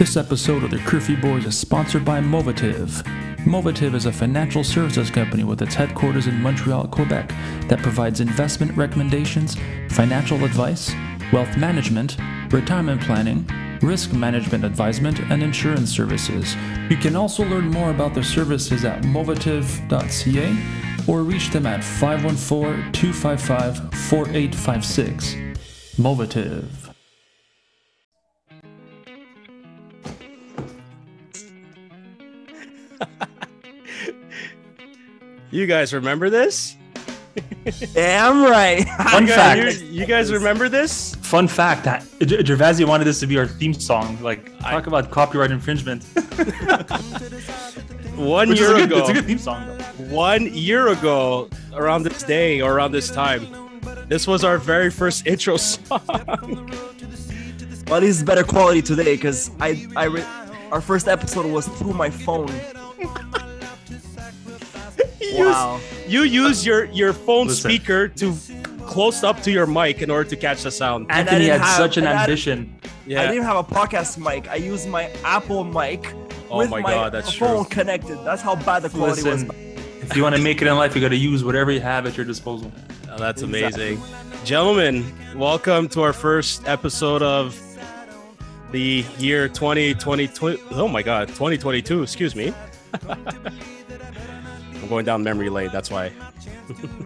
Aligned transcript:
This 0.00 0.16
episode 0.16 0.64
of 0.64 0.70
the 0.70 0.78
Curfew 0.78 1.18
Boys 1.18 1.44
is 1.44 1.58
sponsored 1.58 2.06
by 2.06 2.22
Movative. 2.22 2.88
Movative 3.44 3.94
is 3.94 4.06
a 4.06 4.12
financial 4.12 4.64
services 4.64 5.10
company 5.10 5.44
with 5.44 5.60
its 5.60 5.74
headquarters 5.74 6.26
in 6.26 6.40
Montreal, 6.40 6.88
Quebec, 6.88 7.28
that 7.68 7.80
provides 7.80 8.22
investment 8.22 8.74
recommendations, 8.78 9.58
financial 9.90 10.42
advice, 10.42 10.90
wealth 11.34 11.54
management, 11.58 12.16
retirement 12.50 13.02
planning, 13.02 13.46
risk 13.82 14.14
management 14.14 14.64
advisement, 14.64 15.20
and 15.30 15.42
insurance 15.42 15.94
services. 15.94 16.56
You 16.88 16.96
can 16.96 17.14
also 17.14 17.44
learn 17.44 17.68
more 17.68 17.90
about 17.90 18.14
their 18.14 18.22
services 18.22 18.86
at 18.86 19.02
movative.ca 19.02 20.56
or 21.12 21.22
reach 21.24 21.50
them 21.50 21.66
at 21.66 21.84
514 21.84 22.90
255 22.92 23.92
4856. 24.08 25.36
Movative. 25.98 26.79
You 35.50 35.66
guys 35.66 35.92
remember 35.92 36.30
this? 36.30 36.76
Damn 37.94 38.42
right. 38.44 38.84
Fun 39.10 39.22
You 39.22 39.28
guys, 39.28 39.36
fact. 39.78 39.82
you, 39.84 40.00
you 40.00 40.06
guys 40.06 40.32
remember 40.32 40.68
this? 40.68 41.14
Fun 41.16 41.48
fact 41.48 41.86
uh, 41.86 42.00
that 42.18 42.26
Ger- 42.26 42.38
Gervasio 42.38 42.86
wanted 42.86 43.04
this 43.04 43.20
to 43.20 43.26
be 43.26 43.38
our 43.38 43.46
theme 43.46 43.72
song. 43.74 44.20
Like, 44.22 44.56
talk 44.60 44.86
about 44.86 45.10
copyright 45.10 45.50
infringement. 45.50 46.04
One 48.16 48.48
Which 48.50 48.58
year 48.60 48.72
a 48.74 48.78
good, 48.78 48.84
ago. 48.84 48.98
it's 48.98 49.08
a 49.08 49.12
good 49.12 49.24
theme 49.26 49.38
song, 49.38 49.66
though. 49.66 49.74
One 50.14 50.52
year 50.52 50.88
ago, 50.88 51.48
around 51.74 52.02
this 52.02 52.22
day 52.22 52.60
or 52.60 52.72
around 52.74 52.92
this 52.92 53.10
time, 53.10 53.46
this 54.08 54.26
was 54.26 54.44
our 54.44 54.58
very 54.58 54.90
first 54.90 55.26
intro 55.26 55.56
song. 55.58 56.00
well, 56.08 57.96
at 57.96 58.02
least 58.02 58.20
it's 58.20 58.22
better 58.22 58.44
quality 58.44 58.82
today 58.82 59.14
because 59.16 59.50
I, 59.60 59.86
I, 59.96 60.04
re- 60.04 60.26
our 60.72 60.80
first 60.80 61.08
episode 61.08 61.46
was 61.46 61.66
through 61.66 61.94
my 61.94 62.10
phone. 62.10 62.50
You 65.32 65.44
Wow. 65.46 65.80
use, 66.06 66.12
you 66.12 66.22
use 66.22 66.66
your 66.66 66.84
your 66.86 67.12
phone 67.12 67.46
Listen. 67.48 67.70
speaker 67.70 68.08
to 68.08 68.34
close 68.86 69.22
up 69.22 69.40
to 69.42 69.50
your 69.50 69.66
mic 69.66 70.02
in 70.02 70.10
order 70.10 70.28
to 70.30 70.36
catch 70.36 70.62
the 70.62 70.70
sound. 70.70 71.06
And 71.10 71.20
Anthony 71.20 71.46
didn't 71.46 71.60
had 71.60 71.66
have- 71.68 71.76
such 71.76 71.96
an 71.96 72.06
and 72.06 72.18
I- 72.18 72.22
ambition. 72.22 72.74
I 73.06 73.26
didn't 73.26 73.42
have 73.44 73.56
a 73.56 73.64
podcast 73.64 74.18
mic. 74.18 74.48
I 74.48 74.56
used 74.56 74.88
my 74.88 75.10
Apple 75.24 75.64
mic 75.64 76.12
Oh 76.50 76.58
with 76.58 76.70
my 76.70 76.80
my, 76.80 76.94
God, 76.94 77.12
that's 77.12 77.32
phone 77.32 77.64
true. 77.64 77.70
connected. 77.70 78.18
That's 78.24 78.42
how 78.42 78.54
bad 78.56 78.82
the 78.82 78.88
quality 78.90 79.22
Listen, 79.22 79.48
was. 79.48 79.56
if 80.10 80.16
you 80.16 80.22
want 80.22 80.36
to 80.36 80.42
make 80.42 80.60
it 80.62 80.68
in 80.68 80.76
life, 80.76 80.94
you 80.94 81.00
got 81.00 81.08
to 81.08 81.16
use 81.16 81.42
whatever 81.44 81.70
you 81.70 81.80
have 81.80 82.06
at 82.06 82.16
your 82.16 82.26
disposal. 82.26 82.72
Oh, 83.10 83.18
that's 83.18 83.42
Exactly. 83.42 83.62
amazing. 83.94 84.02
Gentlemen, 84.44 85.04
welcome 85.36 85.88
to 85.90 86.02
our 86.02 86.12
first 86.12 86.66
episode 86.68 87.22
of 87.22 87.60
the 88.72 89.04
year 89.18 89.48
2022. 89.48 90.58
Oh 90.72 90.86
my 90.88 91.02
God, 91.02 91.28
2022, 91.28 92.02
excuse 92.02 92.34
me. 92.36 92.52
I'm 94.82 94.88
going 94.88 95.04
down 95.04 95.22
memory 95.22 95.50
lane, 95.50 95.70
that's 95.72 95.90
why. 95.90 96.12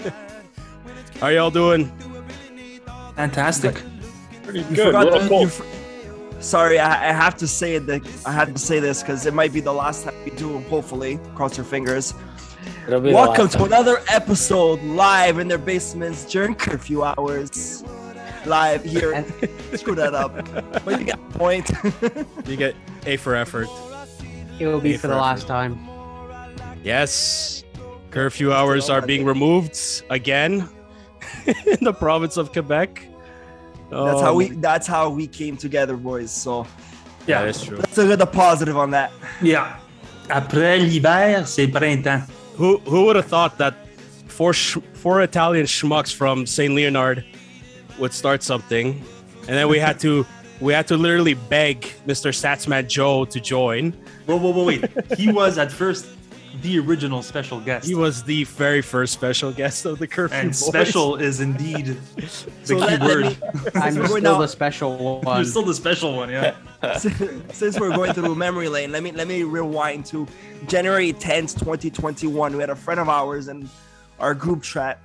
How 1.21 1.29
y'all 1.29 1.51
doing? 1.51 1.91
Fantastic. 3.17 3.81
Pretty 4.43 4.61
You 4.61 4.65
forgot 4.85 5.05
to- 5.29 5.35
you 5.35 5.51
Sorry, 6.41 6.79
I, 6.79 7.09
I 7.09 7.13
have 7.13 7.37
to 7.39 7.49
say. 7.49 7.79
That 7.79 8.03
I 8.27 8.33
had 8.33 8.53
to 8.55 8.59
say 8.59 8.79
this 8.79 9.03
because 9.03 9.25
it 9.25 9.33
might 9.33 9.53
be 9.53 9.61
the 9.61 9.73
last 9.73 10.05
time 10.05 10.15
we 10.27 10.31
do. 10.33 10.59
Hopefully, 10.69 11.19
cross 11.35 11.57
your 11.57 11.65
fingers. 11.65 12.13
It'll 12.87 13.01
be 13.01 13.15
Welcome 13.15 13.49
to 13.49 13.65
another 13.65 14.03
episode 14.09 14.83
live 14.83 15.39
in 15.39 15.49
their 15.49 15.57
basements 15.59 16.27
during 16.27 16.55
curfew 16.55 17.03
hours. 17.03 17.83
Live 18.45 18.85
here. 18.85 19.25
Screw 19.75 19.95
that 19.95 20.15
up. 20.15 20.35
But 20.85 21.01
you 21.01 21.07
got 21.07 21.19
a 21.19 21.39
point. 21.39 21.71
You 22.47 22.57
get 22.57 22.77
A 23.07 23.17
for 23.17 23.35
effort. 23.35 23.69
It 24.59 24.67
will 24.67 24.81
be 24.81 24.93
Pay 24.93 24.99
for 24.99 25.07
the 25.07 25.15
for 25.15 25.21
last 25.21 25.47
time. 25.47 25.79
Yes. 26.83 27.64
Curfew 28.15 28.53
hours 28.53 28.89
are 28.91 29.03
being 29.03 29.25
removed 29.25 29.77
again 30.09 30.69
in 31.67 31.79
the 31.83 31.93
province 31.93 32.37
of 32.37 32.53
Quebec. 32.53 33.03
that's 33.91 34.21
how 34.21 34.31
Um, 34.31 34.37
we. 34.37 34.49
That's 34.51 34.87
how 34.87 35.11
we 35.11 35.27
came 35.27 35.57
together, 35.57 35.97
boys. 35.97 36.31
So 36.31 36.65
Yeah, 37.27 37.41
Yeah, 37.41 37.47
that's 37.47 37.65
true. 37.65 37.79
let's 37.79 37.97
look 37.97 38.11
at 38.11 38.19
the 38.21 38.27
positive 38.27 38.77
on 38.77 38.91
that. 38.93 39.11
yeah. 39.43 39.77
Après 40.29 40.79
l'hiver, 40.81 41.45
c'est 41.45 41.67
printemps. 41.67 42.31
Who 42.57 42.79
who 42.87 43.05
would 43.07 43.17
have 43.17 43.27
thought 43.27 43.59
that 43.59 43.75
four 44.29 44.53
sh- 44.55 44.79
four 44.95 45.21
Italian 45.23 45.67
schmucks 45.67 46.15
from 46.15 46.47
Saint 46.47 46.75
Leonard 46.75 47.25
would 47.99 48.13
start 48.15 48.43
something, 48.43 49.03
and 49.49 49.57
then 49.59 49.69
we 49.69 49.79
had 49.81 49.99
to 50.01 50.25
we 50.61 50.73
had 50.73 50.87
to 50.87 50.97
literally 50.97 51.35
beg 51.35 51.83
Mr. 52.07 52.31
Satsman 52.33 52.87
Joe 52.89 53.25
to 53.27 53.41
join. 53.41 53.93
Whoa, 54.27 54.37
whoa, 54.39 54.53
whoa, 54.53 54.65
wait. 54.65 54.85
he 55.19 55.31
was 55.33 55.59
at 55.59 55.71
first 55.73 56.07
the 56.63 56.79
original 56.79 57.23
special 57.23 57.61
guest. 57.61 57.87
He 57.87 57.95
was 57.95 58.23
the 58.23 58.45
very 58.45 58.81
first 58.83 59.13
special 59.13 59.53
guest 59.53 59.85
of 59.87 59.99
the 59.99 60.07
curfew. 60.07 60.37
and 60.37 60.49
Boys. 60.51 60.59
special 60.67 61.17
is 61.17 61.41
indeed 61.41 61.87
the 62.17 62.27
So 62.27 62.47
key 62.67 62.75
let- 62.81 63.01
let 63.01 63.03
word. 63.03 63.39
I'm 63.75 63.93
still 64.07 64.21
now- 64.21 64.39
the 64.39 64.47
special 64.49 65.21
one. 65.23 65.37
You're 65.39 65.45
still 65.45 65.63
the 65.65 65.75
special 65.75 66.15
one, 66.17 66.31
yeah. 66.31 66.55
Since 67.53 67.81
we're 67.81 67.95
going 67.95 68.13
through 68.13 68.35
memory 68.35 68.69
lane, 68.69 68.93
let 68.93 69.03
me 69.03 69.11
let 69.13 69.27
me 69.27 69.43
rewind 69.43 70.05
to 70.07 70.27
January 70.67 71.13
10th, 71.13 71.59
2021. 71.59 72.55
We 72.55 72.61
had 72.61 72.71
a 72.71 72.77
friend 72.77 73.01
of 73.01 73.09
ours 73.09 73.49
in 73.49 73.69
our 74.21 74.35
group 74.35 74.63
chat, 74.63 75.01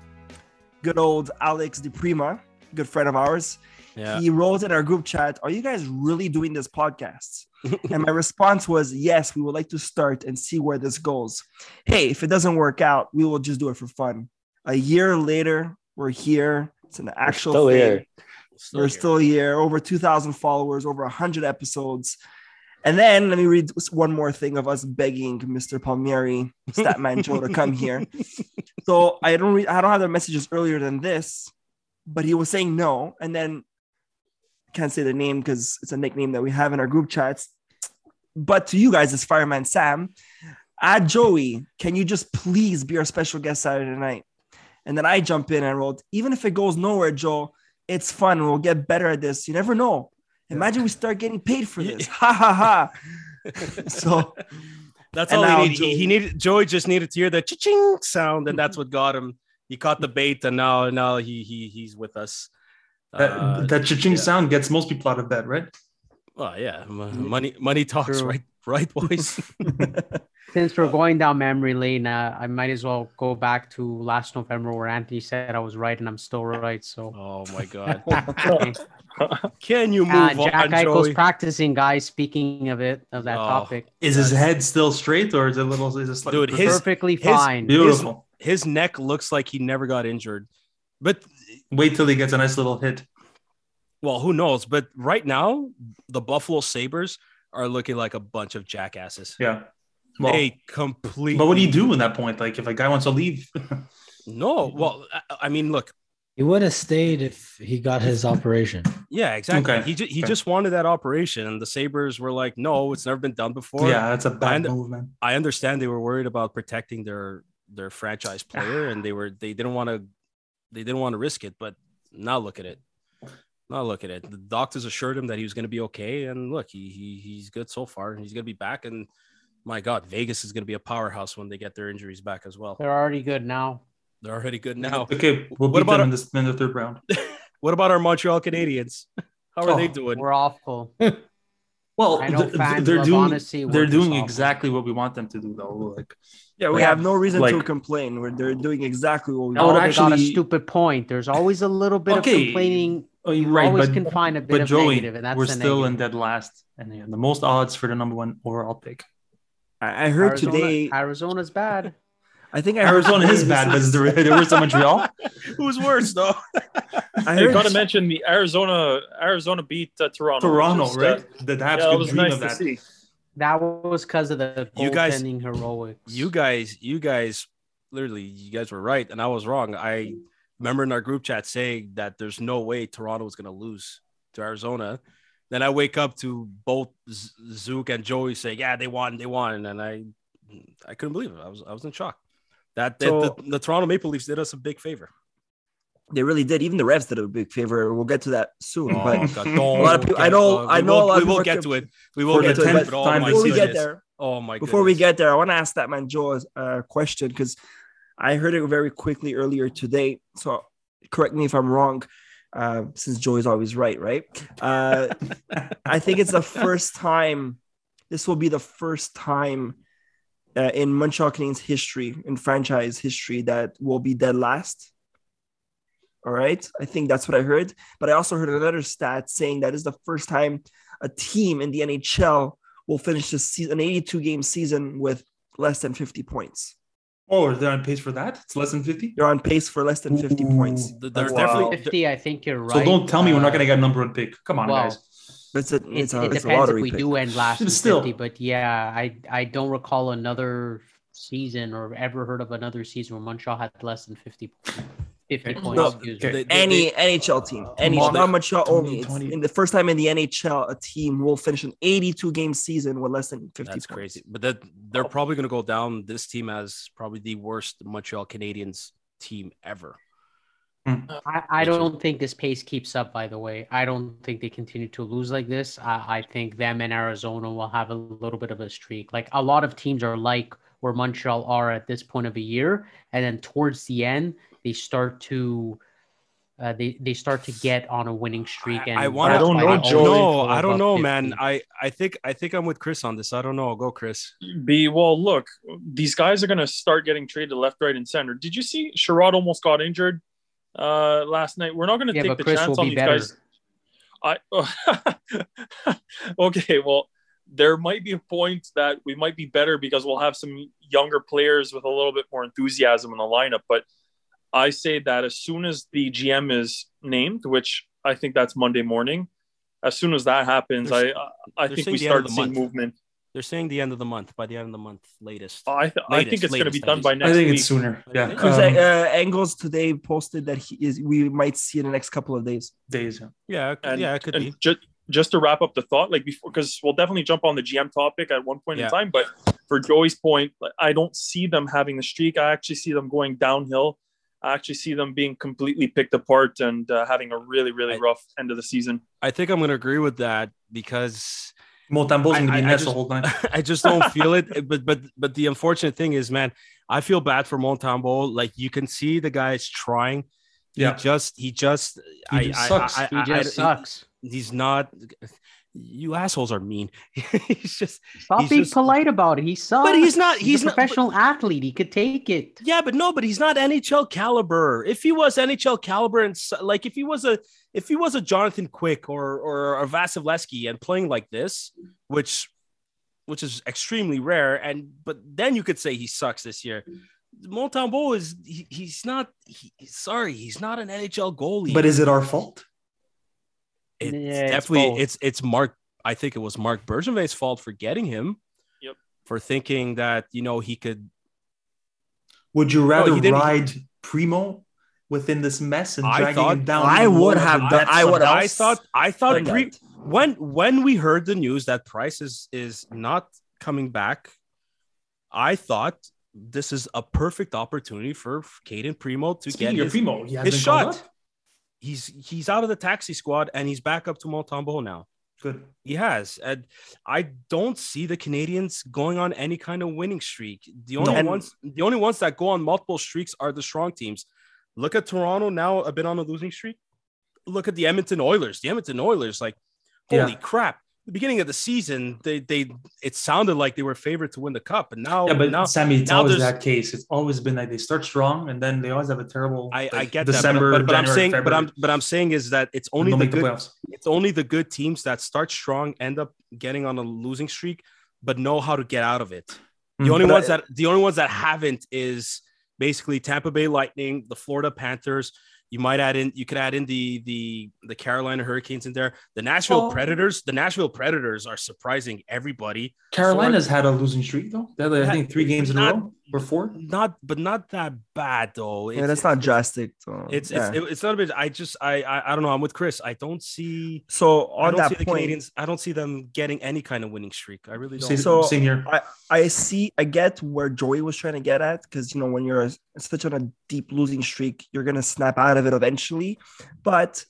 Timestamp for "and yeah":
156.78-157.05, 333.84-334.16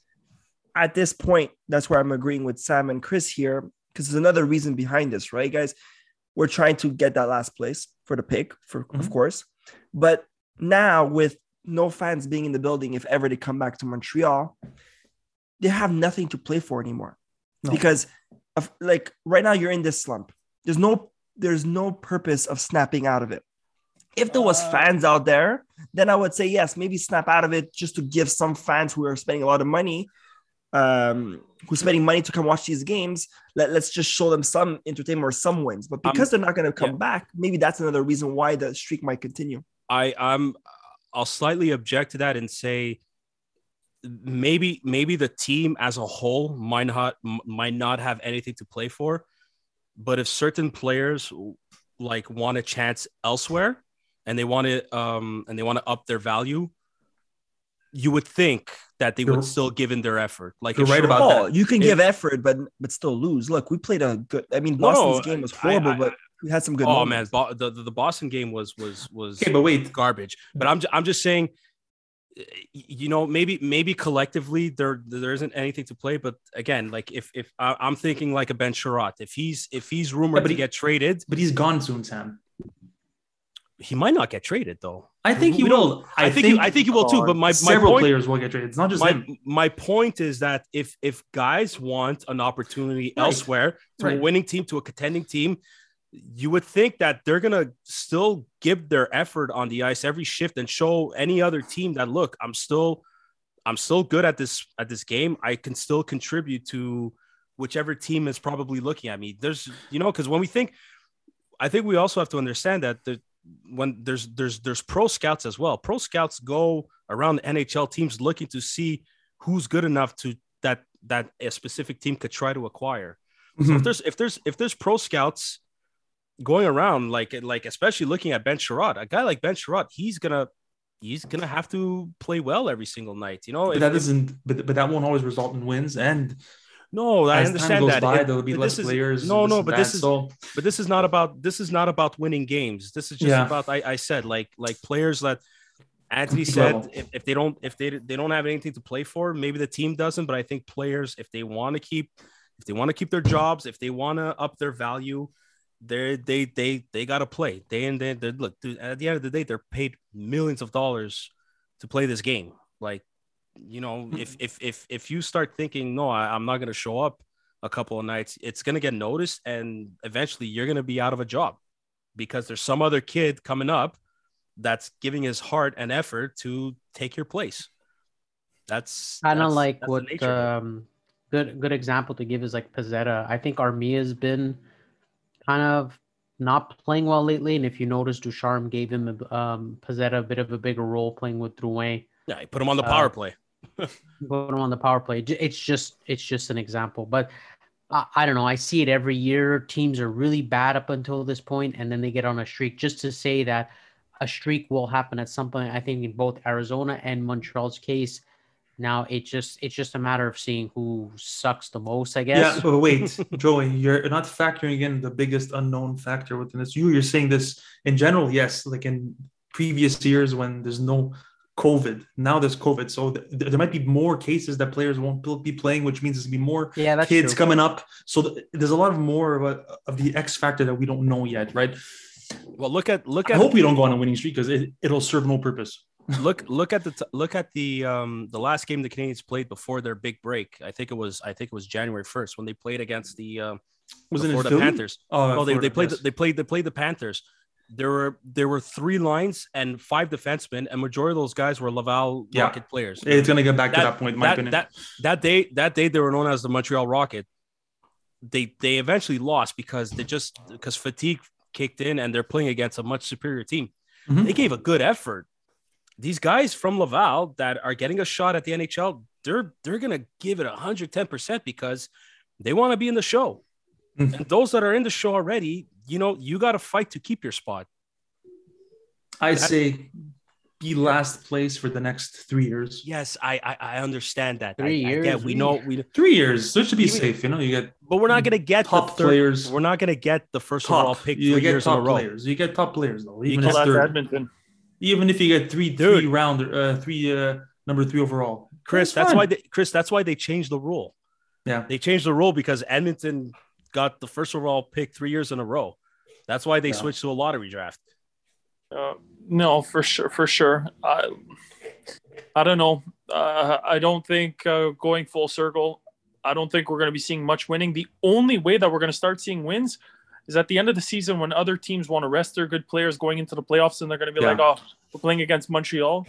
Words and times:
at 0.76 0.94
this 0.94 1.12
point, 1.14 1.52
that's 1.68 1.90
where 1.90 2.00
I'm 2.00 2.12
agreeing 2.12 2.44
with 2.46 2.58
Sam 2.60 2.90
and 2.90 3.04
Chris 3.04 3.30
here 3.30 3.70
because 3.92 4.08
there's 4.08 4.20
another 4.20 4.46
reason 4.46 4.76
behind 4.76 5.12
this, 5.12 5.34
right, 5.34 5.52
guys? 5.52 5.74
We're 6.36 6.48
trying 6.48 6.78
to 6.78 6.90
get 6.92 7.16
that 7.16 7.28
last 7.30 7.56
place 7.56 7.88
for 8.06 8.16
the 8.16 8.24
pick, 8.24 8.54
for 8.66 8.82
of 8.94 9.08
Mhm. 9.08 9.12
course. 9.12 9.46
But 9.94 10.26
now 10.60 11.06
with 11.06 11.38
no 11.66 11.90
fans 11.90 12.28
being 12.28 12.46
in 12.46 12.52
the 12.52 12.60
building, 12.60 12.94
if 12.94 13.06
ever 13.06 13.28
they 13.30 13.36
come 13.38 13.60
back 13.60 13.78
to 13.80 13.86
Montreal, 13.86 14.58
they 15.60 15.70
have 15.70 15.92
nothing 15.92 16.28
to 16.30 16.38
play 16.38 16.60
for 16.60 16.80
anymore 16.82 17.18
No. 17.64 17.72
because 17.72 18.08
of 18.56 18.72
like 18.80 19.14
right 19.26 19.44
now 19.44 19.52
you're 19.54 19.72
in 19.72 19.82
this 19.82 20.02
slump. 20.02 20.32
There's 20.66 20.78
no 20.78 21.12
there's 21.36 21.64
no 21.66 21.92
purpose 21.92 22.46
of 22.48 22.60
snapping 22.60 23.08
out 23.08 23.24
of 23.24 23.32
it. 23.32 23.42
If 24.18 24.34
there 24.34 24.42
was 24.42 24.62
Uh, 24.62 24.72
fans 24.72 25.06
out 25.06 25.24
there, 25.24 25.64
then 25.94 26.10
I 26.10 26.16
would 26.16 26.34
say 26.34 26.46
yes, 26.48 26.76
maybe 26.76 26.98
snap 26.98 27.30
out 27.30 27.46
of 27.46 27.54
it 27.54 27.72
just 27.74 27.96
to 27.96 28.02
give 28.02 28.30
some 28.30 28.56
fans 28.56 28.92
who 28.92 29.06
are 29.06 29.16
spending 29.16 29.44
a 29.44 29.46
lot 29.46 29.62
of 29.62 29.68
money, 29.68 30.10
um, 30.74 31.42
who's 31.68 31.80
spending 31.80 32.06
money 32.06 32.22
to 32.22 32.32
come 32.32 32.46
watch 32.46 32.66
these 32.66 32.84
games. 32.84 33.28
Let, 33.56 33.72
let's 33.72 33.90
just 33.90 34.10
show 34.10 34.30
them 34.30 34.44
some 34.44 34.80
entertainment 34.86 35.26
or 35.26 35.32
some 35.32 35.64
wins. 35.64 35.88
But 35.88 36.00
Um, 36.04 36.12
because 36.12 36.30
they're 36.30 36.40
not 36.40 36.56
going 36.56 36.66
to 36.66 36.72
come 36.72 36.92
yeah. 36.92 36.98
back, 36.98 37.28
maybe 37.36 37.58
that's 37.58 37.80
another 37.80 38.04
reason 38.04 38.36
why 38.36 38.56
the 38.56 38.74
streak 38.76 39.04
might 39.04 39.22
continue. 39.22 39.64
I 39.90 40.14
I'm 40.18 40.56
I'll 41.14 41.26
slightly 41.26 41.72
object 41.72 42.12
to 42.12 42.20
that 42.20 42.38
and 42.38 42.50
say 42.50 43.00
maybe 44.04 44.82
maybe 44.84 45.16
the 45.16 45.28
team 45.28 45.76
as 45.80 45.98
a 45.98 46.06
whole 46.06 46.50
might 46.50 46.88
not 46.88 47.16
might 47.46 47.74
not 47.74 48.00
have 48.00 48.20
anything 48.24 48.54
to 48.56 48.66
play 48.66 48.88
for, 48.88 49.26
but 49.98 50.20
if 50.20 50.28
certain 50.28 50.72
players 50.72 51.34
like 52.00 52.30
want 52.30 52.58
a 52.58 52.62
chance 52.62 53.08
elsewhere 53.24 53.84
and 54.26 54.38
they 54.38 54.44
want 54.44 54.68
to 54.68 54.96
um 54.96 55.44
and 55.48 55.58
they 55.58 55.64
want 55.64 55.80
to 55.80 55.90
up 55.90 56.06
their 56.06 56.20
value, 56.20 56.70
you 57.92 58.12
would 58.12 58.28
think 58.28 58.72
that 59.00 59.16
they 59.16 59.24
You're- 59.24 59.38
would 59.38 59.46
still 59.46 59.70
give 59.72 59.92
in 59.92 60.02
their 60.02 60.20
effort. 60.20 60.56
Like 60.62 60.78
you're 60.78 60.86
right 60.88 61.04
about 61.04 61.22
Oh, 61.22 61.44
that. 61.46 61.56
you 61.56 61.66
can 61.66 61.78
If- 61.82 61.88
give 61.88 62.00
effort, 62.00 62.42
but 62.44 62.58
but 62.80 62.92
still 62.92 63.16
lose. 63.20 63.50
Look, 63.50 63.72
we 63.72 63.78
played 63.78 64.02
a 64.02 64.18
good. 64.18 64.46
I 64.54 64.60
mean, 64.60 64.74
No, 64.78 64.94
Boston's 64.94 65.26
game 65.26 65.42
was 65.42 65.52
horrible, 65.52 65.92
I- 65.92 65.98
but 65.98 66.16
we 66.44 66.50
had 66.50 66.64
some 66.64 66.76
good. 66.76 66.88
Oh 66.88 67.06
man, 67.06 67.26
moments. 67.26 67.32
Bo- 67.32 67.54
the, 67.54 67.72
the 67.72 67.84
the 67.84 67.92
Boston 67.92 68.30
game 68.30 68.52
was 68.52 68.76
was 68.78 69.10
was 69.12 69.42
Okay, 69.42 69.52
but 69.52 69.62
wait. 69.62 69.92
garbage. 69.92 70.38
But 70.56 70.68
I'm 70.68 70.80
ju- 70.80 70.88
I'm 70.94 71.04
just 71.04 71.22
saying, 71.24 71.50
you 72.74 73.10
know, 73.10 73.26
maybe 73.26 73.58
maybe 73.62 73.94
collectively 73.94 74.70
there 74.70 75.02
there 75.08 75.34
isn't 75.34 75.52
anything 75.54 75.86
to 75.86 75.96
play. 75.96 76.18
But 76.18 76.36
again, 76.54 76.92
like 76.92 77.12
if 77.12 77.32
if 77.34 77.52
I- 77.58 77.76
I'm 77.80 77.96
thinking 77.96 78.34
like 78.34 78.50
a 78.52 78.54
Ben 78.54 78.74
Chiarot, 78.74 79.14
if 79.20 79.32
he's 79.34 79.68
if 79.72 79.90
he's 79.90 80.14
rumored 80.14 80.38
Yeah, 80.40 80.44
but 80.44 80.48
to 80.50 80.54
he- 80.54 80.58
get 80.58 80.72
traded, 80.72 81.24
But 81.28 81.38
he's 81.40 81.52
gone 81.52 81.82
soon, 81.82 82.04
Sam. 82.04 82.40
he 83.78 83.96
might 83.96 84.14
not 84.14 84.30
get 84.30 84.44
traded 84.44 84.78
though. 84.82 85.10
I 85.30 85.34
think 85.40 85.56
he 85.56 85.64
will. 85.64 86.06
I 86.18 86.30
think 86.30 86.46
he- 86.48 86.60
I 86.60 86.70
think 86.70 86.86
he 86.86 86.92
will 86.92 87.06
too, 87.14 87.24
but 87.26 87.36
my- 87.36 87.48
my 87.48 87.52
several 87.52 87.92
point- 87.94 88.04
players 88.04 88.28
will 88.28 88.38
get 88.38 88.52
traded. 88.52 88.70
It's 88.70 88.78
not 88.78 88.90
just 88.90 89.02
My 89.04 89.12
him. 89.14 89.38
my 89.46 89.70
point 89.70 90.20
is 90.30 90.40
that 90.40 90.66
if 90.74 90.88
if 91.02 91.24
guys 91.32 91.80
want 91.80 92.20
an 92.28 92.40
opportunity 92.42 93.14
Right. 93.16 93.24
elsewhere 93.26 93.70
to 94.00 94.08
a 94.08 94.18
winning 94.18 94.44
team 94.44 94.64
to 94.66 94.78
a 94.78 94.82
contending 94.82 95.24
team. 95.36 95.58
You 96.12 96.50
would 96.50 96.64
think 96.64 96.98
that 96.98 97.22
they're 97.24 97.40
gonna 97.40 97.68
still 97.84 98.48
give 98.62 98.90
their 98.90 99.08
effort 99.16 99.52
on 99.52 99.70
the 99.70 99.84
ice 99.84 100.04
every 100.04 100.24
shift 100.24 100.58
and 100.58 100.68
show 100.68 101.12
any 101.12 101.40
other 101.40 101.62
team 101.62 101.94
that 101.94 102.10
look, 102.10 102.36
I'm 102.42 102.54
still 102.56 103.04
I'm 103.66 103.78
still 103.78 104.04
good 104.04 104.26
at 104.26 104.36
this 104.38 104.66
at 104.80 104.90
this 104.90 105.04
game. 105.04 105.38
I 105.44 105.56
can 105.56 105.76
still 105.76 106.02
contribute 106.02 106.66
to 106.70 107.14
whichever 107.58 107.94
team 107.94 108.28
is 108.28 108.40
probably 108.40 108.80
looking 108.80 109.10
at 109.12 109.20
me. 109.20 109.38
There's 109.40 109.70
you 109.92 110.00
know 110.00 110.12
because 110.12 110.28
when 110.28 110.40
we 110.40 110.48
think, 110.48 110.74
I 111.60 111.70
think 111.70 111.86
we 111.86 111.96
also 111.98 112.20
have 112.22 112.30
to 112.30 112.38
understand 112.40 112.82
that 112.84 113.04
the, 113.04 113.22
when 113.70 113.98
there's 114.04 114.28
there's 114.28 114.60
there's 114.60 114.82
pro 114.82 115.08
scouts 115.08 115.46
as 115.46 115.58
well. 115.58 115.78
Pro 115.78 115.98
scouts 115.98 116.40
go 116.40 116.88
around 117.10 117.42
NHL 117.44 117.90
teams 117.92 118.22
looking 118.22 118.48
to 118.48 118.62
see 118.62 119.04
who's 119.40 119.68
good 119.68 119.86
enough 119.86 120.16
to 120.18 120.36
that 120.62 120.84
that 121.08 121.30
a 121.40 121.50
specific 121.50 122.00
team 122.00 122.16
could 122.16 122.32
try 122.32 122.54
to 122.54 122.66
acquire. 122.66 123.18
So 123.60 123.64
Mhm. 123.66 123.76
if 123.78 123.84
there's 123.84 124.02
if 124.02 124.16
there's 124.18 124.40
if 124.46 124.58
there's 124.58 124.74
pro 124.76 124.98
scouts 124.98 125.60
going 126.44 126.66
around 126.68 127.10
like 127.12 127.34
like 127.42 127.66
especially 127.66 128.06
looking 128.06 128.32
at 128.32 128.44
Ben 128.44 128.58
Chiarot, 128.58 129.02
a 129.02 129.06
guy 129.06 129.24
like 129.24 129.42
Ben 129.42 129.56
Chiarot, 129.56 129.88
he's 129.92 130.20
gonna 130.20 130.48
he's 131.02 131.24
gonna 131.26 131.48
have 131.48 131.68
to 131.70 132.10
play 132.20 132.40
well 132.42 132.70
every 132.70 132.86
single 132.86 133.16
night. 133.16 133.48
You 133.48 133.54
know, 133.54 133.68
but 133.68 133.76
if, 133.76 133.80
that 133.80 133.94
doesn't 133.94 134.34
But, 134.46 134.66
but 134.66 134.76
that 134.76 134.90
won't 134.90 135.06
always 135.06 135.24
result 135.24 135.56
in 135.56 135.66
wins. 135.66 135.96
And 135.98 136.36
no, 136.92 137.26
I 137.30 137.42
as 137.42 137.48
time 137.50 137.54
understand 137.54 137.80
goes 137.82 137.90
that. 137.92 138.02
by, 138.02 138.20
It- 138.20 138.28
there'll 138.28 138.42
be 138.42 138.56
less 138.56 138.80
is- 138.80 138.86
players. 138.86 139.28
No, 139.28 139.46
no, 139.46 139.62
but 139.62 139.72
that. 139.72 139.78
this 139.78 139.94
is 139.96 140.02
so. 140.02 140.30
but 140.56 140.64
this 140.64 140.80
is 140.80 140.88
not 140.88 141.06
about 141.06 141.42
this 141.42 141.60
is 141.60 141.72
not 141.72 141.88
about 141.90 142.18
winning 142.20 142.46
games. 142.46 142.92
This 142.92 143.12
is 143.12 143.18
just 143.20 143.30
Yeah. 143.30 143.46
about 143.46 143.70
I, 143.70 143.82
I 143.86 143.96
said 143.98 144.26
like 144.26 144.50
like 144.58 144.82
players 144.82 145.20
that 145.22 145.40
Anthony 146.10 146.46
said 146.58 146.90
if, 146.94 147.08
if 147.14 147.26
they 147.26 147.34
don't 147.34 147.58
if 147.62 147.78
they 147.78 147.90
they 147.92 148.16
don't 148.16 148.32
have 148.32 148.46
anything 148.48 148.74
to 148.74 148.82
play 148.82 149.04
for, 149.04 149.34
maybe 149.34 149.60
the 149.60 149.68
team 149.68 149.96
doesn't. 149.96 150.26
But 150.26 150.36
I 150.36 150.44
think 150.44 150.66
players 150.66 151.16
if 151.18 151.30
they 151.32 151.44
want 151.44 151.76
to 151.76 151.80
keep 151.80 152.10
if 152.58 152.66
they 152.66 152.74
want 152.74 152.90
to 152.90 152.94
keep 152.94 153.10
their 153.12 153.22
jobs, 153.22 153.66
if 153.66 153.78
they 153.80 153.90
want 153.92 154.18
to 154.20 154.36
up 154.40 154.58
their 154.58 154.72
value, 154.72 155.28
they 155.82 156.16
they 156.18 156.46
they 156.46 156.86
they 156.92 157.06
got 157.06 157.20
to 157.20 157.26
play. 157.28 157.64
They 157.70 157.86
and 157.86 158.02
they 158.02 158.14
they- 158.14 158.32
look 158.32 158.60
dude, 158.62 158.80
at 158.80 158.98
the 159.00 159.08
end 159.10 159.18
of 159.18 159.22
the 159.22 159.30
day, 159.30 159.44
they're 159.44 159.64
paid 159.72 159.96
millions 160.14 160.62
of 160.62 160.72
dollars 160.72 161.30
to 161.82 161.88
play 161.88 162.06
this 162.08 162.22
game. 162.22 162.54
Like 162.82 163.04
you 163.68 163.82
know, 163.82 164.10
if 164.18 164.36
if 164.40 164.58
if 164.62 164.86
if 164.90 165.12
you 165.12 165.22
start 165.22 165.54
thinking 165.58 165.96
no, 165.96 166.10
I, 166.10 166.34
I'm 166.34 166.46
not 166.46 166.58
going 166.58 166.68
to 166.68 166.74
show 166.74 167.00
up 167.00 167.22
a 167.62 167.70
couple 167.70 168.00
of 168.00 168.06
nights, 168.06 168.38
it's 168.42 168.64
going 168.64 168.76
to 168.76 168.80
get 168.80 168.94
noticed, 168.94 169.42
and 169.46 169.92
eventually 170.04 170.48
you're 170.48 170.66
going 170.66 170.78
to 170.78 170.84
be 170.84 171.02
out 171.02 171.14
of 171.14 171.20
a 171.20 171.26
job 171.26 171.56
because 172.16 172.48
there's 172.48 172.62
some 172.62 172.82
other 172.82 173.02
kid 173.02 173.44
coming 173.44 173.70
up 173.70 173.98
that's 174.58 174.92
giving 175.02 175.24
his 175.24 175.40
heart 175.40 175.74
and 175.78 175.92
effort 175.92 176.36
to 176.38 176.76
take 176.94 177.16
your 177.16 177.26
place. 177.26 177.70
That's 178.68 179.20
kind 179.24 179.42
of 179.42 179.54
like 179.54 179.80
that's 179.80 179.90
what 179.90 180.04
nature 180.06 180.26
of 180.26 180.64
it. 180.64 180.68
um 180.68 180.88
good 181.32 181.60
good 181.60 181.72
example 181.72 182.14
to 182.16 182.26
give 182.26 182.44
is 182.44 182.54
like 182.54 182.72
Pezzetta. 182.72 183.26
I 183.30 183.38
think 183.38 183.60
Armia's 183.60 184.14
been 184.14 184.58
kind 185.46 185.62
of 185.62 185.98
not 186.40 186.78
playing 186.84 187.06
well 187.06 187.24
lately, 187.24 187.56
and 187.56 187.66
if 187.66 187.80
you 187.80 187.86
notice, 187.86 188.20
Ducharme 188.20 188.70
gave 188.70 188.92
him 188.92 189.08
a, 189.08 189.36
um 189.36 189.78
Pezzetta 189.82 190.20
a 190.20 190.24
bit 190.24 190.40
of 190.40 190.52
a 190.52 190.58
bigger 190.58 190.86
role 190.86 191.12
playing 191.14 191.40
with 191.40 191.56
Drouin. 191.56 192.06
yeah, 192.28 192.42
you 192.42 192.48
put 192.48 192.62
him 192.62 192.70
on 192.70 192.78
the 192.78 192.84
uh, 192.84 192.90
power 192.90 193.10
play. 193.10 193.36
Put 193.78 193.90
him 194.50 194.60
on 194.60 194.70
the 194.70 194.78
power 194.78 195.00
play. 195.00 195.20
It's 195.20 195.58
just 195.60 195.96
it's 196.06 196.24
just 196.24 196.50
an 196.50 196.58
example, 196.58 197.06
but. 197.06 197.30
I 197.92 198.06
I 198.16 198.26
don't 198.28 198.36
know. 198.36 198.46
I 198.46 198.54
see 198.54 198.84
it 198.84 198.88
every 198.88 199.16
year. 199.16 199.60
Teams 199.60 200.00
are 200.00 200.12
really 200.12 200.44
bad 200.44 200.76
up 200.76 200.92
until 200.92 201.24
this 201.24 201.42
point, 201.42 201.76
and 201.80 201.92
then 201.92 202.02
they 202.02 202.12
get 202.12 202.24
on 202.24 202.38
a 202.38 202.46
streak. 202.46 202.78
Just 202.78 203.00
to 203.02 203.12
say 203.12 203.44
that 203.46 203.72
a 204.22 204.28
streak 204.28 204.68
will 204.70 204.86
happen 204.86 205.18
at 205.18 205.28
some 205.28 205.50
point. 205.50 205.74
I 205.74 205.80
think 205.80 206.04
in 206.04 206.12
both 206.12 206.40
Arizona 206.46 207.00
and 207.04 207.26
Montreal's 207.26 207.80
case, 207.80 208.22
now 208.78 209.08
it 209.10 209.26
just 209.26 209.58
it's 209.64 209.74
just 209.74 209.96
a 209.96 210.00
matter 210.00 210.28
of 210.28 210.38
seeing 210.38 210.70
who 210.76 211.12
sucks 211.16 211.70
the 211.70 211.80
most, 211.80 212.16
I 212.16 212.20
Yeah, 212.22 212.36
guess. 212.54 212.62
but 212.62 212.78
wait, 212.78 213.20
Joey, 213.38 213.70
you're 213.70 214.08
not 214.08 214.26
factoring 214.26 214.82
in 214.82 215.02
the 215.02 215.10
biggest 215.10 215.52
unknown 215.54 215.98
factor 215.98 216.38
within 216.38 216.60
this. 216.60 216.76
You, 216.76 216.90
you're 216.90 217.02
saying 217.02 217.30
this 217.30 217.60
in 217.86 217.98
general, 217.98 218.30
yes, 218.32 218.68
like 218.68 218.86
in 218.86 219.16
previous 219.52 220.06
years 220.06 220.36
when 220.36 220.62
there's 220.62 220.80
no 220.80 221.14
COVID. 221.60 222.06
Now 222.16 222.40
there's 222.40 222.56
COVID, 222.56 222.90
so 222.90 223.12
th- 223.12 223.26
there 223.52 223.58
might 223.60 223.72
be 223.72 223.80
more 223.80 224.16
cases 224.18 224.58
that 224.60 224.72
players 224.72 224.98
won't 224.98 225.44
be 225.44 225.52
playing, 225.52 225.84
which 225.84 226.02
means 226.02 226.16
there's 226.16 226.26
gonna 226.26 226.38
be 226.38 226.44
more 226.54 226.72
Yeah, 226.76 227.04
kids 227.06 227.34
true. 227.34 227.38
coming 227.38 227.60
up. 227.60 227.86
So 228.06 228.22
th- 228.22 228.46
there's 228.54 228.72
a 228.72 228.78
lot 228.78 228.92
of 228.92 228.98
more 228.98 229.36
of, 229.36 229.44
a, 229.44 229.54
of 229.86 229.98
the 229.98 230.16
X 230.16 230.38
factor 230.38 230.64
that 230.64 230.76
we 230.76 230.86
don't 230.86 231.06
know 231.06 231.26
yet, 231.26 231.54
right? 231.54 231.76
Well, 232.46 232.70
look 232.70 232.88
at 232.90 233.08
look 233.08 233.30
at. 233.30 233.34
I 233.34 233.36
at 233.36 233.42
hope 233.42 233.54
we 233.54 233.62
don't 233.62 233.76
go 233.76 233.84
on 233.84 233.92
a 233.92 233.98
winning 233.98 234.16
streak 234.16 234.36
because 234.36 234.50
it, 234.50 234.72
it'll 234.82 235.02
serve 235.02 235.26
no 235.28 235.38
purpose. 235.38 235.86
look 236.22 236.44
look 236.48 236.74
at 236.74 236.84
the 236.84 236.92
t- 236.92 237.06
look 237.14 237.36
at 237.36 237.50
the 237.54 237.86
um 237.86 238.28
the 238.32 238.40
last 238.40 238.66
game 238.66 238.82
the 238.82 238.90
Canadians 238.90 239.22
played 239.22 239.48
before 239.50 239.82
their 239.82 239.96
big 239.96 240.22
break. 240.24 240.58
I 240.64 240.72
think 240.72 240.92
it 240.92 240.96
was 240.96 241.22
I 241.22 241.34
think 241.34 241.50
it 241.52 241.54
was 241.54 241.68
January 241.68 242.04
first 242.04 242.38
when 242.38 242.46
they 242.46 242.54
played 242.54 242.82
against 242.82 243.18
the 243.18 243.42
um 243.42 243.60
Was 244.10 244.24
it 244.24 244.28
in 244.28 244.32
Florida 244.32 244.50
Philly? 244.50 244.62
Panthers. 244.62 244.98
Oh, 245.12 245.28
well, 245.30 245.46
they, 245.46 245.58
they 245.58 245.70
played 245.70 245.92
yes. 245.92 246.00
the, 246.00 246.04
they 246.04 246.12
played 246.12 246.38
they 246.38 246.44
played 246.44 246.66
the 246.66 246.72
Panthers. 246.72 247.24
There 247.70 247.90
were 247.90 248.20
there 248.24 248.48
were 248.48 248.60
three 248.60 248.98
lines 248.98 249.48
and 249.54 249.80
five 249.80 250.10
defensemen, 250.10 250.68
and 250.72 250.82
majority 250.82 251.12
of 251.12 251.18
those 251.18 251.36
guys 251.36 251.62
were 251.62 251.70
Laval 251.72 252.28
Yeah. 252.32 252.44
Rocket 252.44 252.68
players. 252.68 253.04
It's 253.06 253.28
gonna 253.28 253.44
get 253.44 253.56
back 253.56 253.74
to 253.74 253.80
That- 253.80 253.84
that 253.92 254.00
point, 254.00 254.20
that, 254.20 254.34
opinion. 254.34 254.52
that 254.52 254.72
that 255.02 255.22
day 255.22 255.50
that 255.54 255.76
day 255.76 255.88
they 255.88 256.00
were 256.00 256.12
known 256.12 256.28
as 256.28 256.42
the 256.42 256.50
Montreal 256.50 256.88
Rocket. 256.88 257.28
They 258.22 258.56
they 258.60 258.78
eventually 258.80 259.20
lost 259.20 259.56
because 259.56 259.92
they 259.92 260.04
just 260.04 260.40
because 260.50 260.76
fatigue 260.76 261.20
kicked 261.54 261.80
in 261.80 262.00
and 262.00 262.14
they're 262.14 262.24
playing 262.24 262.50
against 262.50 262.78
a 262.80 262.84
much 262.84 263.04
superior 263.06 263.44
team. 263.44 263.70
Mhm. 264.08 264.26
They 264.26 264.34
gave 264.34 264.52
a 264.52 264.58
good 264.58 264.82
effort. 264.82 265.28
These 265.98 266.20
guys 266.20 266.54
from 266.54 266.80
Laval 266.80 267.36
that 267.38 267.64
are 267.64 267.74
getting 267.76 268.00
a 268.00 268.06
shot 268.06 268.36
at 268.36 268.44
the 268.46 268.52
NHL, 268.54 269.04
they're 269.24 269.54
they're 269.64 269.78
gonna 269.80 270.06
give 270.20 270.40
it 270.40 270.48
110 270.48 271.08
percent 271.08 271.46
because 271.46 271.88
they 272.40 272.54
want 272.54 272.72
to 272.74 272.78
be 272.78 272.88
in 272.88 272.96
the 272.96 273.02
show. 273.02 273.44
Mhm. 273.98 274.14
And 274.16 274.26
those 274.30 274.52
that 274.52 274.64
are 274.64 274.74
in 274.74 274.84
the 274.84 274.90
show 274.90 275.14
already, 275.14 275.68
you 275.90 276.00
know, 276.00 276.16
you 276.18 276.40
got 276.40 276.54
to 276.54 276.60
fight 276.60 276.92
to 276.92 277.00
keep 277.00 277.24
your 277.24 277.32
spot. 277.34 277.68
I 279.22 279.36
say 279.36 279.90
be 280.60 280.76
last 280.76 281.24
place 281.26 281.58
for 281.58 281.70
the 281.70 281.80
next 281.80 282.28
three 282.30 282.46
years. 282.48 282.84
Yes, 282.86 283.18
I 283.22 283.40
I, 283.44 283.58
I 283.60 283.78
understand 283.80 284.40
that. 284.40 284.58
Three 284.58 284.86
I, 284.86 284.90
I 284.90 284.92
years, 284.92 285.06
get, 285.06 285.22
we 285.22 285.34
know 285.36 285.62
we, 285.66 285.82
Three 285.94 286.16
years, 286.16 286.52
so 286.52 286.60
it 286.62 286.68
should 286.68 286.78
be 286.78 286.86
Even- 286.86 287.00
safe. 287.00 287.24
You 287.24 287.30
know, 287.30 287.40
you 287.40 287.50
get 287.52 287.74
but 287.82 287.98
we're 287.98 288.08
not 288.08 288.24
gonna 288.24 288.38
get 288.38 288.66
top 288.66 288.88
the 288.92 289.04
third, 289.04 289.08
players. 289.08 289.52
We're 289.52 289.60
not 289.62 289.80
gonna 289.80 289.96
get 289.96 290.28
the 290.32 290.40
first 290.40 290.70
overall 290.70 290.96
top. 290.96 291.04
pick 291.06 291.18
You 291.18 291.34
three 291.34 291.42
get 291.42 291.50
years 291.52 291.66
in 291.66 291.72
a 291.74 291.76
top 291.76 291.86
row. 291.86 291.94
players. 291.96 292.26
You 292.28 292.36
get 292.36 292.56
top 292.56 292.74
players 292.74 293.04
though. 293.06 293.24
Even 293.24 293.40
Because 293.42 293.46
if 293.50 293.54
Well, 293.56 293.66
that's 293.66 293.74
they're- 293.74 293.84
Edmonton. 293.84 294.30
even 294.80 295.10
if 295.10 295.20
you 295.22 295.28
get 295.40 295.50
three 295.52 295.70
Dude. 295.70 296.00
three 296.00 296.08
round 296.08 296.54
uh 296.54 296.76
three 296.78 297.12
uh 297.12 297.38
number 297.68 297.84
three 297.84 298.02
overall. 298.02 298.50
Chris, 298.66 298.94
That's 298.94 299.10
that's 299.10 299.16
why 299.18 299.26
they 299.26 299.42
Chris, 299.50 299.72
that's 299.72 299.92
why 299.92 300.04
they 300.04 300.16
changed 300.16 300.50
the 300.52 300.60
rule. 300.60 300.96
Yeah. 301.46 301.66
They 301.68 301.78
changed 301.78 302.06
the 302.06 302.14
rule 302.14 302.32
because 302.34 302.64
Edmonton 302.68 303.32
got 303.72 304.00
the 304.00 304.08
first 304.08 304.36
overall 304.36 304.64
pick 304.64 304.94
three 304.94 305.10
years 305.12 305.32
in 305.32 305.40
a 305.40 305.46
row. 305.46 305.78
That's 306.28 306.46
why 306.46 306.60
they 306.60 306.70
Yeah. 306.70 306.76
switched 306.76 307.02
to 307.02 307.12
a 307.12 307.14
lottery 307.14 307.50
draft. 307.50 307.80
Uh, 308.76 308.94
no, 309.28 309.62
for 309.62 309.82
sure, 309.84 310.10
for 310.10 310.28
sure. 310.28 310.68
I, 310.84 311.10
I 312.36 312.44
don't 312.44 312.58
know. 312.58 312.84
Uh, 313.12 313.58
I 313.64 313.80
don't 313.80 314.06
think 314.06 314.46
uh, 314.46 314.70
going 314.80 315.06
full 315.06 315.28
circle. 315.28 315.82
I 316.24 316.34
don't 316.34 316.52
think 316.52 316.70
we're 316.70 316.78
going 316.78 316.88
to 316.90 316.94
be 316.94 317.00
seeing 317.00 317.24
much 317.24 317.50
winning. 317.50 317.74
The 317.74 317.88
only 318.04 318.38
way 318.38 318.58
that 318.58 318.72
we're 318.72 318.80
going 318.80 318.92
to 318.92 318.98
start 318.98 319.20
seeing 319.22 319.44
wins 319.44 319.80
is 320.28 320.36
at 320.38 320.48
the 320.48 320.60
end 320.60 320.70
of 320.70 320.76
the 320.76 320.82
season 320.82 321.20
when 321.20 321.34
other 321.34 321.58
teams 321.58 321.90
want 321.90 322.04
to 322.04 322.08
rest 322.08 322.36
their 322.36 322.46
good 322.46 322.68
players 322.68 322.98
going 322.98 323.18
into 323.18 323.34
the 323.34 323.42
playoffs, 323.42 323.82
and 323.82 323.90
they're 323.90 323.98
going 323.98 324.14
to 324.14 324.20
be 324.20 324.22
Yeah. 324.24 324.32
like, 324.34 324.40
"Oh, 324.40 324.58
we're 324.94 325.00
playing 325.02 325.22
against 325.22 325.50
Montreal." 325.50 326.06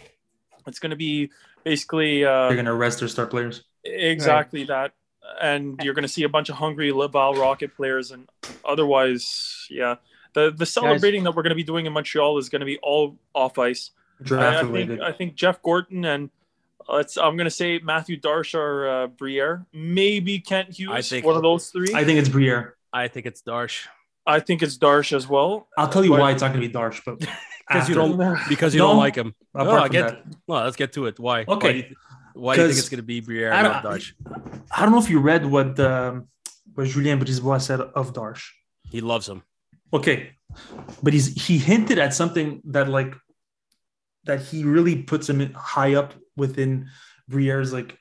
It's 0.67 0.77
going 0.77 0.91
to 0.91 0.95
be 0.95 1.31
basically 1.63 2.23
uh, 2.23 2.47
They're 2.49 2.57
gonna 2.57 2.75
rest 2.75 2.99
their 2.99 3.07
star 3.07 3.25
players. 3.25 3.63
exactly 3.83 4.63
that, 4.65 4.93
and 5.41 5.79
you're 5.83 5.93
going 5.93 6.03
to 6.03 6.09
see 6.09 6.23
a 6.23 6.29
bunch 6.29 6.49
of 6.49 6.55
hungry 6.55 6.91
Laval 6.91 7.35
Rocket 7.35 7.75
players, 7.75 8.11
and 8.11 8.27
otherwise, 8.65 9.67
yeah. 9.69 9.95
The, 10.33 10.49
the 10.51 10.65
celebrating 10.65 11.23
that 11.25 11.35
we're 11.35 11.43
going 11.43 11.49
to 11.51 11.55
be 11.55 11.63
doing 11.63 11.85
in 11.85 11.93
Montreal 11.93 12.37
is 12.37 12.49
going 12.49 12.61
to 12.61 12.65
be 12.65 12.77
all 12.81 13.17
off 13.33 13.57
ice. 13.57 13.91
Draft 14.23 14.63
I, 14.63 14.69
I 14.69 14.71
think 14.71 15.01
I 15.01 15.11
think 15.11 15.35
Jeff 15.35 15.61
Gorton 15.63 16.05
and 16.05 16.29
uh, 16.87 16.93
let's 16.93 17.17
I'm 17.17 17.35
gonna 17.37 17.49
say 17.49 17.79
Matthew 17.79 18.19
Darche 18.19 18.53
or 18.53 18.87
uh, 18.87 19.07
Briere, 19.07 19.65
maybe 19.73 20.37
Kent 20.39 20.77
Hughes, 20.77 20.91
I 20.93 21.01
think- 21.01 21.25
one 21.25 21.35
of 21.35 21.41
those 21.41 21.69
three. 21.71 21.91
I 21.95 22.03
think 22.05 22.19
it's 22.19 22.29
Briere. 22.29 22.75
I 22.93 23.07
think 23.07 23.25
it's 23.25 23.41
Darche 23.41 23.87
I 24.27 24.39
think 24.39 24.61
it's 24.61 24.77
Darche 24.77 25.13
as 25.13 25.27
well. 25.27 25.67
I'll 25.75 25.87
tell 25.89 26.03
you 26.05 26.11
But- 26.11 26.19
why 26.19 26.31
it's 26.33 26.41
not 26.43 26.49
gonna 26.49 26.59
be 26.59 26.69
Darche, 26.71 27.01
but 27.03 27.17
because 27.67 27.89
you 27.89 27.95
don't 27.95 28.15
because 28.47 28.75
you 28.75 28.79
No. 28.79 28.89
don't 28.89 28.97
like 28.97 29.15
him. 29.15 29.33
Apart 29.55 29.81
I 29.81 29.87
get. 29.87 30.07
that. 30.09 30.23
Well, 30.45 30.63
let's 30.65 30.75
get 30.75 30.93
to 30.93 31.07
it. 31.07 31.19
Why? 31.19 31.41
Okay. 31.47 31.47
Why 31.67 31.71
do 31.71 31.77
you, 31.79 31.95
why 32.33 32.55
do 32.55 32.61
you 32.61 32.67
think 32.67 32.79
it's 32.79 32.89
going 32.89 32.97
to 32.97 33.03
be 33.03 33.19
Briere 33.19 33.51
I 33.51 33.63
Darche? 33.81 34.13
I 34.71 34.83
don't 34.83 34.91
know 34.91 34.99
if 34.99 35.09
you 35.09 35.19
read 35.19 35.45
what 35.45 35.79
um, 35.79 36.27
what 36.73 36.87
Julien 36.87 37.19
Brisebois 37.19 37.61
said 37.61 37.81
of 37.81 38.13
Darche. 38.13 38.49
He 38.89 39.01
loves 39.01 39.27
him. 39.27 39.43
Okay, 39.93 40.31
but 41.03 41.13
he's 41.13 41.27
he 41.47 41.57
hinted 41.57 41.99
at 41.99 42.13
something 42.13 42.61
that 42.65 42.87
like 42.89 43.15
that 44.25 44.41
he 44.41 44.63
really 44.63 45.03
puts 45.03 45.29
him 45.29 45.53
high 45.53 45.95
up 45.95 46.13
within 46.35 46.89
Briere's 47.27 47.73
like 47.73 47.97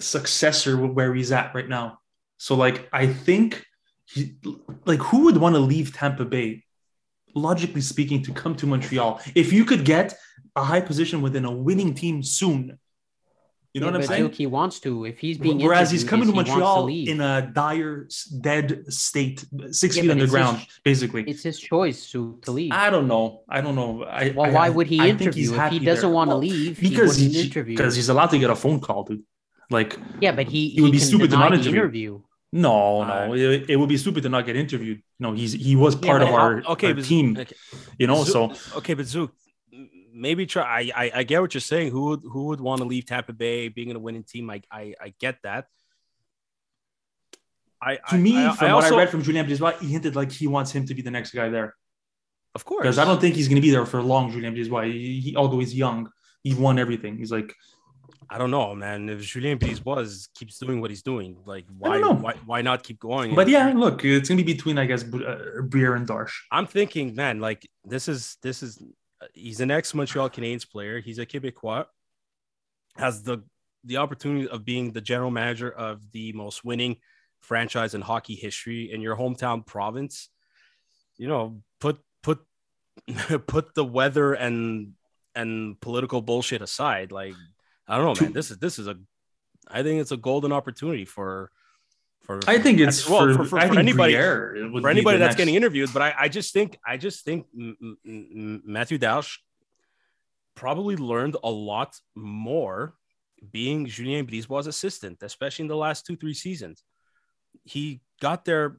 successor 0.00 0.76
where 0.76 1.14
he's 1.14 1.32
at 1.32 1.54
right 1.54 1.68
now. 1.68 1.98
So 2.36 2.54
like 2.54 2.88
I 2.92 3.06
think 3.06 3.64
he 4.04 4.34
like 4.84 5.00
who 5.00 5.24
would 5.24 5.36
want 5.36 5.54
to 5.54 5.60
leave 5.60 5.94
Tampa 5.94 6.24
Bay, 6.24 6.64
logically 7.34 7.80
speaking, 7.80 8.22
to 8.24 8.32
come 8.32 8.54
to 8.56 8.66
Montreal 8.66 9.20
if 9.34 9.52
you 9.52 9.64
could 9.64 9.84
get 9.84 10.14
a 10.56 10.64
high 10.64 10.80
position 10.80 11.22
within 11.22 11.44
a 11.44 11.50
winning 11.50 11.94
team 11.94 12.22
soon. 12.22 12.78
You 13.74 13.80
know 13.80 13.86
Yeah, 13.86 13.92
what 13.92 14.00
I'm 14.02 14.06
saying? 14.06 14.32
He 14.32 14.46
wants 14.46 14.80
to. 14.80 15.06
If 15.06 15.18
he's 15.18 15.38
being 15.38 15.58
Whereas 15.58 15.90
he's 15.90 16.04
coming 16.04 16.26
to 16.26 16.32
is 16.32 16.32
he 16.32 16.36
wants 16.36 16.50
Montreal 16.50 16.84
leave. 16.84 17.08
in 17.08 17.20
a 17.22 17.50
dire, 17.54 18.06
dead 18.40 18.92
state, 18.92 19.44
six 19.70 19.96
Yeah, 19.96 20.02
feet 20.02 20.10
underground, 20.10 20.58
his- 20.58 20.80
basically. 20.84 21.22
It's 21.26 21.42
his 21.42 21.58
choice 21.58 22.10
to, 22.10 22.38
to 22.42 22.50
leave. 22.52 22.70
I 22.72 22.90
don't 22.90 23.08
know. 23.08 23.42
I 23.48 23.62
don't 23.62 23.74
know. 23.74 24.04
I, 24.04 24.30
well, 24.36 24.44
I- 24.50 24.52
why 24.52 24.68
would 24.68 24.88
he 24.88 25.00
I 25.00 25.08
interview 25.08 25.54
if 25.54 25.72
he 25.72 25.78
doesn't 25.78 26.02
there. 26.02 26.10
want 26.14 26.28
to 26.30 26.36
leave? 26.36 26.78
Because 26.80 27.16
he 27.16 27.28
he, 27.30 27.40
interview. 27.46 27.74
because 27.74 27.96
he's 27.96 28.10
allowed 28.10 28.30
to 28.30 28.38
get 28.38 28.50
a 28.50 28.56
phone 28.56 28.78
call, 28.78 29.04
dude. 29.04 29.22
Like, 29.70 29.98
yeah, 30.20 30.32
but 30.32 30.48
he, 30.48 30.68
he 30.68 30.82
would 30.82 30.92
be 30.92 30.98
stupid 30.98 31.30
to 31.30 31.38
not 31.38 31.54
interview. 31.54 31.70
interview. 31.80 32.20
no, 32.52 33.00
Uh, 33.00 33.28
no, 33.28 33.34
it, 33.34 33.70
it 33.70 33.76
would 33.76 33.88
be 33.88 33.96
stupid 33.96 34.22
to 34.24 34.28
not 34.28 34.44
get 34.44 34.54
interviewed. 34.54 35.02
No, 35.18 35.32
he's 35.32 35.52
he 35.54 35.76
was 35.76 35.94
part 35.96 36.20
but 36.20 36.28
of 36.28 36.34
our, 36.34 36.62
okay, 36.74 36.88
our 36.88 36.94
but- 36.94 37.04
team, 37.06 37.38
okay. 37.38 37.54
you 37.98 38.06
know. 38.06 38.22
Zook- 38.24 38.54
So 38.54 38.76
okay, 38.80 38.92
but 38.92 39.06
Zook, 39.06 39.32
maybe 40.12 40.46
try. 40.46 40.64
I, 40.64 41.04
I 41.04 41.10
I 41.16 41.22
get 41.22 41.40
what 41.40 41.54
you're 41.54 41.60
saying. 41.60 41.90
Who 41.90 42.02
would 42.06 42.20
who 42.22 42.46
would 42.46 42.60
want 42.60 42.80
to 42.80 42.86
leave 42.86 43.06
Tampa 43.06 43.32
Bay, 43.32 43.68
being 43.68 43.88
in 43.90 43.96
a 43.96 44.00
winning 44.00 44.24
team? 44.24 44.50
I 44.50 44.62
I, 44.70 44.94
I 45.00 45.14
get 45.18 45.38
that. 45.42 45.66
I 47.80 47.96
to 48.10 48.16
me, 48.18 48.36
I, 48.46 48.54
from 48.54 48.68
I 48.68 48.74
what 48.74 48.84
also, 48.84 48.94
I 48.96 48.98
read 48.98 49.10
from 49.10 49.22
Julien 49.22 49.46
Brisebois, 49.46 49.78
he 49.80 49.88
hinted 49.88 50.14
like 50.14 50.30
he 50.30 50.46
wants 50.46 50.70
him 50.72 50.86
to 50.86 50.94
be 50.94 51.02
the 51.02 51.10
next 51.10 51.32
guy 51.32 51.48
there. 51.48 51.74
of 52.54 52.64
course, 52.64 52.82
Because 52.82 52.98
I 52.98 53.04
don't 53.04 53.20
think 53.20 53.34
he's 53.34 53.48
going 53.48 53.56
to 53.56 53.62
be 53.62 53.70
there 53.70 53.86
for 53.86 54.00
long. 54.02 54.30
Julien 54.30 54.54
Brisebois, 54.54 54.92
he, 54.92 55.20
he, 55.20 55.36
although 55.36 55.58
he's 55.58 55.74
young, 55.74 56.08
he 56.44 56.54
won 56.54 56.78
everything. 56.78 57.16
He's 57.16 57.32
like, 57.32 57.52
I 58.30 58.38
don't 58.38 58.50
know, 58.52 58.74
man. 58.74 59.08
If 59.08 59.20
Julien 59.22 59.58
Brisebois 59.58 60.28
keeps 60.34 60.58
doing 60.58 60.80
what 60.80 60.90
he's 60.90 61.02
doing, 61.02 61.38
like 61.44 61.66
why 61.76 61.98
why 62.00 62.34
why 62.46 62.62
not 62.62 62.82
keep 62.84 63.00
going? 63.00 63.34
but 63.34 63.48
yeah, 63.48 63.72
look, 63.74 64.04
it's 64.04 64.28
going 64.28 64.38
to 64.38 64.44
be 64.44 64.52
between 64.54 64.78
I 64.78 64.86
guess 64.86 65.02
uh, 65.02 65.62
Briere 65.62 65.96
and 65.96 66.06
Darche. 66.06 66.32
I'm 66.52 66.66
thinking, 66.66 67.14
man, 67.16 67.40
like 67.40 67.68
this 67.84 68.06
is 68.06 68.36
this 68.42 68.62
is 68.62 68.80
he's 69.34 69.60
an 69.60 69.70
ex 69.70 69.94
Montreal 69.94 70.30
Canadiens 70.30 70.68
player. 70.68 71.00
He's 71.00 71.18
a 71.18 71.26
Quebecois, 71.26 71.86
has 72.96 73.22
the 73.22 73.44
the 73.84 73.96
opportunity 73.96 74.48
of 74.48 74.64
being 74.64 74.92
the 74.92 75.00
general 75.00 75.30
manager 75.30 75.70
of 75.70 76.12
the 76.12 76.32
most 76.32 76.64
winning 76.64 76.98
franchise 77.40 77.94
in 77.94 78.00
hockey 78.00 78.36
history 78.36 78.92
in 78.92 79.00
your 79.00 79.16
hometown 79.16 79.66
province. 79.66 80.28
You 81.16 81.28
know, 81.28 81.62
put 81.80 81.98
put 82.22 82.40
put 83.46 83.74
the 83.74 83.84
weather 83.84 84.34
and 84.34 84.92
and 85.34 85.80
political 85.80 86.22
bullshit 86.22 86.62
aside. 86.62 87.12
Like, 87.12 87.34
I 87.88 87.96
don't 87.96 88.18
know, 88.18 88.24
man. 88.24 88.32
This 88.32 88.50
is 88.50 88.58
this 88.58 88.78
is 88.78 88.86
a 88.86 88.96
I 89.68 89.82
think 89.82 90.00
it's 90.00 90.12
a 90.12 90.16
golden 90.16 90.52
opportunity 90.52 91.04
for 91.04 91.50
for 92.22 92.40
I 92.46 92.58
think 92.58 92.78
it's 92.80 93.08
well, 93.08 93.20
for, 93.20 93.34
for, 93.34 93.44
for, 93.44 93.60
for 93.60 93.78
anybody 93.78 94.14
for 94.14 94.88
anybody 94.88 95.18
that's 95.18 95.30
next- 95.32 95.36
getting 95.36 95.54
interviewed. 95.54 95.90
But 95.92 96.02
I, 96.02 96.14
I 96.20 96.28
just 96.28 96.52
think 96.52 96.78
I 96.86 96.96
just 96.96 97.24
think 97.24 97.46
M- 97.58 97.98
M- 98.06 98.62
Matthew 98.64 98.98
Darche 98.98 99.38
probably 100.54 100.96
learned 100.96 101.36
a 101.42 101.50
lot 101.50 101.96
more 102.14 102.94
being 103.50 103.86
Julien 103.86 104.26
Brisebois' 104.26 104.66
assistant, 104.68 105.18
especially 105.22 105.64
in 105.64 105.68
the 105.68 105.76
last 105.76 106.06
two 106.06 106.16
three 106.16 106.34
seasons. 106.34 106.82
He 107.64 108.00
got 108.20 108.44
there. 108.44 108.78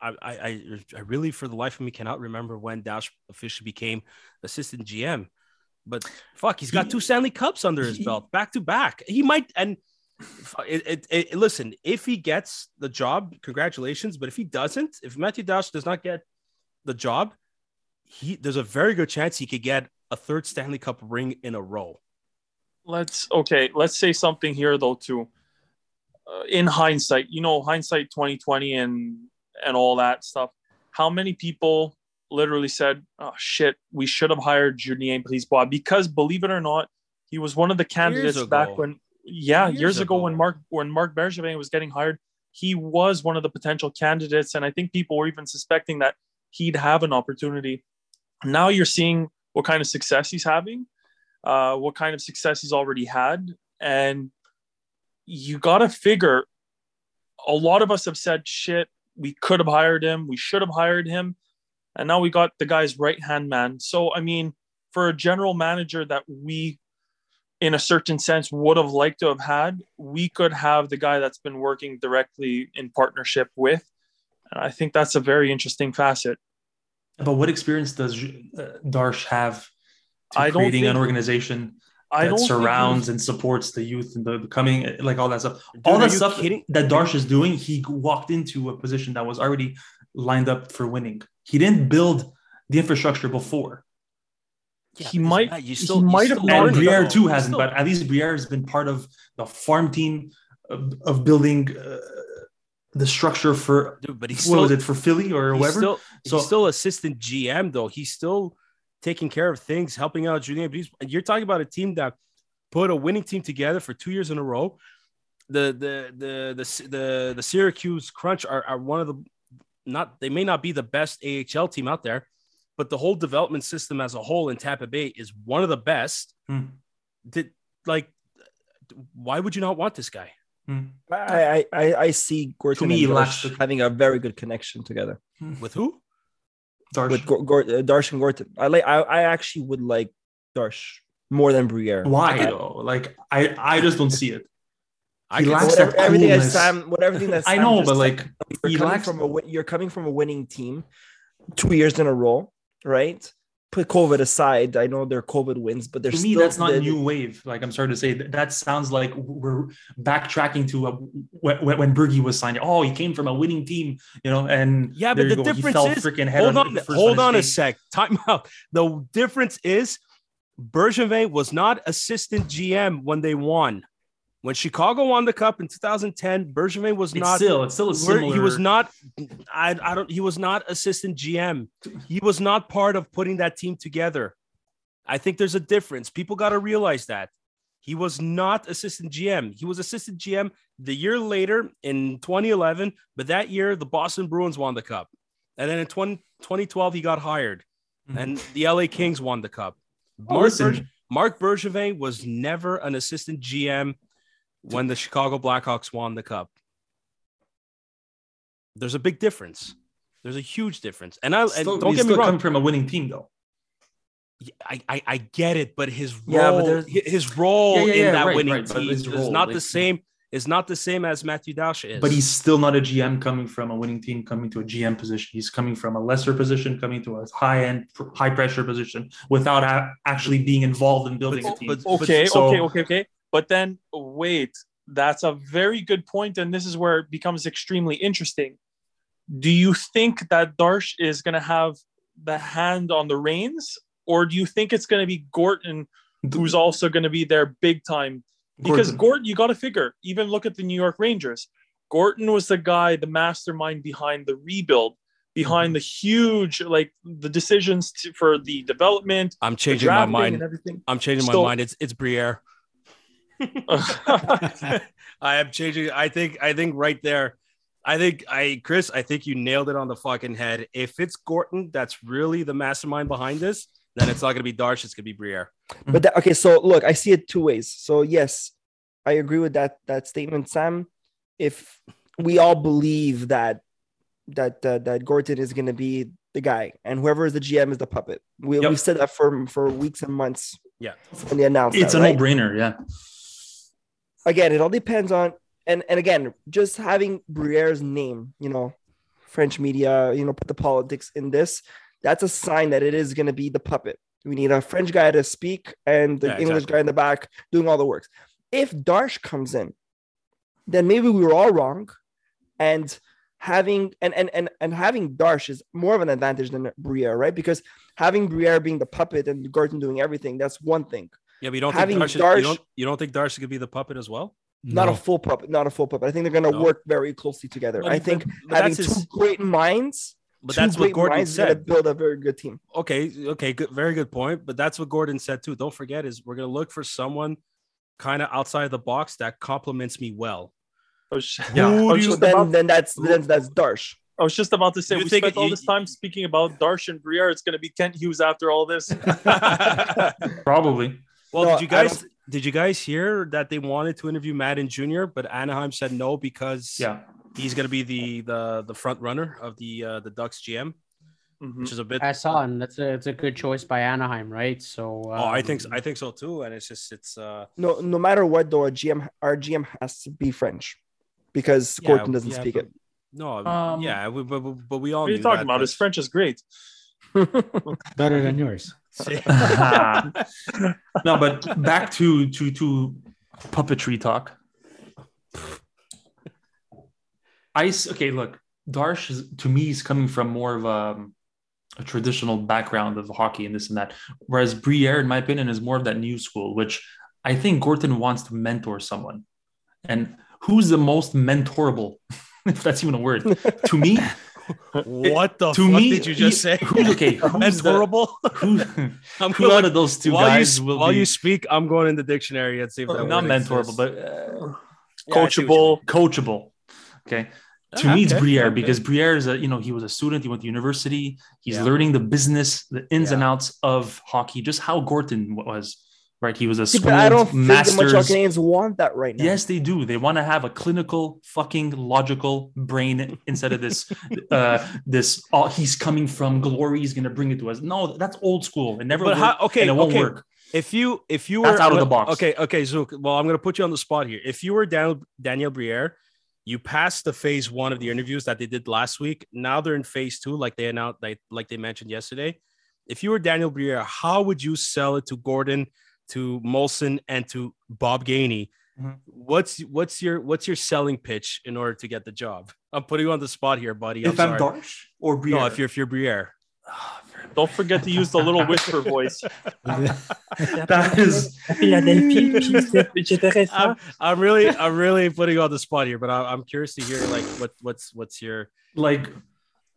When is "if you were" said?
441.10-441.48, 444.24-444.64, 452.86-453.18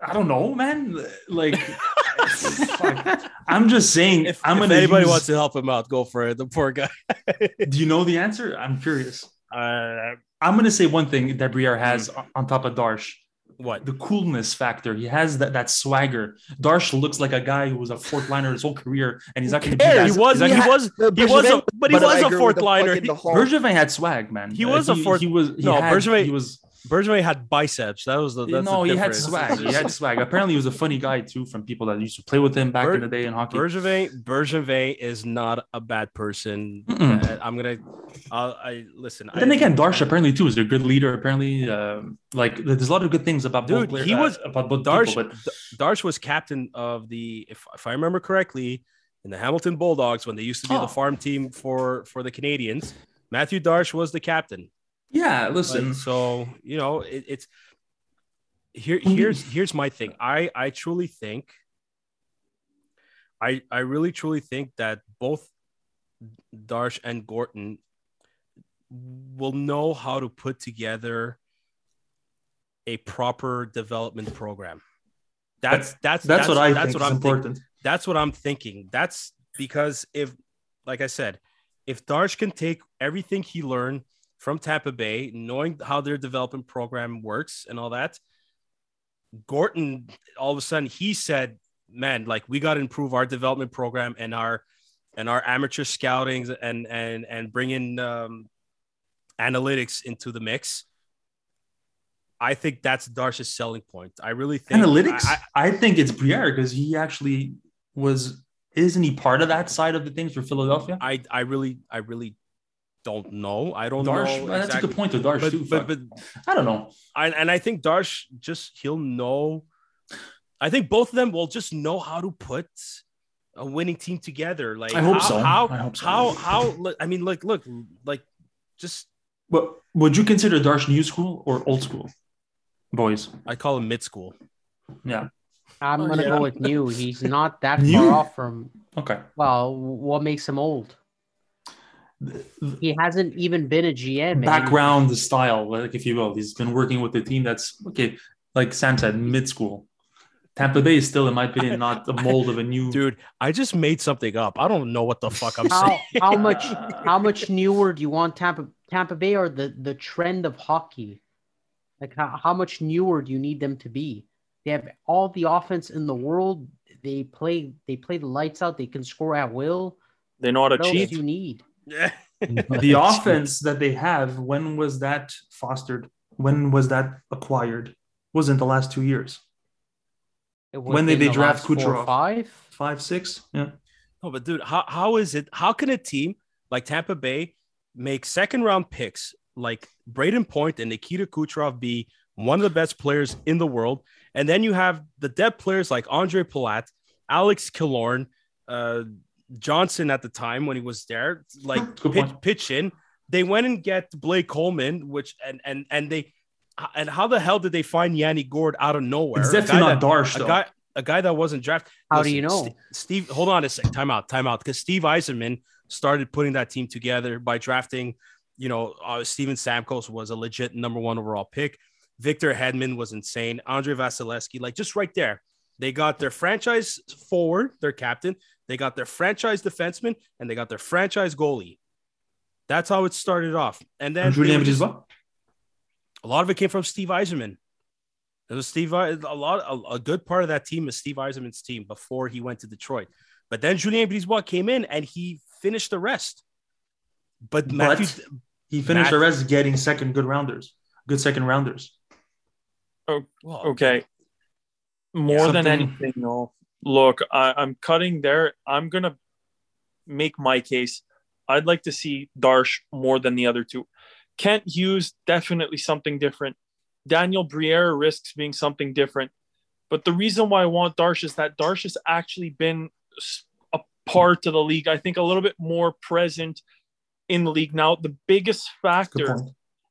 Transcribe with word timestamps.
I 0.02 0.14
don't 0.14 0.28
know, 0.28 0.54
man. 0.54 1.04
Like 1.30 1.58
fuck. 1.58 1.97
I'm 3.48 3.70
just 3.70 3.94
saying. 3.94 4.26
if, 4.26 4.42
I'm 4.44 4.62
if 4.64 4.72
anybody 4.72 5.04
use- 5.04 5.10
wants 5.10 5.26
to 5.28 5.34
help 5.34 5.56
him 5.56 5.70
out, 5.70 5.90
go 5.90 6.04
for 6.04 6.28
it. 6.28 6.38
The 6.38 6.46
poor 6.48 6.72
guy. 6.72 6.90
Do 7.70 7.78
you 7.78 7.86
know 7.86 8.04
the 8.04 8.18
answer? 8.18 8.56
I'm 8.58 8.80
curious. 8.82 9.24
Uh, 9.54 10.16
I'm 10.42 10.56
gonna 10.56 10.72
say 10.72 10.86
one 10.86 11.08
thing 11.08 11.38
that 11.38 11.52
Briere 11.52 11.78
has 11.78 12.10
on- 12.10 12.28
on 12.36 12.48
top 12.48 12.66
of 12.66 12.76
Darche: 12.76 13.14
what? 13.58 13.86
the 13.86 13.94
coolness 13.94 14.54
factor. 14.54 14.94
He 14.94 15.06
has 15.06 15.38
that 15.40 15.54
that 15.54 15.70
swagger. 15.70 16.38
Darche 16.62 17.00
looks 17.00 17.20
like 17.20 17.32
a 17.34 17.40
guy 17.42 17.70
who 17.70 17.78
was 17.78 17.90
a 17.90 17.98
fourth 17.98 18.30
liner 18.30 18.52
his 18.52 18.62
whole 18.62 18.74
career, 18.76 19.22
and 19.36 19.44
he's 19.44 19.54
not 19.54 19.62
gonna 19.62 19.78
be 19.78 19.84
that. 19.86 20.06
He 20.12 20.18
was 20.18 20.40
he's 20.40 20.42
not 20.42 20.50
he 20.50 20.56
gonna- 20.58 20.70
was 20.70 20.92
The 20.98 21.14
he 21.16 21.26
was 21.26 21.46
a 21.46 21.50
Bergevin- 21.50 21.62
but 21.76 21.92
he 21.92 21.98
was 21.98 22.22
a 22.24 22.38
fourth 22.38 22.62
liner. 22.62 22.90
fucking- 22.96 23.08
the 23.08 23.16
Hulk. 23.16 23.36
Bergevin 23.38 23.72
had 23.72 23.90
swag, 23.90 24.32
man. 24.32 24.52
He 24.54 24.66
Uh, 24.66 24.70
was 24.70 24.90
a 24.90 24.96
fourth- 24.96 25.22
He 25.22 25.28
was 25.28 25.50
he 25.58 25.64
No, 25.64 25.80
had, 25.82 25.94
Bergevin- 25.94 26.26
He 26.26 26.32
was 26.32 26.60
Bergevin 26.88 27.22
had 27.22 27.50
biceps. 27.50 28.06
That 28.06 28.16
was 28.18 28.36
the 28.36 28.46
that's 28.46 28.66
no. 28.66 28.84
the 28.86 28.92
He 28.94 28.98
had 28.98 29.14
swag. 29.16 29.60
He 29.60 29.72
had 29.74 29.92
swag. 29.92 30.20
Apparently, 30.20 30.54
he 30.54 30.56
was 30.58 30.66
a 30.66 30.72
funny 30.72 30.98
guy 30.98 31.22
too. 31.22 31.46
From 31.46 31.64
people 31.64 31.88
that 31.88 32.00
used 32.00 32.16
to 32.18 32.24
play 32.24 32.40
with 32.40 32.56
him 32.56 32.72
back 32.72 32.86
Ber- 32.86 32.96
in 32.96 33.02
the 33.02 33.08
day 33.08 33.26
in 33.26 33.34
hockey. 33.34 33.58
Bergevin 33.58 34.24
Bergevin 34.24 34.96
is 34.98 35.26
not 35.26 35.66
a 35.74 35.80
bad 35.82 36.14
person. 36.14 36.84
Uh, 36.90 37.38
I'm 37.42 37.56
gonna. 37.58 37.78
I'll, 38.32 38.58
I 38.64 38.86
listen. 38.96 39.30
But 39.34 39.40
then 39.42 39.52
I- 39.52 39.56
again, 39.56 39.76
Darche 39.76 40.02
apparently 40.02 40.34
too 40.34 40.48
is 40.48 40.58
a 40.58 40.64
good 40.64 40.82
leader. 40.82 41.14
Apparently, 41.14 41.70
um, 41.70 42.18
like 42.34 42.58
there's 42.58 42.90
a 42.90 42.92
lot 42.92 43.04
of 43.04 43.12
good 43.12 43.26
things 43.26 43.46
about 43.46 43.68
Dude, 43.68 43.90
players, 43.90 44.06
he 44.08 44.14
uh, 44.14 44.22
was- 44.22 44.40
about 44.46 44.70
both 44.70 44.84
Darche, 44.86 45.08
people, 45.16 45.24
but 45.26 45.54
Darche 45.78 46.04
was 46.04 46.18
captain 46.18 46.70
of 46.74 47.10
the, 47.10 47.46
if, 47.50 47.66
if 47.76 47.86
I 47.88 47.92
remember 47.92 48.20
correctly, 48.20 48.84
in 49.26 49.32
the 49.32 49.38
Hamilton 49.38 49.76
Bulldogs 49.76 50.26
when 50.26 50.36
they 50.36 50.44
used 50.44 50.62
to 50.64 50.70
be 50.70 50.76
Oh. 50.76 50.82
the 50.82 50.88
farm 50.88 51.18
team 51.18 51.50
for 51.52 52.06
for 52.06 52.24
the 52.24 52.32
Canadians. 52.32 52.94
Matthew 53.32 53.60
Darche 53.60 53.94
was 53.94 54.12
the 54.14 54.22
captain. 54.22 54.70
Yeah, 55.10 55.50
listen, 55.50 55.94
so 55.94 56.48
you 56.64 56.78
know, 56.78 57.02
it, 57.02 57.24
it's 57.28 57.48
here. 58.74 59.00
Here's 59.02 59.42
here's 59.42 59.74
my 59.74 59.90
thing. 59.90 60.14
I 60.20 60.50
I 60.54 60.70
truly 60.70 61.08
think. 61.08 61.50
I 63.42 63.62
I 63.72 63.80
really 63.80 64.12
truly 64.12 64.40
think 64.40 64.72
that 64.78 65.00
both 65.20 65.48
Darche 66.56 67.00
and 67.04 67.26
Gorton 67.26 67.78
will 68.90 69.52
know 69.54 69.94
how 69.94 70.20
to 70.20 70.30
put 70.30 70.60
together 70.60 71.38
a 72.86 72.98
proper 72.98 73.66
development 73.66 74.34
program. 74.34 74.82
That's 75.62 75.96
that's 76.02 76.24
that's, 76.24 76.48
what 76.48 76.58
I 76.58 76.74
that's 76.74 76.92
think 76.92 77.00
what 77.02 77.06
I'm 77.06 77.16
important. 77.16 77.60
that's 77.84 78.08
what 78.08 78.18
I'm 78.18 78.32
thinking. 78.32 78.90
That's 78.92 79.34
because 79.58 80.06
if, 80.14 80.34
like 80.86 81.02
I 81.02 81.08
said, 81.08 81.40
if 81.86 82.06
Darche 82.06 82.38
can 82.38 82.52
take 82.52 82.82
everything 83.00 83.44
he 83.44 83.62
learned 83.62 84.04
from 84.38 84.60
Tampa 84.60 84.92
Bay, 84.92 85.32
knowing 85.34 85.80
how 85.84 86.02
their 86.02 86.18
development 86.18 86.68
program 86.68 87.22
works 87.22 87.66
and 87.70 87.80
all 87.80 87.92
that, 87.92 88.20
Gorton, 89.48 90.10
all 90.40 90.52
of 90.52 90.58
a 90.58 90.62
sudden, 90.62 90.88
he 90.88 91.14
said, 91.14 91.58
"Man, 91.90 92.26
like 92.26 92.44
we 92.48 92.60
got 92.60 92.76
to 92.76 92.80
improve 92.80 93.14
our 93.14 93.26
development 93.26 93.72
program 93.72 94.16
and 94.18 94.34
our 94.34 94.64
and 95.16 95.28
our 95.28 95.44
amateur 95.46 95.84
scouting 95.84 96.50
and 96.62 96.88
and 96.88 97.26
and 97.26 97.52
bring 97.52 97.72
in 97.72 98.00
um, 98.00 98.50
analytics 99.40 100.04
into 100.06 100.32
the 100.32 100.40
mix." 100.40 100.86
I 102.40 102.54
think 102.54 102.82
that's 102.84 103.08
Darche's 103.08 103.52
selling 103.52 103.82
point. 103.82 104.14
I 104.22 104.30
really 104.30 104.60
think 104.60 104.84
Analytics, 104.84 105.26
I- 105.26 105.40
I, 105.56 105.72
think 105.72 105.98
it's 105.98 106.12
Briere 106.12 106.52
because 106.52 106.72
he 106.72 106.96
actually 106.96 107.56
was. 107.96 108.44
Isn't 108.76 109.02
he 109.02 109.16
part 109.16 109.42
of 109.42 109.48
that 109.48 109.72
side 109.72 109.96
of 109.96 110.06
the 110.06 110.12
things 110.12 110.34
for 110.34 110.44
Philadelphia? 110.44 111.00
I 111.02 111.24
I 111.32 111.40
really 111.42 111.80
I 111.90 111.98
really 111.98 112.36
don't 113.10 113.28
know. 113.46 113.62
I 113.84 113.86
don't 113.92 114.06
Darche, 114.06 114.38
know. 114.40 114.46
well, 114.46 114.60
that's 114.62 114.76
a 114.76 114.82
good 114.84 114.96
point 115.00 115.12
with 115.14 115.24
Darche 115.28 115.42
But, 115.46 115.52
too. 115.54 115.66
but, 115.72 115.80
fuck. 115.80 115.88
but 115.88 116.00
I 116.48 116.52
don't 116.56 116.66
know. 116.72 116.82
I, 117.16 117.30
and 117.42 117.50
I 117.56 117.58
think 117.66 117.76
Darche 117.82 118.16
just 118.48 118.66
he'll 118.82 118.98
know. 119.20 119.64
I 120.66 120.68
think 120.74 120.84
both 120.98 121.10
of 121.12 121.16
them 121.20 121.30
will 121.32 121.48
just 121.58 121.70
know 121.86 121.98
how 122.10 122.20
to 122.26 122.32
put 122.32 122.68
a 123.56 123.66
winning 123.76 123.96
team 124.06 124.18
together. 124.30 124.70
Like 124.84 124.94
I 125.00 125.02
hope 125.02 125.22
how, 125.22 125.30
so. 125.32 125.36
How 125.40 125.62
I 125.70 125.78
hope 125.86 125.96
so. 125.98 126.06
how 126.06 126.22
how? 126.48 126.62
look, 126.84 126.96
I 127.00 127.06
mean, 127.12 127.24
like 127.32 127.42
look, 127.52 127.62
like 128.12 128.24
just 128.84 129.08
But 129.50 129.64
would 130.02 130.14
you 130.18 130.24
consider 130.34 130.58
Darche 130.60 130.88
new 130.90 131.04
school 131.12 131.32
or 131.48 131.56
old 131.70 131.82
school, 131.88 132.08
boys? 133.02 133.22
I 133.52 133.56
call 133.64 133.78
him 133.78 133.88
mid 133.88 134.02
school. 134.04 134.34
Yeah. 135.14 135.30
I'm 135.80 136.02
Oh, 136.02 136.08
gonna 136.10 136.24
yeah. 136.24 136.36
go 136.36 136.42
with 136.48 136.58
new. 136.60 136.82
He's 137.02 137.22
not 137.24 137.62
that 137.62 137.78
New? 137.82 137.94
far 138.00 138.12
off 138.20 138.30
from. 138.38 138.70
Okay. 139.02 139.20
Well, 139.36 139.64
what 140.10 140.22
makes 140.30 140.44
him 140.50 140.58
old? 140.60 140.90
He 142.80 142.96
hasn't 143.00 143.36
even 143.36 143.68
been 143.68 143.86
a 143.86 143.94
GM. 143.94 144.38
man. 144.40 144.42
Background 144.42 145.16
style, 145.18 145.70
like 145.70 145.94
if 145.94 146.06
you 146.06 146.16
will, 146.16 146.34
he's 146.34 146.54
been 146.54 146.72
working 146.74 147.02
with 147.02 147.12
the 147.14 147.22
team 147.22 147.44
that's 147.44 147.82
okay. 147.88 148.18
Like 148.56 148.74
Sam 148.74 148.98
said, 148.98 149.16
mid 149.20 149.48
school. 149.48 149.86
Tampa 150.56 150.82
Bay 150.82 150.96
is 150.96 151.08
still, 151.08 151.28
in 151.28 151.36
my 151.36 151.46
opinion, 151.46 151.78
not 151.80 152.06
the 152.06 152.14
mold 152.14 152.50
of 152.50 152.58
a 152.58 152.64
new. 152.64 152.92
Dude, 153.00 153.18
I 153.40 153.52
just 153.52 153.76
made 153.76 154.02
something 154.02 154.36
up. 154.36 154.58
I 154.60 154.68
don't 154.68 154.92
know 154.92 155.04
what 155.04 155.22
the 155.22 155.30
fuck 155.30 155.60
I'm 155.60 155.70
How 155.70 155.86
saying. 155.88 156.00
how 156.20 156.36
much 156.48 156.64
how 157.06 157.20
much 157.20 157.50
newer 157.52 157.94
do 157.94 158.02
you 158.02 158.10
want 158.10 158.36
Tampa 158.36 158.68
Tampa 158.90 159.16
Bay 159.16 159.36
or 159.36 159.50
the 159.50 159.76
the 159.80 159.94
trend 159.94 160.48
of 160.48 160.56
hockey? 160.56 161.22
Like 162.02 162.16
how, 162.16 162.40
how 162.42 162.54
much 162.56 162.82
newer 162.82 163.22
do 163.22 163.32
you 163.32 163.38
need 163.40 163.60
them 163.60 163.78
to 163.78 163.90
be? 163.90 164.26
They 164.66 164.72
have 164.72 164.88
all 165.06 165.30
the 165.30 165.44
offense 165.44 165.92
in 165.92 166.08
the 166.08 166.16
world. 166.16 166.68
They 167.04 167.24
play 167.24 167.74
they 167.88 167.96
play 167.96 168.18
the 168.18 168.26
lights 168.26 168.64
out. 168.64 168.80
They 168.80 168.88
can 168.88 169.04
score 169.04 169.36
at 169.36 169.54
will. 169.54 169.98
They 170.40 170.52
know 170.52 170.64
how 170.64 170.70
to 170.70 170.78
What 170.78 170.88
else 170.88 170.92
cheat. 170.92 171.12
you 171.12 171.22
need? 171.22 171.62
Yeah. 171.88 172.12
the 172.42 172.94
offense 172.98 173.60
that 173.62 173.80
they 173.80 173.94
have, 173.94 174.38
when 174.40 174.78
was 174.78 175.00
that 175.00 175.34
fostered? 175.52 176.10
When 176.32 176.72
was 176.72 176.90
that 176.90 177.20
acquired? 177.32 177.96
Wasn't 178.34 178.60
the 178.60 178.66
last 178.66 178.92
two 178.92 179.02
years. 179.02 179.40
It 180.74 180.80
When 180.80 181.06
did 181.06 181.14
within 181.14 181.20
they 181.20 181.28
the 181.28 181.34
draft 181.34 181.60
last 181.60 181.68
four 181.68 181.76
Kucherov? 181.76 182.06
Five. 182.06 182.48
Five. 182.70 183.02
Yeah. 183.54 183.72
No, 184.22 184.32
but 184.32 184.44
dude, 184.44 184.62
how, 184.62 184.84
how 184.88 185.16
is 185.16 185.34
it? 185.34 185.48
How 185.52 185.74
can 185.74 185.90
a 185.90 185.98
team 185.98 186.36
like 186.70 186.86
Tampa 186.86 187.16
Bay 187.16 187.56
make 187.96 188.26
second 188.26 188.64
round 188.64 188.90
picks 188.90 189.34
like 189.56 189.88
Brayden 190.12 190.48
Point 190.48 190.80
and 190.80 190.90
Nikita 190.90 191.26
Kucherov 191.26 191.80
be 191.80 192.08
one 192.36 192.60
of 192.60 192.64
the 192.64 192.70
best 192.70 193.00
players 193.00 193.36
in 193.46 193.58
the 193.58 193.66
world? 193.68 194.04
And 194.36 194.48
then 194.48 194.62
you 194.64 194.74
have 194.74 195.02
the 195.18 195.30
depth 195.30 195.60
players 195.60 195.90
like 195.90 196.06
Andre 196.10 196.44
Palat, 196.44 196.84
Alex 197.30 197.70
Killorn, 197.72 198.28
uh, 198.68 199.04
Johnson 199.60 200.12
at 200.12 200.22
the 200.22 200.30
time 200.30 200.66
when 200.66 200.76
he 200.78 200.82
was 200.82 201.06
there, 201.06 201.46
like 201.64 201.96
Good 202.02 202.14
pitch, 202.14 202.30
pitch 202.42 202.72
in. 202.72 202.92
They 203.30 203.44
went 203.44 203.66
and 203.66 203.84
get 203.84 204.12
Blake 204.12 204.48
Coleman, 204.48 205.10
which 205.10 205.36
and 205.46 205.62
and 205.66 205.86
and 205.92 206.10
they 206.10 206.34
and 206.96 207.10
how 207.10 207.28
the 207.28 207.40
hell 207.40 207.60
did 207.60 207.72
they 207.72 207.82
find 207.82 208.18
Yanni 208.18 208.44
Gourde 208.44 208.76
out 208.80 208.96
of 208.96 209.04
nowhere? 209.04 209.42
It's 209.42 209.50
A 209.50 209.54
definitely 209.62 209.82
guy 209.82 209.94
not 209.94 210.02
that- 210.02 210.08
Darche, 210.08 210.36
a 210.36 210.40
though. 210.40 210.48
guy 210.48 210.66
a 210.96 211.04
guy 211.04 211.22
that 211.22 211.36
wasn't 211.36 211.64
drafted. 211.64 211.92
How 212.12 212.24
do 212.24 212.30
you 212.30 212.42
know? 212.42 212.64
St- 212.64 212.76
Steve, 212.92 213.30
hold 213.30 213.50
on 213.50 213.64
a 213.64 213.70
sec. 213.70 213.92
Time 213.92 214.10
out. 214.10 214.28
Time 214.30 214.48
out. 214.48 214.60
Because 214.60 214.80
Steve 214.80 215.04
Yzerman 215.04 215.62
started 215.90 216.32
putting 216.32 216.54
that 216.54 216.72
team 216.72 216.88
together 216.88 217.38
by 217.38 217.60
drafting. 217.60 218.16
You 218.58 218.68
know, 218.70 218.96
uh, 219.06 219.24
Steven 219.24 219.56
Stamkos 219.56 220.10
was 220.10 220.32
a 220.32 220.36
legit 220.36 220.74
number 220.74 221.00
one 221.00 221.20
overall 221.20 221.46
pick. 221.46 221.78
Victor 222.20 222.52
Hedman 222.52 222.98
was 222.98 223.14
insane. 223.14 223.62
Andre 223.68 223.94
Vasilevskiy, 223.94 224.60
like 224.60 224.74
just 224.74 224.96
right 224.96 225.14
there, 225.14 225.44
they 225.80 225.92
got 225.92 226.20
their 226.20 226.32
franchise 226.32 227.00
forward, 227.30 227.72
their 227.82 227.92
captain. 227.92 228.36
They 228.68 228.78
got 228.78 228.96
their 228.96 229.06
franchise 229.06 229.62
defenseman, 229.62 230.16
and 230.40 230.50
they 230.50 230.56
got 230.56 230.70
their 230.70 230.78
franchise 230.78 231.36
goalie. 231.36 231.78
That's 232.68 232.90
how 232.90 233.06
it 233.06 233.14
started 233.14 233.56
off. 233.56 233.82
And 234.00 234.16
then 234.16 234.28
And 234.28 234.36
they 234.36 234.56
Julien 234.56 234.80
were 234.80 235.04
a 236.24 236.28
lot 236.28 236.44
of 236.44 236.50
it 236.50 236.58
came 236.58 236.70
from 236.70 236.84
Steve 236.84 237.08
Yzerman. 237.08 237.58
It 238.50 238.54
was 238.54 238.68
Steve. 238.68 238.94
A 238.94 239.16
lot, 239.16 239.64
a, 239.68 239.96
a 239.96 240.00
good 240.00 240.26
part 240.26 240.44
of 240.44 240.50
that 240.50 240.66
team 240.66 240.88
is 240.88 240.98
Steve 240.98 241.16
Yzerman's 241.16 241.62
team 241.62 241.86
before 241.88 242.28
he 242.28 242.42
went 242.42 242.60
to 242.60 242.68
Detroit. 242.68 243.08
But 243.50 243.62
then 243.62 243.78
Julien 243.78 244.10
Brisebois 244.10 244.46
came 244.46 244.68
in 244.68 244.86
and 244.86 245.06
he 245.06 245.40
finished 245.62 245.92
the 245.92 246.00
rest. 246.00 246.44
But, 247.50 247.68
But 247.70 248.00
he 248.70 248.82
finished 248.82 249.12
the 249.12 249.20
rest 249.20 249.48
getting 249.48 249.78
second 249.78 250.14
good 250.14 250.26
rounders, 250.26 250.74
good 251.08 251.20
second 251.20 251.46
rounders. 251.46 251.96
Oh, 253.08 253.24
well, 253.44 253.62
Okay. 253.68 254.04
More 255.14 255.52
than 255.52 255.68
anything, 255.68 256.14
no. 256.16 256.52
Look, 256.84 257.22
I, 257.32 257.54
I'm 257.58 257.76
cutting 257.82 258.22
there. 258.22 258.54
I'm 258.68 258.90
gonna 258.90 259.18
make 260.06 260.38
my 260.38 260.60
case. 260.60 261.02
I'd 261.48 261.66
like 261.66 261.84
to 261.84 261.92
see 261.92 262.30
Darche 262.40 262.80
more 262.92 263.20
than 263.20 263.36
the 263.36 263.48
other 263.48 263.64
two. 263.64 263.88
Kent 264.38 264.64
Hughes 264.68 265.14
definitely 265.26 265.78
something 265.78 266.20
different. 266.20 266.56
Daniel 267.08 267.44
Briere 267.44 267.94
risks 267.94 268.34
being 268.34 268.54
something 268.54 268.94
different. 268.94 269.32
But 269.90 270.06
the 270.06 270.12
reason 270.12 270.50
why 270.50 270.64
I 270.64 270.66
want 270.66 270.98
Darche 270.98 271.24
is 271.24 271.36
that 271.36 271.58
Darche 271.58 271.84
has 271.84 271.98
actually 272.06 272.50
been 272.50 272.90
a 273.74 273.80
part 274.06 274.46
of 274.46 274.54
the 274.54 274.64
league. 274.64 274.88
I 274.88 274.98
think 274.98 275.18
a 275.18 275.22
little 275.22 275.42
bit 275.42 275.56
more 275.58 275.94
present 276.02 276.62
in 277.30 277.46
the 277.46 277.52
league 277.52 277.74
now. 277.74 277.96
The 277.96 278.16
biggest 278.28 278.70
factor 278.82 279.38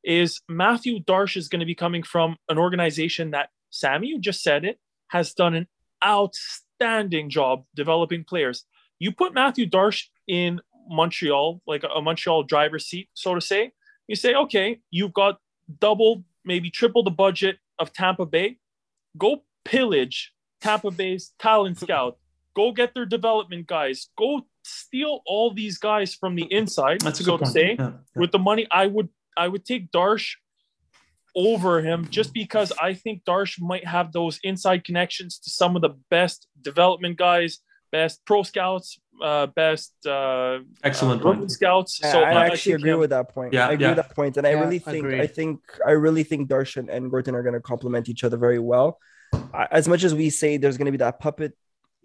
is 0.05 0.41
Matthew 0.49 1.03
Darche 1.03 1.37
is 1.37 1.49
going 1.49 1.61
to 1.61 1.67
be 1.67 1.75
coming 1.75 2.03
from 2.03 2.37
an 2.49 2.59
organization 2.59 3.31
that 3.31 3.51
Sammy, 3.71 4.09
you 4.09 4.21
just 4.21 4.43
said 4.43 4.65
it, 4.65 4.79
has 5.09 5.33
done 5.35 5.55
an 5.55 5.67
outstanding 6.05 7.31
job 7.31 7.65
developing 7.75 8.25
players. 8.25 8.65
You 8.99 9.13
put 9.13 9.35
Matthew 9.35 9.69
Darche 9.69 10.05
in 10.27 10.61
Montreal, 10.89 11.61
like 11.67 11.85
a, 11.85 12.01
Montreal 12.01 12.45
driver's 12.45 12.87
seat, 12.87 13.09
so 13.15 13.35
to 13.35 13.41
say. 13.41 13.73
You 14.09 14.17
say, 14.17 14.35
okay, 14.35 14.81
you've 14.91 15.13
got 15.13 15.39
double, 15.81 16.25
maybe 16.45 16.71
triple 16.71 17.03
the 17.03 17.11
budget 17.11 17.59
of 17.79 17.93
Tampa 17.93 18.25
Bay. 18.25 18.59
Go 19.19 19.43
pillage 19.65 20.33
Tampa 20.61 20.91
Bay's 20.91 21.33
talent 21.39 21.79
scout. 21.79 22.19
Go 22.55 22.73
get 22.73 22.95
their 22.95 23.05
development 23.05 23.67
guys. 23.67 24.09
Go 24.17 24.47
steal 24.65 25.21
all 25.27 25.53
these 25.53 25.77
guys 25.79 26.15
from 26.15 26.37
the 26.37 26.45
inside, 26.51 27.01
That's 27.01 27.21
a 27.21 27.25
so 27.25 27.33
good 27.33 27.39
to 27.39 27.45
point. 27.45 27.53
say 27.53 27.77
Yeah. 27.79 27.93
with 28.15 28.33
the 28.33 28.39
money, 28.39 28.67
I 28.71 28.87
would 28.87 29.09
I 29.37 29.49
would 29.49 29.67
take 29.67 29.91
Darche 29.93 30.37
over 31.37 31.83
him 31.83 32.09
just 32.11 32.33
because 32.33 32.73
I 32.81 32.95
think 32.95 33.23
Darche 33.25 33.61
might 33.61 33.87
have 33.87 34.11
those 34.13 34.41
inside 34.43 34.85
connections 34.85 35.39
to 35.41 35.51
some 35.51 35.77
of 35.77 35.83
the 35.83 35.91
best 36.11 36.47
development 36.63 37.19
guys, 37.19 37.59
best 37.93 38.25
pro 38.25 38.43
scouts, 38.43 38.99
uh, 39.23 39.47
best 39.47 39.93
uh, 40.07 40.59
Excellent 40.83 41.25
uh, 41.25 41.47
scouts. 41.49 42.01
I- 42.03 42.11
So 42.13 42.23
I, 42.23 42.31
I 42.33 42.47
actually 42.47 42.73
agree 42.73 42.93
him- 42.93 43.01
with 43.01 43.11
that 43.11 43.29
point. 43.35 43.53
Yeah, 43.53 43.69
I 43.69 43.73
agree 43.73 43.85
yeah. 43.85 43.91
with 43.95 44.07
that 44.07 44.15
point, 44.17 44.37
and 44.39 44.47
I 44.47 44.53
Yeah, 44.53 44.61
really 44.61 44.79
think 44.79 45.05
agreed. 45.05 45.21
I 45.21 45.27
think 45.27 45.61
I 45.87 45.93
really 45.93 46.25
think 46.25 46.49
Darche 46.49 46.77
and 46.89 47.11
Gorton 47.11 47.35
are 47.35 47.43
going 47.43 47.55
to 47.55 47.61
complement 47.61 48.09
each 48.09 48.25
other 48.25 48.39
very 48.39 48.59
well. 48.59 48.99
I, 49.53 49.69
as 49.71 49.87
much 49.89 50.03
as 50.05 50.15
we 50.15 50.31
say 50.31 50.57
there's 50.57 50.79
going 50.79 50.87
to 50.87 50.93
be 50.93 50.99
that 50.99 51.21
puppet 51.21 51.53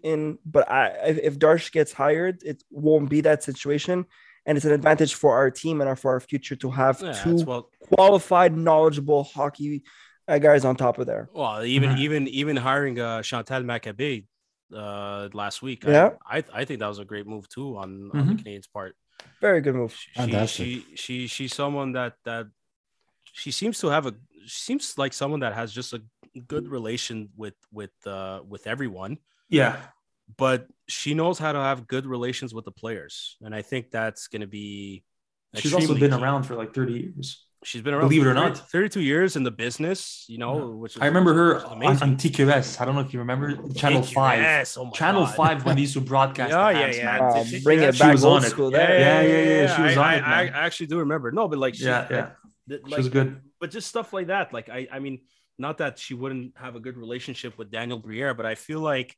in, 0.02 0.38
but 0.44 0.70
I 0.70 0.88
if, 1.10 1.16
if 1.28 1.38
Darche 1.38 1.72
gets 1.72 1.92
hired, 1.92 2.42
it 2.42 2.62
won't 2.70 3.08
be 3.08 3.20
that 3.22 3.42
situation, 3.42 4.04
and 4.46 4.56
it's 4.56 4.64
an 4.66 4.72
advantage 4.72 5.14
for 5.14 5.36
our 5.36 5.50
team 5.50 5.80
and 5.80 5.88
our, 5.88 5.96
for 5.96 6.12
our 6.12 6.20
future 6.20 6.56
to 6.56 6.70
have 6.70 7.00
yeah, 7.00 7.12
two 7.22 7.36
well, 7.46 7.70
qualified, 7.80 8.56
knowledgeable 8.56 9.24
hockey 9.24 9.82
uh, 10.28 10.38
guys 10.38 10.64
on 10.64 10.76
top 10.76 10.98
of 10.98 11.06
there. 11.06 11.28
well, 11.32 11.64
even 11.64 11.90
Mhm. 11.90 11.98
even 11.98 12.28
even 12.28 12.56
hiring 12.56 12.98
uh, 12.98 13.22
Chantal 13.22 13.62
Machabée 13.62 14.26
uh, 14.74 15.28
last 15.32 15.62
week. 15.62 15.84
Yeah. 15.84 16.10
I, 16.26 16.38
I 16.38 16.44
I 16.60 16.64
think 16.64 16.80
that 16.80 16.88
was 16.88 16.98
a 16.98 17.04
great 17.04 17.26
move 17.26 17.48
too 17.48 17.76
on, 17.76 18.10
on 18.12 18.26
the 18.28 18.34
Mhm. 18.34 18.38
Canadians' 18.38 18.66
part. 18.68 18.96
Very 19.40 19.60
good 19.60 19.74
move. 19.74 19.94
She, 19.94 20.46
she 20.46 20.86
she 20.96 21.26
she's 21.26 21.54
someone 21.54 21.92
that 21.92 22.14
that 22.24 22.46
she 23.32 23.50
seems 23.50 23.78
to 23.80 23.88
have 23.88 24.06
a 24.06 24.14
seems 24.46 24.98
like 24.98 25.12
someone 25.12 25.40
that 25.40 25.54
has 25.54 25.72
just 25.72 25.92
a 25.92 26.02
good 26.48 26.66
relation 26.68 27.28
with 27.36 27.54
with 27.70 27.92
uh 28.06 28.40
with 28.48 28.66
everyone 28.66 29.18
Yeah. 29.48 29.76
but 30.36 30.66
she 30.92 31.14
knows 31.14 31.38
how 31.38 31.52
to 31.52 31.58
have 31.58 31.86
good 31.86 32.06
relations 32.06 32.50
with 32.56 32.64
the 32.64 32.70
players 32.82 33.36
and 33.44 33.54
i 33.54 33.62
think 33.62 33.90
that's 33.90 34.28
going 34.28 34.40
to 34.42 34.46
be 34.60 35.02
She's 35.54 35.74
also 35.74 35.94
been 35.94 36.12
key. 36.12 36.16
around 36.22 36.44
for 36.44 36.54
like 36.62 36.72
30 36.74 36.92
years. 36.94 37.44
she's 37.62 37.82
been 37.82 37.92
around 37.94 38.08
believe 38.08 38.22
it 38.26 38.30
or 38.30 38.34
for 38.34 38.48
not. 38.48 38.56
32 38.70 39.00
years 39.12 39.36
in 39.36 39.42
the 39.48 39.50
business 39.50 40.24
you 40.32 40.38
know 40.38 40.54
which 40.82 40.96
is 40.96 41.02
I 41.02 41.06
remember 41.06 41.32
her 41.34 41.48
on, 41.66 41.84
on 41.84 42.16
TQS. 42.16 42.80
I 42.80 42.84
don't 42.86 42.94
know 42.96 43.02
if 43.06 43.12
you 43.14 43.18
remember 43.26 43.48
Channel 43.80 44.00
Thank 44.02 44.10
you. 44.10 44.14
5. 44.14 44.38
yes, 44.40 44.76
oh 44.78 44.84
my 44.86 44.90
Channel 44.92 45.24
God. 45.26 45.34
5 45.36 45.64
when 45.66 45.74
they 45.76 45.82
used 45.86 45.92
to 45.94 46.00
broadcast. 46.00 46.50
Yeah, 46.52 46.72
the 46.72 46.78
yeah, 46.78 46.88
Habs, 46.88 46.96
yeah. 46.96 47.04
man. 47.04 47.22
Uh, 47.22 47.44
She- 47.44 47.62
bring 47.62 47.80
yeah, 47.82 47.88
it 47.88 47.94
she 47.96 48.06
was 48.16 48.24
old 48.24 48.38
on 48.38 48.44
it. 48.46 48.50
school 48.54 48.70
yeah, 48.72 48.78
there. 48.78 48.98
Yeah, 49.00 49.20
yeah, 49.22 49.60
yeah, 49.62 49.76
she 49.76 49.82
was 49.82 49.96
I, 49.96 50.00
on 50.00 50.06
I, 50.08 50.16
it, 50.16 50.22
man. 50.22 50.54
I 50.54 50.66
actually 50.66 50.86
do 50.92 50.98
remember 51.06 51.30
no 51.32 51.48
but 51.48 51.58
like 51.64 51.74
she, 51.74 51.84
Yeah, 51.84 52.06
yeah. 52.10 52.28
th- 52.68 52.80
She 52.88 52.94
was 52.96 53.08
good. 53.10 53.28
but 53.60 53.70
just 53.70 53.86
stuff 53.94 54.08
like 54.16 54.28
that. 54.28 54.52
Like 54.56 54.68
I, 54.70 54.88
I 54.90 54.98
mean, 55.04 55.20
not 55.58 55.78
that 55.82 55.98
she 55.98 56.14
wouldn't 56.14 56.56
have 56.64 56.74
a 56.76 56.80
good 56.80 56.96
relationship 56.96 57.58
with 57.58 57.70
Daniel 57.70 57.98
Briere, 57.98 58.32
but 58.34 58.46
I 58.46 58.54
feel 58.54 58.80
like 58.80 59.14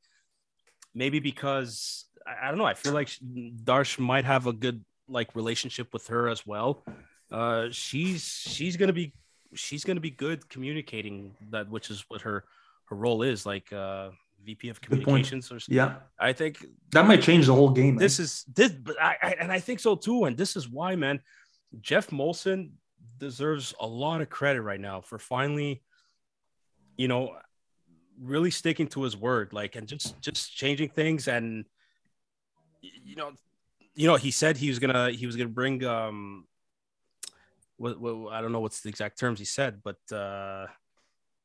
maybe 0.94 1.20
because 1.20 2.04
I, 2.26 2.46
I 2.46 2.48
don't 2.48 2.58
know, 2.58 2.64
I 2.66 2.74
feel 2.74 2.92
like 2.92 3.08
she- 3.08 3.52
Darche 3.64 3.98
might 3.98 4.24
have 4.24 4.46
a 4.46 4.52
good 4.52 4.84
like 5.08 5.34
relationship 5.34 5.92
with 5.92 6.06
her 6.08 6.28
as 6.28 6.46
well. 6.46 6.84
Uh, 7.30 7.66
she's 7.70 8.22
she's 8.24 8.76
gonna 8.76 8.92
be 8.92 9.12
she's 9.54 9.84
gonna 9.84 10.00
be 10.00 10.10
good 10.10 10.48
communicating 10.48 11.34
that, 11.50 11.68
which 11.68 11.90
is 11.90 12.04
what 12.08 12.20
her 12.22 12.44
her 12.86 12.96
role 12.96 13.22
is, 13.22 13.44
like 13.46 13.72
uh, 13.72 14.10
VP 14.44 14.68
of 14.68 14.80
communications 14.80 15.50
or 15.50 15.58
something. 15.58 15.76
Yeah. 15.76 15.96
I 16.18 16.32
think 16.32 16.64
That 16.92 17.06
might 17.06 17.22
change 17.22 17.46
the 17.46 17.54
whole 17.54 17.70
game. 17.70 17.94
man. 17.94 18.02
this 18.02 18.18
is 18.20 18.44
this 18.54 18.72
but 18.72 19.00
I, 19.00 19.16
I 19.22 19.30
and 19.40 19.50
I 19.50 19.58
think 19.60 19.80
so 19.80 19.96
too 19.96 20.24
and 20.24 20.36
this 20.36 20.54
is 20.56 20.68
why 20.68 20.96
man 20.96 21.20
Geoff 21.80 22.08
Molson 22.08 22.70
deserves 23.18 23.74
a 23.80 23.86
lot 23.86 24.20
of 24.20 24.28
credit 24.28 24.60
right 24.62 24.80
now 24.80 25.00
for 25.00 25.18
finally 25.18 25.82
you 26.96 27.08
know 27.08 27.36
really 28.20 28.50
sticking 28.50 28.86
to 28.88 29.02
his 29.02 29.16
word 29.16 29.52
like 29.52 29.76
and 29.76 29.88
just 29.88 30.20
just 30.20 30.54
changing 30.54 30.88
things 30.88 31.28
and 31.28 31.64
you 32.80 33.16
know 33.16 33.32
you 33.94 34.06
know 34.06 34.16
he 34.16 34.30
said 34.30 34.56
he 34.56 34.68
was 34.68 34.78
gonna 34.78 35.10
he 35.10 35.26
was 35.26 35.36
gonna 35.36 35.48
bring 35.48 35.84
um 35.84 36.46
what, 37.76 38.00
what 38.00 38.32
I 38.32 38.40
don't 38.40 38.52
know 38.52 38.60
what's 38.60 38.82
the 38.82 38.88
exact 38.88 39.18
terms 39.18 39.38
he 39.38 39.44
said 39.44 39.80
but 39.82 39.98
uh 40.12 40.66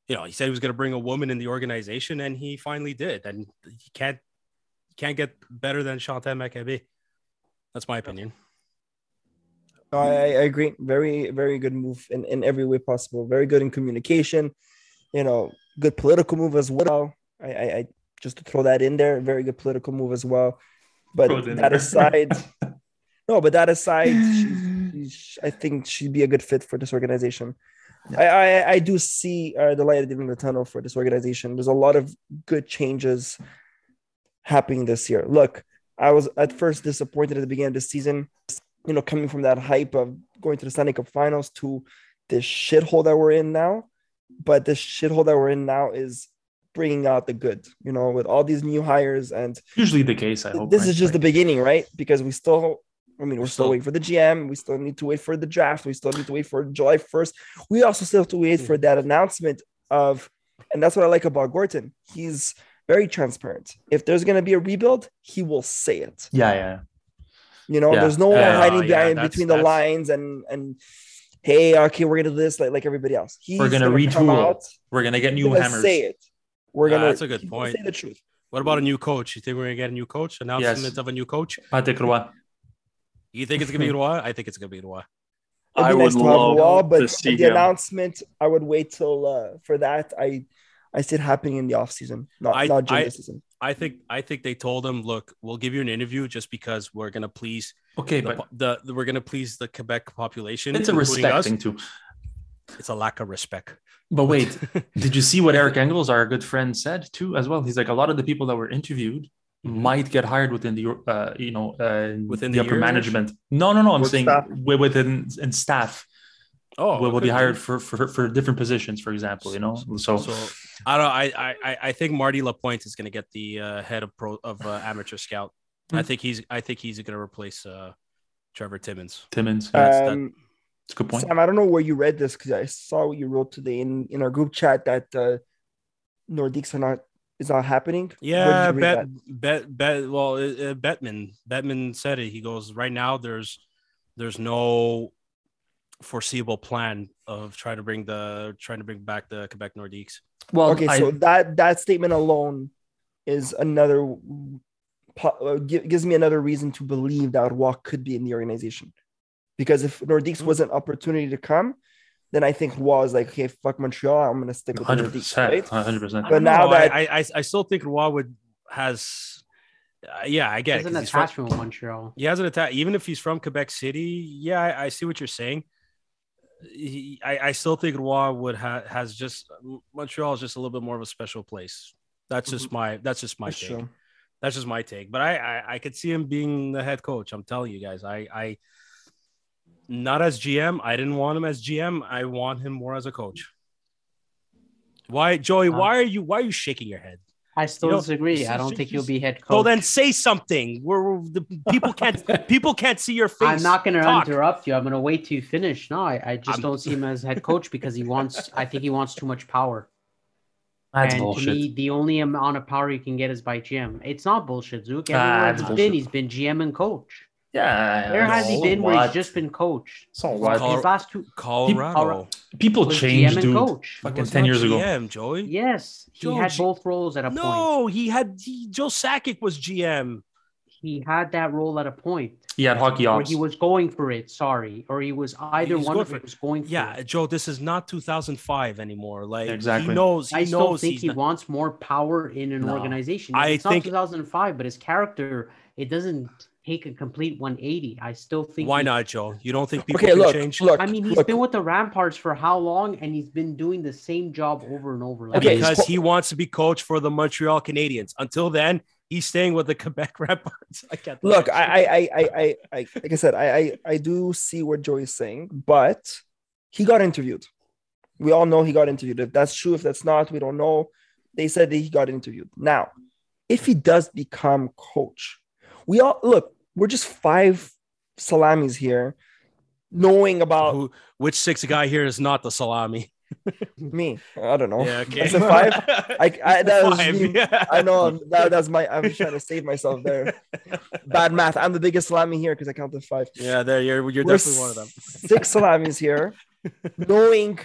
you 0.07 0.15
know 0.15 0.26
he 0.26 0.32
said 0.32 0.45
he 0.45 0.51
was 0.51 0.59
gonna 0.59 0.74
bring 0.74 0.93
a 0.93 0.99
woman 0.99 1.30
in 1.30 1.38
the 1.38 1.47
organization 1.47 2.22
and 2.22 2.38
he 2.38 2.55
finally 2.57 2.93
did 2.93 3.26
and 3.26 3.47
he 3.65 3.89
can't 3.93 4.20
can't 4.99 5.15
get 5.15 5.34
better 5.49 5.82
than 5.82 5.97
Chantal 5.97 6.36
Machabée. 6.36 6.82
That's 7.74 7.88
my 7.88 7.99
opinion. 7.99 8.34
No, 9.93 9.99
I, 9.99 10.07
I 10.07 10.43
agree. 10.43 10.74
Very, 10.78 11.32
very 11.32 11.57
good 11.57 11.74
move 11.74 12.05
in, 12.09 12.26
in 12.26 12.43
every 12.43 12.65
way 12.65 12.80
possible. 12.80 13.26
Very 13.26 13.45
good 13.45 13.61
in 13.61 13.72
communication. 13.72 14.51
You 15.13 15.24
know, 15.24 15.51
good 15.80 15.98
political 15.98 16.38
move 16.38 16.56
as 16.56 16.70
well. 16.70 17.14
I, 17.42 17.48
I, 17.54 17.64
I 17.78 17.86
just 18.22 18.38
to 18.38 18.44
throw 18.44 18.64
that 18.64 18.82
in 18.82 18.98
there, 18.98 19.20
very 19.22 19.44
good 19.44 19.58
political 19.58 19.94
move 19.94 20.12
as 20.12 20.26
well. 20.26 20.60
But 21.16 21.28
Throw 21.28 21.38
it 21.38 21.48
in 21.48 21.56
that 21.58 21.70
there. 21.70 21.78
aside, 21.78 22.32
no, 23.28 23.42
but 23.42 23.54
that 23.54 23.70
aside, 23.70 24.12
she, 24.12 25.10
she- 25.10 25.38
I 25.44 25.50
think 25.50 25.86
she'd 25.86 26.14
be 26.14 26.24
a 26.24 26.28
good 26.28 26.44
fit 26.44 26.64
for 26.64 26.78
this 26.78 26.94
organization. 26.94 27.56
I, 28.18 28.26
I 28.28 28.70
I 28.72 28.80
do 28.80 28.98
see 28.98 29.56
uh, 29.60 29.76
the 29.76 29.84
light 29.84 30.00
at 30.02 30.08
the 30.10 30.16
end 30.16 30.24
of 30.30 30.30
the 30.38 30.42
tunnel 30.42 30.66
for 30.66 30.82
this 30.82 30.96
organization. 30.98 31.56
There's 31.56 31.68
a 31.68 31.74
lot 31.74 31.96
of 31.96 32.14
good 32.46 32.66
changes 32.68 33.38
happening 34.44 34.86
this 34.86 35.10
year. 35.10 35.26
Look, 35.28 35.64
I 35.98 36.12
was 36.12 36.30
at 36.38 36.54
first 36.54 36.84
disappointed 36.84 37.38
at 37.38 37.42
the 37.42 37.48
beginning 37.48 37.68
of 37.68 37.74
the 37.74 37.82
season, 37.82 38.30
you 38.86 38.94
know, 38.94 39.02
coming 39.02 39.28
from 39.28 39.42
that 39.44 39.58
hype 39.60 39.96
of 39.96 40.16
going 40.42 40.58
to 40.58 40.66
the 40.66 40.72
Stanley 40.72 40.94
Cup 40.94 41.08
Finals 41.08 41.50
to 41.52 41.84
this 42.30 42.44
shithole 42.46 43.04
that 43.04 43.18
we're 43.18 43.32
in 43.32 43.52
now. 43.52 43.86
But 44.44 44.66
this 44.66 44.80
shithole 44.80 45.26
that 45.26 45.36
we're 45.38 45.50
in 45.50 45.66
now 45.66 45.92
is 45.92 46.28
bringing 46.74 47.06
out 47.08 47.28
the 47.28 47.34
good, 47.34 47.66
you 47.84 47.92
know, 47.92 48.12
with 48.12 48.26
all 48.26 48.44
these 48.44 48.64
new 48.64 48.82
hires 48.82 49.32
and 49.32 49.60
Usually 49.76 50.04
the 50.04 50.16
case, 50.16 50.46
I 50.46 50.52
hope. 50.52 50.70
this 50.70 50.82
right? 50.82 50.90
is 50.90 50.98
just 50.98 51.14
the 51.14 51.20
beginning, 51.20 51.60
right? 51.60 51.86
Because 51.96 52.22
we 52.24 52.32
still, 52.32 52.78
I 53.20 53.26
mean, 53.26 53.40
we're 53.40 53.48
still 53.48 53.66
Still- 53.66 53.70
waiting 53.72 53.84
for 53.84 53.92
the 53.92 54.00
GM. 54.00 54.48
We 54.48 54.56
still 54.56 54.78
need 54.78 54.98
to 55.00 55.06
wait 55.08 55.20
for 55.20 55.36
the 55.36 55.48
draft. 55.48 55.86
We 55.86 55.94
still 55.94 56.12
need 56.14 56.28
to 56.28 56.34
wait 56.34 56.46
for 56.46 56.64
July 56.66 56.98
1st. 56.98 57.34
We 57.70 57.84
also 57.84 58.06
still 58.06 58.22
have 58.22 58.28
to 58.30 58.38
wait 58.38 58.62
for 58.62 58.78
that 58.78 58.98
announcement 58.98 59.62
of, 59.90 60.30
and 60.74 60.82
that's 60.82 60.96
what 60.96 61.04
I 61.04 61.10
like 61.10 61.26
about 61.26 61.52
Gorton. 61.52 61.94
He's 62.14 62.54
very 62.88 63.08
transparent. 63.08 63.76
If 63.92 64.06
there's 64.06 64.24
going 64.24 64.36
to 64.38 64.42
be 64.42 64.54
a 64.54 64.60
rebuild, 64.60 65.10
he 65.22 65.42
will 65.44 65.62
say 65.64 65.98
it. 66.00 66.30
yeah, 66.32 66.54
yeah. 66.54 66.80
You 67.68 67.80
know, 67.82 67.94
Yeah. 67.94 68.00
there's 68.02 68.18
no 68.18 68.32
Yeah, 68.32 68.58
hiding 68.58 68.80
oh, 68.80 68.82
yeah, 68.82 69.10
behind 69.14 69.30
between 69.30 69.48
the 69.48 69.58
lines 69.58 70.10
and, 70.10 70.44
and, 70.50 70.76
hey, 71.42 71.78
okay, 71.78 72.06
we're 72.06 72.18
going 72.18 72.26
to 72.26 72.30
do 72.32 72.36
this 72.36 72.60
like, 72.60 72.72
like 72.72 72.86
everybody 72.86 73.16
else. 73.16 73.38
He's 73.42 73.60
We're 73.60 73.70
gonna 73.70 73.86
come 73.86 73.96
retool. 74.28 74.48
out, 74.50 74.64
We're 74.92 75.04
gonna 75.04 75.20
get 75.20 75.34
new 75.34 75.50
gonna 75.50 75.62
hammers. 75.62 75.82
say 75.82 76.02
it. 76.02 76.24
We're 76.74 76.90
gonna. 76.90 77.06
that's 77.06 77.22
a 77.22 77.28
good 77.28 77.48
point. 77.50 77.76
Say 77.76 77.84
the 77.84 77.92
truth. 77.92 78.20
What 78.52 78.62
about 78.62 78.78
a 78.78 78.82
new 78.82 78.98
coach? 78.98 79.36
You 79.36 79.42
think 79.42 79.58
we're 79.58 79.66
gonna 79.66 79.76
get 79.76 79.90
a 79.90 79.94
new 79.94 80.06
coach? 80.06 80.42
Announcement 80.42 80.80
Yes. 80.84 80.98
of 80.98 81.08
a 81.08 81.12
new 81.12 81.26
coach? 81.26 81.60
Patrick 81.72 82.00
Roy. 82.00 82.26
You 83.32 83.46
think 83.46 83.62
it's 83.62 83.72
gonna 83.72 83.86
be 83.86 83.92
Roy? 83.92 84.20
I 84.24 84.34
think 84.34 84.48
it's 84.48 84.58
gonna 84.58 84.70
be 84.70 84.82
Roy. 84.82 85.02
It'd 85.78 85.86
I 85.86 85.90
be 85.92 85.96
would 85.98 86.04
nice 86.06 86.16
love 86.16 86.58
Roy, 86.58 86.82
to 86.82 86.88
but 86.88 87.10
see 87.10 87.36
the 87.36 87.46
him. 87.46 87.52
announcement, 87.52 88.24
I 88.42 88.48
would 88.48 88.64
wait 88.64 88.92
till 88.92 89.26
uh, 89.26 89.58
for 89.64 89.78
that. 89.78 90.14
I 90.20 90.46
I 90.94 91.02
see 91.02 91.16
it 91.16 91.22
happening 91.22 91.58
in 91.58 91.68
the 91.68 91.76
off 91.76 91.92
season, 91.92 92.28
not 92.42 92.56
I- 92.56 92.66
not 92.68 92.86
during 92.86 93.02
I- 93.04 93.06
the 93.06 93.12
season. 93.12 93.42
I 93.62 93.74
think 93.74 93.98
I 94.10 94.22
think 94.22 94.42
they 94.44 94.56
told 94.56 94.86
him, 94.86 95.02
look, 95.04 95.34
we'll 95.42 95.58
give 95.58 95.74
you 95.74 95.82
an 95.82 95.90
interview 95.90 96.28
just 96.28 96.50
because 96.50 96.94
we're 96.94 97.10
gonna 97.12 97.30
please 97.30 97.74
Okay, 97.98 98.22
the, 98.22 98.34
but 98.34 98.48
the, 98.52 98.80
the- 98.84 98.94
we're 98.94 99.06
gonna 99.06 99.22
please 99.22 99.58
the 99.58 99.68
Quebec 99.68 100.16
population. 100.16 100.76
it's 100.76 100.88
a 100.90 100.92
including 100.92 101.14
respect 101.16 101.36
us. 101.36 101.46
thing 101.46 101.58
too. 101.58 101.78
It's 102.78 102.90
a 102.90 102.96
lack 102.96 103.20
of 103.20 103.30
respect. 103.30 103.76
But 104.12 104.26
wait, 104.26 104.58
did 104.98 105.16
you 105.16 105.22
see 105.22 105.42
what 105.42 105.56
Eric 105.56 105.78
Engels, 105.78 106.10
our 106.10 106.26
good 106.26 106.44
friend, 106.44 106.76
said 106.76 107.08
too 107.12 107.36
as 107.36 107.48
well? 107.50 107.62
He's 107.62 107.78
like 107.78 107.90
a 107.90 107.94
lot 107.94 108.10
of 108.10 108.18
the 108.18 108.24
people 108.24 108.48
that 108.48 108.56
were 108.56 108.70
interviewed 108.70 109.28
might 109.64 110.10
get 110.10 110.24
hired 110.24 110.52
within 110.54 110.74
the 110.76 110.86
uh, 111.08 111.34
you 111.38 111.52
know 111.52 111.72
uh, 111.80 112.16
Within 112.28 112.52
the, 112.52 112.60
the 112.60 112.66
upper 112.66 112.76
year? 112.76 112.80
management. 112.80 113.32
No, 113.52 113.74
no, 113.74 113.82
no. 113.82 113.94
I'm 113.94 114.02
With 114.02 114.12
saying 114.12 114.26
staff? 114.26 114.48
within 114.50 115.28
and 115.42 115.54
staff 115.54 116.06
Oh, 116.78 116.98
will, 117.02 117.12
will 117.12 117.20
be 117.20 117.28
hired 117.30 117.58
for, 117.58 117.78
for 117.78 118.08
for 118.08 118.30
different 118.30 118.58
positions, 118.58 119.02
for 119.02 119.12
example. 119.12 119.52
You 119.54 119.60
know, 119.60 119.76
so, 119.98 120.16
So 120.18 120.34
I 120.86 120.98
don't. 120.98 121.06
I 121.08 121.24
I 121.48 121.56
I- 121.72 121.78
I 121.90 121.92
think 121.92 122.14
Marty 122.14 122.42
Lapointe 122.42 122.86
is 122.86 122.96
gonna 122.96 123.10
get 123.10 123.30
the 123.32 123.60
uh, 123.60 123.82
head 123.82 124.02
of 124.04 124.16
pro 124.16 124.38
of 124.44 124.66
uh, 124.66 124.80
amateur 124.86 125.18
scout. 125.18 125.52
I 125.92 126.02
Hmm. 126.02 126.06
think 126.08 126.22
he's 126.22 126.42
I 126.50 126.62
think 126.62 126.80
he's 126.80 127.00
gonna 127.02 127.20
replace 127.20 127.66
uh, 127.66 127.94
Trevor 128.54 128.78
Timmons. 128.78 129.26
Timmins, 129.32 129.72
That's 129.72 129.98
that- 130.00 130.08
Um, 130.10 130.34
it's 130.86 130.94
a 130.94 130.98
good 130.98 131.10
point. 131.10 131.26
Sam, 131.28 131.40
I 131.40 131.46
don't 131.46 131.56
know 131.56 131.66
where 131.66 131.82
you 131.82 131.96
read 131.96 132.18
this 132.18 132.34
because 132.36 132.52
I 132.52 132.66
saw 132.66 133.08
what 133.08 133.18
you 133.18 133.28
wrote 133.28 133.52
today 133.52 133.80
in, 133.80 134.06
in 134.08 134.22
our 134.22 134.30
group 134.30 134.54
chat 134.54 134.86
that 134.86 135.14
uh, 135.16 135.38
Nordiques 136.30 136.74
are 136.74 136.80
not 136.80 137.00
is 137.40 137.50
not 137.50 137.64
happening. 137.64 138.12
Yeah, 138.22 138.68
did 138.72 138.76
you 138.76 138.82
bet, 138.82 139.08
bet, 139.28 139.78
bet. 139.78 140.10
Well, 140.10 140.34
uh, 140.34 140.40
uh, 140.40 140.74
Bettman, 140.74 141.36
Bettman 141.50 141.96
said 141.96 142.20
it. 142.20 142.30
He 142.32 142.42
goes 142.42 142.74
right 142.74 142.92
now. 142.92 143.16
There's, 143.18 143.60
there's 144.18 144.38
no 144.38 145.14
foreseeable 146.02 146.58
plan 146.58 147.10
of 147.28 147.56
trying 147.56 147.78
to 147.78 147.84
bring 147.84 148.04
the 148.06 148.56
trying 148.60 148.80
to 148.80 148.84
bring 148.84 149.00
back 149.00 149.30
the 149.30 149.48
Quebec 149.48 149.76
Nordiques. 149.76 150.20
Well, 150.52 150.72
okay, 150.72 150.88
I- 150.88 151.00
so 151.00 151.12
that 151.12 151.56
that 151.58 151.80
statement 151.80 152.12
alone 152.14 152.72
is 153.26 153.54
another 153.58 154.00
po- 154.02 154.20
gi- 154.20 154.60
gives 155.67 156.05
me 156.05 156.15
another 156.15 156.41
reason 156.41 156.72
to 156.74 156.84
believe 156.84 157.32
that 157.34 157.51
Roy 157.51 157.74
could 157.84 158.03
be 158.03 158.15
in 158.15 158.24
the 158.24 158.34
organization. 158.34 158.93
Because 159.57 159.84
if 159.84 159.99
Nordiques 159.99 160.39
Hmm. 160.39 160.45
was 160.45 160.59
an 160.59 160.72
opportunity 160.72 161.30
to 161.30 161.38
come, 161.38 161.76
then 162.32 162.43
I 162.43 162.51
think 162.51 162.78
Roy 162.78 163.03
is 163.03 163.13
like, 163.13 163.30
okay, 163.30 163.47
fuck 163.47 163.80
Montreal, 163.80 164.30
I'm 164.32 164.39
gonna 164.39 164.53
stick 164.53 164.76
with 164.76 164.88
the 164.88 164.93
hundred 164.93 165.09
Nordiques, 165.11 165.13
percent, 165.36 165.51
right? 165.53 165.67
hundred 165.67 165.99
percent. 166.01 166.28
But 166.30 166.43
now 166.43 166.65
know, 166.65 166.72
that- 166.72 166.93
I, 166.93 167.01
I, 167.20 167.24
I 167.36 167.41
still 167.41 167.63
think 167.63 167.84
Roy 167.86 168.07
would 168.09 168.36
has, 168.72 169.43
uh, 170.07 170.26
yeah, 170.26 170.49
I 170.49 170.61
get 170.61 170.76
There's 170.76 170.86
it. 170.86 170.89
an 170.89 170.93
'cause 170.93 171.01
he's 171.01 171.09
from- 171.09 171.22
attachment 171.24 171.49
with 171.49 171.57
Montreal. 171.57 172.13
he 172.15 172.26
has 172.26 172.39
an 172.39 172.45
attack, 172.45 172.72
even 172.74 172.95
if 172.95 173.05
he's 173.05 173.20
from 173.20 173.39
Quebec 173.39 173.72
City. 173.72 174.26
Yeah, 174.39 174.61
I, 174.61 174.86
I 174.86 174.89
see 174.89 175.05
what 175.05 175.20
you're 175.20 175.28
saying. 175.28 175.63
He, 176.61 177.20
I, 177.24 177.39
I 177.39 177.51
still 177.53 177.78
think 177.78 177.97
Roy 177.97 178.32
would 178.32 178.55
have 178.55 178.86
has 178.88 179.15
just 179.15 179.49
Montreal 179.93 180.34
is 180.34 180.39
just 180.41 180.55
a 180.55 180.59
little 180.59 180.72
bit 180.78 180.84
more 180.84 180.95
of 180.95 181.01
a 181.01 181.05
special 181.05 181.41
place. 181.41 181.93
That's 182.30 182.51
just 182.51 182.72
my 182.72 182.97
that's 182.97 183.22
just 183.22 183.39
my 183.39 183.47
That's 183.47 183.59
take. 183.59 183.70
true. 183.70 183.89
That's 184.42 184.56
just 184.56 184.68
my 184.68 184.82
take. 184.82 185.12
But 185.12 185.22
I, 185.22 185.36
I 185.38 185.64
I 185.76 185.80
could 185.80 185.96
see 185.96 186.12
him 186.12 186.26
being 186.26 186.72
the 186.72 186.84
head 186.84 187.02
coach. 187.04 187.34
I'm 187.34 187.44
telling 187.44 187.72
you 187.72 187.80
guys. 187.80 188.04
I 188.04 188.28
I 188.34 188.58
not 189.88 190.22
as 190.22 190.40
GM. 190.40 190.80
I 190.84 190.96
didn't 190.96 191.16
want 191.16 191.38
him 191.38 191.46
as 191.46 191.62
GM. 191.62 192.02
I 192.10 192.26
want 192.26 192.60
him 192.62 192.74
more 192.74 192.96
as 192.96 193.06
a 193.06 193.12
coach. 193.12 193.52
Why, 195.08 195.38
Joey? 195.38 195.70
Uh, 195.70 195.78
Why 195.78 195.98
are 195.98 196.04
you 196.04 196.22
why 196.22 196.38
are 196.38 196.42
you 196.42 196.52
shaking 196.52 196.88
your 196.88 197.00
head? 197.00 197.20
I 197.58 197.66
still 197.66 197.90
You 197.90 197.94
know, 197.96 198.00
disagree. 198.00 198.48
I 198.48 198.56
don't 198.56 198.74
think 198.78 198.92
you 198.92 199.00
he'll 199.00 199.08
be 199.08 199.20
head 199.20 199.42
coach. 199.42 199.58
So 199.58 199.64
then 199.64 199.82
say 199.82 200.14
something. 200.14 200.82
Where 200.84 201.02
where 201.02 201.22
the 201.30 201.42
people 201.70 201.92
can't 201.92 202.48
people 202.48 202.74
can't 202.74 203.00
see 203.00 203.14
your 203.14 203.28
face. 203.28 203.50
I'm 203.50 203.64
not 203.64 203.84
going 203.84 203.96
to 203.96 204.08
interrupt 204.22 204.68
you. 204.68 204.76
I'm 204.76 204.84
going 204.84 204.94
to 204.94 205.00
wait 205.00 205.26
till 205.26 205.36
you 205.36 205.42
finish. 205.42 205.90
No, 205.90 206.02
I, 206.06 206.22
I 206.24 206.38
just 206.38 206.50
I'm- 206.50 206.62
don't 206.62 206.78
see 206.78 206.92
him 206.92 207.04
as 207.04 207.24
head 207.24 207.42
coach 207.44 207.70
because 207.72 207.96
he 207.96 208.04
wants. 208.04 208.50
I 208.56 208.64
think 208.66 208.84
he 208.84 208.90
wants 208.90 209.16
too 209.16 209.26
much 209.26 209.48
power. 209.48 209.90
That's 210.94 211.14
and 211.14 211.22
bullshit. 211.24 211.46
to 211.46 211.54
me, 211.54 211.74
the 211.76 211.90
only 211.92 212.20
amount 212.20 212.58
of 212.58 212.66
power 212.66 212.90
you 212.92 213.00
can 213.00 213.16
get 213.16 213.30
is 213.30 213.42
by 213.42 213.60
GM. 213.60 214.02
It's 214.04 214.26
not 214.26 214.48
bullshit, 214.48 214.86
Zook. 214.86 215.08
Ah, 215.12 215.14
Everywhere 215.50 215.50
it's 215.52 215.60
he's 215.62 215.68
bullshit. 215.68 215.78
been, 215.78 215.94
he's 215.94 216.08
been 216.08 216.28
GM 216.28 216.64
and 216.64 216.74
coach. 216.74 217.26
yeah, 217.54 218.12
Where 218.12 218.26
has 218.26 218.48
he 218.50 218.56
so 218.58 218.62
been 218.64 218.82
where 218.82 219.00
he's 219.04 219.12
just 219.14 219.34
been 219.36 219.50
coached? 219.52 220.08
So 220.12 220.32
His 220.32 220.42
what? 220.42 220.58
Col- 220.60 220.82
last 220.82 221.12
two 221.12 221.26
Colorado. 221.36 222.28
People 222.58 222.86
was 222.86 223.00
change, 223.00 223.34
and 223.34 223.42
dude. 223.42 223.56
coach. 223.56 224.00
Fucking 224.02 224.26
ten 224.26 224.42
not 224.44 224.48
years 224.48 224.64
ago. 224.64 224.78
GM, 224.80 225.10
Joey. 225.10 225.44
Yes, 225.44 226.10
he 226.14 226.22
Joe, 226.22 226.36
had 226.38 226.50
G- 226.52 226.58
both 226.64 226.84
roles 226.86 227.18
at 227.18 227.26
a 227.26 227.30
point. 227.30 227.36
No, 227.44 227.86
he 227.88 228.10
had 228.10 228.40
he, 228.44 228.68
Joe 228.70 228.88
Sakic 228.88 229.40
was 229.42 229.60
GM. 229.60 230.24
He 230.82 231.04
had 231.06 231.32
that 231.34 231.52
role 231.54 231.78
at 231.80 231.88
a 231.88 231.92
point 231.92 232.34
He 232.56 232.64
had 232.64 232.78
hockey 232.78 233.06
where 233.06 233.18
ops. 233.18 233.30
he 233.30 233.36
was 233.36 233.56
going 233.56 233.90
for 233.90 234.12
it. 234.12 234.30
Sorry, 234.32 234.86
or 234.88 235.02
he 235.02 235.12
was 235.12 235.36
either 235.40 235.78
was 235.78 235.86
one 235.88 235.96
going 235.96 236.02
of 236.04 236.10
for 236.10 236.16
it 236.18 236.22
was 236.24 236.36
going 236.36 236.64
for 236.64 236.70
Yeah, 236.70 236.94
it. 236.96 237.06
Joe, 237.06 237.28
this 237.28 237.48
is 237.48 237.60
not 237.60 237.88
2005 237.88 238.80
anymore. 238.80 239.26
Like 239.26 239.50
Exactly. 239.50 239.90
he 239.90 239.96
knows. 239.96 240.30
He 240.30 240.38
I 240.38 240.44
still 240.46 240.60
knows 240.72 240.82
think 240.82 241.00
he 241.00 241.08
not- 241.08 241.16
wants 241.18 241.50
more 241.50 241.72
power 241.72 242.30
in 242.30 242.52
an 242.54 242.62
No. 242.66 242.74
organization. 242.78 243.36
I 243.36 243.50
it's 243.50 243.64
think- 243.64 243.86
not 243.86 243.90
2005, 243.92 244.58
but 244.58 244.66
his 244.66 244.78
character 244.78 245.50
it 245.78 245.90
doesn't 245.90 246.30
take 246.66 246.86
a 246.86 246.92
complete 246.92 247.40
180. 247.40 247.98
I 248.02 248.12
still 248.12 248.44
think. 248.44 248.68
Why 248.68 248.80
he- 248.82 248.84
not, 248.86 249.06
Joe? 249.08 249.34
You 249.42 249.54
don't 249.54 249.70
think 249.70 249.86
people 249.86 250.00
Okay, 250.02 250.12
can 250.12 250.20
look, 250.20 250.34
change? 250.34 250.60
look. 250.62 250.80
I 250.80 250.86
mean, 250.86 251.04
he's 251.06 251.16
look, 251.16 251.26
been 251.26 251.38
with 251.40 251.54
the 251.54 251.62
Ramparts 251.62 252.18
for 252.18 252.36
how 252.36 252.58
long, 252.58 252.96
and 252.98 253.16
he's 253.16 253.30
been 253.30 253.56
doing 253.56 253.82
the 253.82 253.94
same 253.94 254.34
job 254.34 254.64
over 254.70 254.94
and 254.94 255.02
over. 255.02 255.30
Like, 255.30 255.38
Okay, 255.40 255.56
because 255.56 255.86
he 255.86 255.98
wants 255.98 256.30
to 256.30 256.36
be 256.36 256.46
coach 256.46 256.84
for 256.84 257.00
the 257.00 257.10
Montreal 257.10 257.62
Canadiens. 257.62 258.14
Until 258.20 258.50
then, 258.50 258.82
he's 259.10 259.26
staying 259.26 259.53
with 259.53 259.68
the 259.68 259.76
Quebec 259.76 260.16
Ramparts. 260.20 260.86
I 260.91 260.95
can't 260.95 261.22
Look, 261.24 261.49
I, 261.49 261.64
I, 261.64 261.80
I, 261.89 262.10
I, 262.16 262.55
I, 262.72 262.88
like 262.95 263.12
I 263.12 263.16
said, 263.16 263.34
I, 263.34 263.57
I, 263.57 263.78
I 263.86 263.97
do 263.97 264.32
see 264.34 264.64
what 264.64 264.82
Joey's 264.82 265.14
saying, 265.14 265.49
but 265.51 266.22
he 266.70 266.86
got 266.86 267.01
interviewed. 267.01 267.45
We 268.20 268.32
all 268.32 268.45
know 268.45 268.64
he 268.64 268.74
got 268.74 268.89
interviewed. 268.89 269.20
If 269.20 269.34
that's 269.34 269.55
true, 269.55 269.74
if 269.74 269.82
that's 269.82 270.05
not, 270.05 270.32
we 270.32 270.39
don't 270.39 270.57
know. 270.57 270.89
They 271.34 271.47
said 271.47 271.70
that 271.70 271.78
he 271.78 271.89
got 271.89 272.10
interviewed. 272.10 272.49
Now, 272.55 272.89
if 273.47 273.66
he 273.66 273.74
does 273.74 274.10
become 274.10 274.70
coach, 274.76 275.39
we 275.88 275.99
all 276.01 276.20
look. 276.22 276.53
We're 276.76 276.88
just 276.88 277.07
five 277.07 277.72
salamis 278.18 278.76
here, 278.76 279.16
knowing 279.91 280.41
about 280.41 280.76
Who, 280.76 280.91
which 281.18 281.36
six 281.36 281.64
guy 281.66 281.88
here 281.88 282.05
is 282.05 282.20
not 282.20 282.43
the 282.43 282.51
salami? 282.51 283.12
me. 283.78 284.20
I 284.42 284.58
don't 284.58 284.70
know. 284.70 284.86
Yeah, 284.86 285.00
okay. 285.00 285.22
I 285.24 285.28
said 285.28 285.42
five. 285.42 285.74
I, 286.20 286.40
I 286.44 286.64
that 286.64 286.84
was 286.86 286.98
Five, 286.98 287.16
me. 287.22 287.32
yeah. 287.34 287.66
I 287.72 287.82
know 287.82 288.12
that, 288.30 288.52
that's 288.52 288.70
my. 288.70 288.88
I'm 288.88 289.12
trying 289.14 289.32
to 289.34 289.40
save 289.40 289.64
myself 289.64 290.04
there. 290.04 290.34
Bad 291.06 291.34
math. 291.34 291.58
I'm 291.58 291.74
the 291.74 291.80
biggest 291.80 292.08
salami 292.08 292.38
here 292.40 292.54
because 292.56 292.68
I 292.68 292.74
count 292.74 292.92
counted 292.92 293.06
five. 293.06 293.28
Yeah, 293.36 293.64
there 293.64 293.82
you're. 293.82 294.10
You're 294.10 294.26
We're 294.26 294.38
definitely 294.38 294.60
one 294.62 294.70
of 294.70 294.76
them. 294.76 294.88
Six 295.00 295.50
salamis 295.50 295.98
here, 295.98 296.34
knowing, 296.98 297.60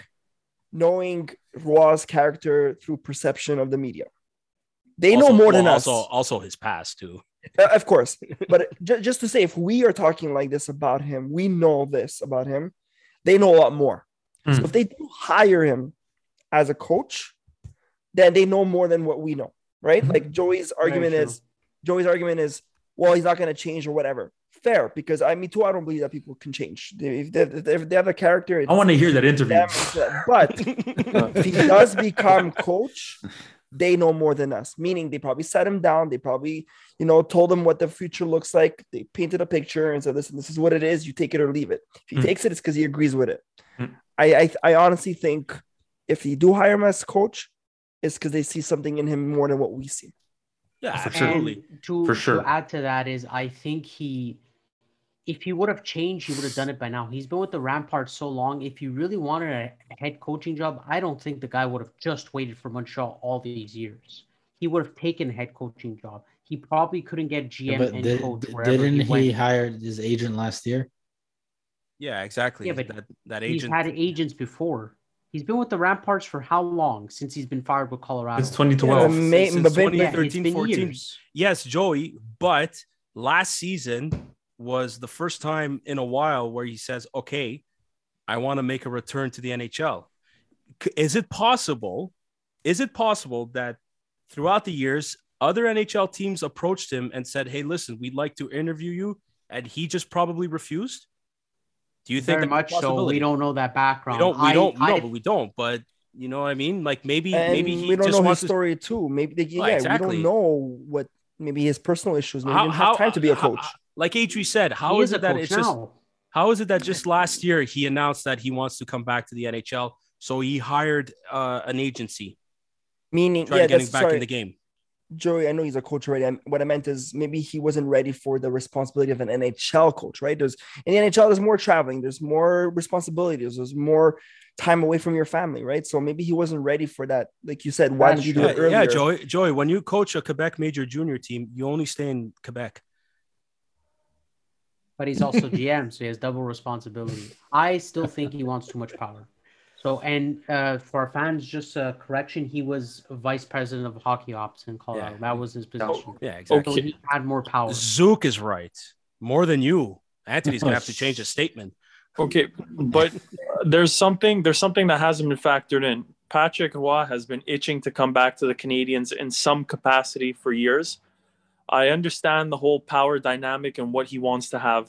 knowing 0.73 1.31
Roy's 1.57 2.05
character 2.05 2.75
through 2.81 2.99
perception 2.99 3.59
of 3.59 3.71
the 3.71 3.79
media. 3.79 4.05
They 4.99 5.17
know 5.17 5.27
Also- 5.27 5.37
more 5.37 5.53
than 5.53 5.65
well, 5.65 5.75
us, 5.77 5.87
Also, 5.87 6.09
also 6.11 6.39
his 6.41 6.57
past 6.57 6.99
too. 6.99 7.21
Uh, 7.59 7.69
of 7.75 7.85
course. 7.85 8.17
But 8.49 8.69
ju- 8.83 9.01
just 9.01 9.21
to 9.21 9.29
say, 9.29 9.43
if 9.43 9.57
we 9.57 9.85
are 9.85 9.93
talking 9.93 10.33
like 10.33 10.51
this 10.51 10.69
about 10.69 11.03
him, 11.03 11.31
we 11.31 11.49
know 11.49 11.85
this 11.85 12.23
about 12.23 12.47
him. 12.47 12.73
They 13.25 13.37
know 13.39 13.55
a 13.55 13.59
lot 13.59 13.75
more. 13.75 14.07
So 14.47 14.59
Hmm. 14.59 14.65
if 14.65 14.73
they 14.73 14.85
do 14.85 15.09
hire 15.11 15.65
him 15.65 15.95
as 16.53 16.69
a 16.71 16.75
coach, 16.75 17.35
then 18.13 18.33
they 18.35 18.45
know 18.45 18.65
more 18.65 18.89
than 18.89 19.05
what 19.05 19.21
we 19.21 19.35
know. 19.35 19.53
right? 19.83 20.03
Mhm. 20.03 20.13
Like 20.15 20.31
Joey's 20.31 20.73
argument 20.73 21.13
is 21.15 21.43
Joey's 21.85 22.07
argument 22.07 22.41
is, 22.41 22.63
well, 22.97 23.13
he's 23.13 23.25
not 23.25 23.37
going 23.37 23.49
to 23.55 23.61
change 23.67 23.87
or 23.87 23.93
whatever. 23.93 24.33
Fair, 24.63 24.91
because 24.95 25.21
I 25.21 25.35
mean, 25.35 25.51
too, 25.51 25.63
I 25.63 25.73
don't 25.73 25.85
believe 25.85 26.01
that 26.01 26.11
people 26.11 26.35
can 26.37 26.53
change. 26.55 26.95
If 26.99 27.33
they, 27.33 27.43
if 27.43 27.87
they 27.91 27.97
have 27.97 28.09
a 28.09 28.15
character, 28.15 28.65
I 28.67 28.73
want 28.73 28.89
to 28.89 28.97
hear 28.97 29.13
that 29.13 29.27
interview. 29.27 29.55
them. 29.59 29.69
But 30.27 30.53
if 31.37 31.45
he 31.45 31.51
does 31.53 31.95
become 31.95 32.51
coach, 32.53 33.21
they 33.71 33.95
know 33.95 34.15
more 34.15 34.35
than 34.35 34.55
us. 34.55 34.75
Meaning, 34.79 35.11
they 35.11 35.19
probably 35.19 35.43
sat 35.45 35.67
him 35.67 35.81
down. 35.83 36.09
They 36.09 36.17
probably, 36.17 36.67
you 36.99 37.05
know, 37.05 37.21
told 37.21 37.53
him 37.53 37.63
what 37.63 37.79
the 37.79 37.89
future 37.89 38.25
looks 38.25 38.55
like. 38.55 38.83
They 38.91 39.05
painted 39.13 39.43
a 39.43 39.47
picture 39.47 39.93
and 39.93 40.03
said, 40.03 40.15
"Listen, 40.15 40.37
this 40.37 40.49
is 40.49 40.59
what 40.59 40.73
it 40.73 40.83
is. 40.83 41.07
You 41.07 41.13
take 41.13 41.35
it 41.35 41.43
or 41.43 41.53
leave 41.53 41.71
it." 41.71 41.83
If 41.97 42.03
he 42.09 42.17
Mm. 42.17 42.23
takes 42.23 42.45
it, 42.47 42.53
it's 42.53 42.61
because 42.63 42.77
he 42.77 42.85
agrees 42.85 43.15
with 43.15 43.29
it. 43.29 43.43
Mm. 43.79 43.95
I, 44.19 44.35
I, 44.35 44.51
I 44.63 44.75
honestly 44.75 45.15
think 45.15 45.61
if 46.07 46.23
they 46.23 46.35
do 46.35 46.53
hire 46.53 46.75
him 46.75 46.85
as 46.85 47.03
coach, 47.05 47.51
it's 48.03 48.17
because 48.17 48.33
they 48.33 48.43
see 48.43 48.61
something 48.61 48.99
in 48.99 49.07
him 49.07 49.33
more 49.33 49.49
than 49.49 49.59
what 49.59 49.73
we 49.73 49.89
see. 49.89 50.13
yeah, 50.81 50.97
For 50.97 51.11
sure. 51.11 51.27
absolutely. 51.29 51.65
To, 51.83 52.07
For 52.07 52.15
sure. 52.15 52.43
to 52.43 52.49
add 52.49 52.69
to 52.71 52.83
that 52.83 53.09
is 53.09 53.27
I 53.31 53.49
think 53.49 53.87
he 53.87 54.39
if 55.27 55.43
he 55.43 55.53
would 55.53 55.69
have 55.69 55.83
changed, 55.83 56.27
he 56.27 56.35
would 56.35 56.45
have 56.45 56.55
done 56.55 56.69
it 56.69 56.79
by 56.79 56.89
now. 56.89 57.07
He's 57.07 57.27
been 57.27 57.39
with 57.39 57.51
the 57.51 57.61
Ramparts 57.61 58.13
so 58.13 58.29
long. 58.29 58.61
If 58.63 58.79
he 58.79 58.89
really 58.89 59.17
wanted 59.17 59.53
a 59.53 59.73
head 59.99 60.21
coaching 60.21 60.55
job, 60.55 60.85
I 60.87 61.01
don't 61.01 61.21
think 61.21 61.41
the 61.41 61.49
guy 61.49 61.65
would 61.65 61.81
have 61.81 61.97
just 61.99 62.35
waited 62.35 62.59
for 62.59 62.69
Montreal 62.69 63.19
all 63.23 63.41
these 63.41 63.75
years. 63.75 64.25
He 64.61 64.67
would 64.67 64.85
have 64.85 64.95
taken 64.95 65.31
a 65.31 65.33
head 65.33 65.55
coaching 65.55 65.97
job. 65.97 66.25
He 66.43 66.59
probably 66.59 67.01
couldn't 67.01 67.29
get 67.29 67.49
GM 67.49 67.79
but 67.79 67.95
and 67.95 68.03
did, 68.03 68.21
coach 68.21 68.45
wherever 68.51 68.71
didn't 68.77 69.01
he, 69.01 69.23
he, 69.23 69.33
hire 69.33 69.71
his 69.71 69.99
agent 69.99 70.37
last 70.37 70.67
year? 70.67 70.91
Yeah, 72.05 72.23
exactly. 72.23 72.67
Yeah, 72.67 72.75
but 72.75 72.89
that 72.89 73.05
that 73.27 73.43
He's 73.43 73.63
agent. 73.65 73.75
had 73.75 73.87
agents 73.89 74.35
before. 74.35 74.97
He's 75.33 75.43
been 75.43 75.57
with 75.57 75.71
the 75.71 75.79
Ramparts 75.79 76.27
for 76.27 76.41
how 76.41 76.63
long 76.63 77.09
since 77.09 77.35
he's 77.35 77.47
been 77.47 77.63
fired 77.63 77.91
with 77.91 78.01
Colorado? 78.03 78.41
It's 78.41 78.51
2012. 78.51 79.13
Yeah, 79.15 79.21
May- 79.21 79.51
since 79.51 79.63
but- 79.63 79.75
but- 79.75 79.95
yeah, 79.95 80.05
it's 80.05 80.35
2013, 80.35 80.43
been 80.43 80.53
14. 80.53 80.79
years. 80.79 81.19
Yes, 81.33 81.65
Joey, 81.65 82.19
but 82.39 82.73
last 83.15 83.55
season 83.55 84.13
was 84.59 84.99
the 85.01 85.09
first 85.09 85.41
time 85.43 85.81
in 85.87 85.99
a 85.99 86.05
while 86.05 86.53
where 86.53 86.67
he 86.67 86.77
says, 86.77 87.07
"Okay, 87.15 87.65
I 88.29 88.37
want 88.37 88.59
to 88.59 88.63
make 88.63 88.85
a 88.87 88.91
return 88.91 89.31
to 89.33 89.41
the 89.41 89.51
NHL." 89.51 90.07
Is 90.97 91.17
it 91.17 91.29
possible? 91.31 92.13
Is 92.65 92.81
it 92.81 92.93
possible 92.95 93.47
that 93.55 93.77
throughout 94.31 94.65
the 94.65 94.73
years, 94.73 95.17
other 95.41 95.65
NHL 95.67 96.07
teams 96.13 96.43
approached 96.43 96.93
him 96.93 97.11
and 97.15 97.27
said, 97.27 97.49
"Hey, 97.49 97.63
listen, 97.63 97.99
we'd 97.99 98.15
like 98.15 98.35
to 98.37 98.51
interview 98.51 98.91
you," 98.93 99.21
and 99.51 99.67
he 99.67 99.87
just 99.87 100.11
probably 100.11 100.47
refused? 100.49 101.07
Do 102.07 102.15
you 102.15 102.21
think 102.21 102.39
Very 102.41 102.49
much 102.49 102.71
so. 102.71 103.05
We 103.05 103.19
don't 103.19 103.39
know 103.39 103.53
that 103.55 103.71
We 103.71 103.75
background. 103.75 104.19
don't. 104.21 104.39
We 104.39 104.47
I- 104.49 104.53
don't. 104.53 104.79
know, 104.79 105.01
but 105.01 105.11
we 105.11 105.21
don't. 105.21 105.53
But 105.57 105.83
you 106.17 106.29
know 106.29 106.41
what 106.43 106.49
I 106.49 106.55
mean? 106.55 106.85
Like 106.85 107.05
maybe, 107.05 107.35
And 107.35 107.53
maybe 107.53 107.75
he 107.77 107.89
we 107.89 107.97
don't 107.97 108.07
just 108.07 108.13
know 108.13 108.19
his 108.23 108.27
wants 108.27 108.41
to 108.43 108.47
story 108.47 108.77
too. 108.77 109.09
Maybe 109.09 109.35
they, 109.35 109.45
yeah, 109.45 109.67
exactly. 109.69 110.07
we 110.09 110.15
don't 110.15 110.23
know 110.23 110.79
what 110.89 111.07
maybe 111.39 111.65
his 111.65 111.79
personal 111.79 112.17
issues. 112.17 112.45
Maybe 112.45 112.53
he 112.53 112.59
how, 112.59 112.65
didn't 112.65 112.75
how 112.77 112.87
have 112.89 112.97
time 112.99 113.13
to 113.13 113.21
be 113.21 113.31
a 113.31 113.35
how- 113.35 113.51
coach. 113.57 113.67
like 113.97 114.13
Adri 114.13 114.45
said, 114.47 114.73
how 114.73 114.97
he 114.97 115.03
is 115.03 115.13
a 115.13 115.17
it 115.17 115.21
that 115.23 115.33
coach 115.35 115.43
it's 115.45 115.55
just 115.55 115.77
how 116.31 116.51
is 116.51 116.61
it 116.61 116.69
that 116.69 116.83
just 116.83 117.07
last 117.07 117.43
year 117.45 117.63
he 117.63 117.87
announced 117.87 118.25
that 118.25 118.41
he 118.41 118.51
wants 118.51 118.79
to 118.79 118.85
come 118.85 119.05
back 119.05 119.27
to 119.29 119.35
the 119.35 119.45
NHL? 119.45 119.93
So 120.19 120.41
he 120.41 120.59
hired 120.59 121.13
uh, 121.31 121.61
an 121.65 121.79
agency, 121.79 122.37
Meaning, 123.13 123.47
trying 123.47 123.61
yeah, 123.61 123.67
to 123.67 123.73
get 123.75 123.81
him 123.83 123.87
back 123.93 124.03
sorry, 124.03 124.15
in 124.15 124.21
the 124.21 124.27
game. 124.27 124.55
Joey. 125.17 125.49
I 125.49 125.53
know 125.53 125.63
he's 125.63 125.77
a 125.77 125.83
coach 125.83 126.09
already. 126.09 126.27
I'm, 126.27 126.41
what 126.47 126.61
I 126.61 126.65
meant 126.65 126.89
is 126.89 127.13
maybe 127.15 127.41
he 127.41 127.61
wasn't 127.61 127.87
ready 127.89 128.13
for 128.13 128.39
the 128.39 128.51
responsibility 128.51 129.13
of 129.13 129.21
an 129.21 129.29
NHL 129.29 129.95
coach. 129.95 130.23
Right? 130.23 130.39
There's 130.39 130.57
in 130.87 130.95
the 130.95 131.01
NHL, 131.01 131.27
there's 131.29 131.41
more 131.41 131.57
traveling, 131.57 132.01
there's 132.03 132.21
more 132.21 132.71
responsibilities, 132.71 133.57
there's 133.57 133.75
more 133.75 134.19
time 134.57 134.83
away 134.83 134.99
from 134.99 135.15
your 135.15 135.25
family. 135.25 135.63
Right? 135.65 135.87
So 135.87 136.01
maybe 136.01 136.25
he 136.25 136.33
wasn't 136.33 136.63
ready 136.63 136.87
for 136.87 137.07
that. 137.07 137.29
Like 137.45 137.65
you 137.65 137.71
said, 137.71 137.93
why 137.93 138.11
That's 138.11 138.23
did 138.23 138.27
you 138.29 138.35
do 138.35 138.41
Yeah, 138.41 138.47
it 138.49 138.59
earlier? 138.59 138.71
yeah, 138.81 138.87
Joey. 138.87 139.25
Joey, 139.25 139.53
when 139.53 139.69
you 139.69 139.83
coach 139.83 140.15
a 140.15 140.23
Quebec 140.23 140.59
major 140.59 140.87
junior 140.87 141.19
team, 141.19 141.49
you 141.55 141.67
only 141.69 141.87
stay 141.87 142.11
in 142.11 142.33
Quebec. 142.43 142.81
but 144.97 145.09
he's 145.09 145.23
also 145.23 145.49
GM, 145.51 145.93
so 145.93 145.99
he 146.05 146.07
has 146.07 146.19
double 146.19 146.43
responsibility. 146.45 147.31
I 147.51 147.79
still 147.79 148.07
think 148.07 148.33
he 148.33 148.45
wants 148.45 148.69
too 148.69 148.79
much 148.79 148.95
power. 148.97 149.27
So, 149.85 150.01
and 150.01 150.41
uh, 150.49 150.79
for 150.79 151.01
our 151.01 151.11
fans, 151.11 151.47
just 151.47 151.77
a 151.77 151.95
correction: 151.99 152.47
he 152.47 152.63
was 152.63 153.05
vice 153.11 153.45
president 153.45 153.87
of 153.87 154.03
hockey 154.03 154.33
ops 154.33 154.65
in 154.67 154.79
Colorado. 154.79 155.13
Yeah. 155.13 155.21
That 155.21 155.39
was 155.39 155.53
his 155.53 155.67
position. 155.67 156.15
Yeah, 156.23 156.37
exactly. 156.37 156.75
So 156.75 156.83
he 156.83 156.97
had 157.07 157.27
more 157.27 157.43
power. 157.43 157.71
Zook 157.75 158.25
is 158.25 158.41
right. 158.41 158.77
More 159.21 159.45
than 159.45 159.61
you. 159.61 160.01
Anthony's 160.27 160.63
gonna 160.63 160.75
have 160.75 160.87
to 160.87 160.95
change 160.95 161.19
his 161.19 161.29
statement. 161.29 161.75
Okay, 162.19 162.49
but 162.71 163.13
there's 163.67 163.93
something 163.93 164.43
there's 164.43 164.57
something 164.59 164.87
that 164.87 165.01
hasn't 165.01 165.29
been 165.29 165.39
factored 165.39 165.85
in. 165.85 166.07
Patrick 166.31 166.75
Roy 166.75 167.05
has 167.05 167.27
been 167.27 167.43
itching 167.47 167.83
to 167.83 167.91
come 167.91 168.15
back 168.15 168.39
to 168.39 168.47
the 168.47 168.55
Canadiens 168.55 169.13
in 169.13 169.31
some 169.31 169.67
capacity 169.67 170.33
for 170.33 170.51
years. 170.51 170.99
I 171.69 171.89
understand 171.89 172.51
the 172.51 172.57
whole 172.57 172.81
power 172.81 173.19
dynamic 173.19 173.77
and 173.77 173.93
what 173.93 174.07
he 174.07 174.19
wants 174.19 174.49
to 174.51 174.59
have, 174.59 174.89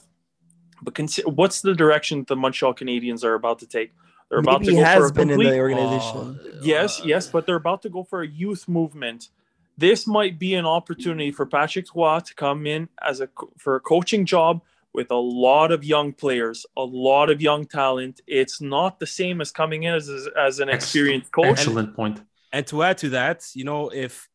but 0.82 0.94
consi- 0.94 1.26
what's 1.26 1.62
the 1.62 1.74
direction 1.74 2.24
the 2.28 2.38
Montreal 2.38 2.74
Canadiens 2.74 3.26
are 3.26 3.34
about 3.34 3.60
to 3.60 3.68
take? 3.68 3.92
They're 4.36 4.42
about 4.42 4.60
Maybe 4.60 4.74
to 4.74 4.78
he 4.80 4.84
go 4.84 5.00
for 5.00 5.08
a 5.08 5.14
been 5.14 5.30
in 5.30 5.40
the 5.40 5.60
organization. 5.60 6.40
Oh, 6.44 6.60
Yes, 6.62 7.00
uh, 7.00 7.04
yes, 7.06 7.28
but 7.28 7.46
they're 7.46 7.56
about 7.56 7.82
to 7.84 7.90
go 7.90 8.04
for 8.04 8.22
a 8.22 8.28
youth 8.28 8.68
movement. 8.68 9.30
This 9.78 10.06
might 10.06 10.38
be 10.38 10.56
an 10.56 10.66
opportunity 10.66 11.32
for 11.32 11.46
Patrick 11.46 11.86
Roy 11.96 12.20
to 12.20 12.36
come 12.36 12.68
in 12.68 12.90
as 13.02 13.22
a 13.22 13.30
for 13.58 13.78
a 13.78 13.80
coaching 13.80 14.26
job 14.26 14.62
with 14.94 15.10
a 15.10 15.16
lot 15.16 15.72
of 15.72 15.86
young 15.86 16.12
players, 16.12 16.66
a 16.76 16.84
lot 16.84 17.30
of 17.30 17.42
young 17.42 17.66
talent. 17.66 18.20
It's 18.28 18.60
not 18.60 19.00
the 19.00 19.08
same 19.08 19.40
as 19.40 19.52
coming 19.52 19.84
in 19.84 19.96
as 19.96 20.10
as 20.38 20.60
an 20.60 20.68
Ex- 20.68 20.84
experienced 20.84 21.32
coach. 21.32 21.60
Excellent 21.60 21.96
point. 21.96 22.22
And 22.52 22.68
to 22.68 22.84
add 22.84 22.98
to 23.00 23.10
that, 23.12 23.46
you 23.54 23.64
know, 23.64 23.88
if 23.88 24.28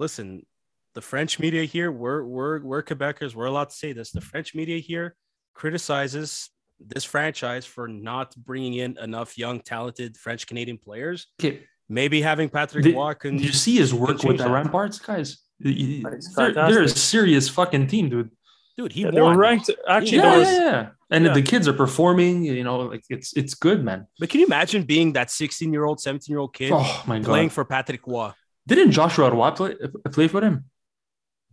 listen, 0.00 0.46
the 0.94 1.00
French 1.00 1.38
media 1.38 1.62
here, 1.62 1.92
we're 1.92 2.24
we're 2.24 2.58
we're 2.58 2.82
Quebecers, 2.82 3.36
we're 3.36 3.46
allowed 3.46 3.70
to 3.70 3.76
say 3.76 3.92
this. 3.92 4.10
The 4.10 4.20
French 4.20 4.52
media 4.52 4.80
here 4.80 5.14
criticizes 5.54 6.50
this 6.88 7.04
franchise 7.04 7.64
for 7.66 7.88
not 7.88 8.34
bringing 8.36 8.74
in 8.74 8.98
enough 8.98 9.36
young, 9.38 9.60
talented 9.60 10.16
French 10.16 10.46
Canadian 10.46 10.78
players. 10.78 11.26
Okay. 11.40 11.62
Maybe 11.88 12.22
having 12.22 12.48
Patrick 12.48 12.84
Did, 12.84 12.94
Roy 12.94 13.14
can 13.14 13.36
did 13.36 13.46
you 13.46 13.52
see 13.52 13.76
his 13.76 13.92
work 13.92 14.22
with 14.22 14.38
the. 14.38 14.48
Ramparts, 14.48 14.98
guys? 14.98 15.38
They're, 15.60 16.52
they're 16.52 16.82
a 16.82 16.88
serious 16.88 17.48
fucking 17.48 17.86
team, 17.88 18.08
dude. 18.08 18.30
dude. 18.76 18.92
He 18.92 19.02
Yeah, 19.02 19.10
they 19.10 19.20
were 19.20 19.36
ranked. 19.36 19.70
Actually, 19.88 20.18
Yeah, 20.18 20.32
Yeah, 20.32 20.38
was 20.38 20.48
yeah, 20.50 20.60
yeah. 20.60 20.88
And 21.10 21.24
Yeah. 21.26 21.34
the 21.34 21.42
kids 21.42 21.68
are 21.68 21.72
performing. 21.74 22.44
You 22.44 22.64
know, 22.64 22.78
like 22.80 23.04
it's 23.10 23.34
it's 23.36 23.54
good, 23.54 23.84
man. 23.84 24.06
But 24.18 24.30
can 24.30 24.40
you 24.40 24.46
imagine 24.46 24.82
being 24.84 25.12
that 25.12 25.30
16 25.30 25.72
year 25.72 25.84
old, 25.84 26.00
17 26.00 26.32
year 26.32 26.40
old 26.40 26.54
kid 26.54 26.72
Oh 26.72 27.02
my 27.06 27.18
god! 27.18 27.26
playing 27.26 27.50
for 27.50 27.64
Patrick 27.64 28.06
Roy? 28.06 28.30
Didn't 28.66 28.92
Joshua 28.92 29.30
Roy 29.30 29.50
play 29.50 29.74
play 30.10 30.26
for 30.28 30.40
him, 30.40 30.64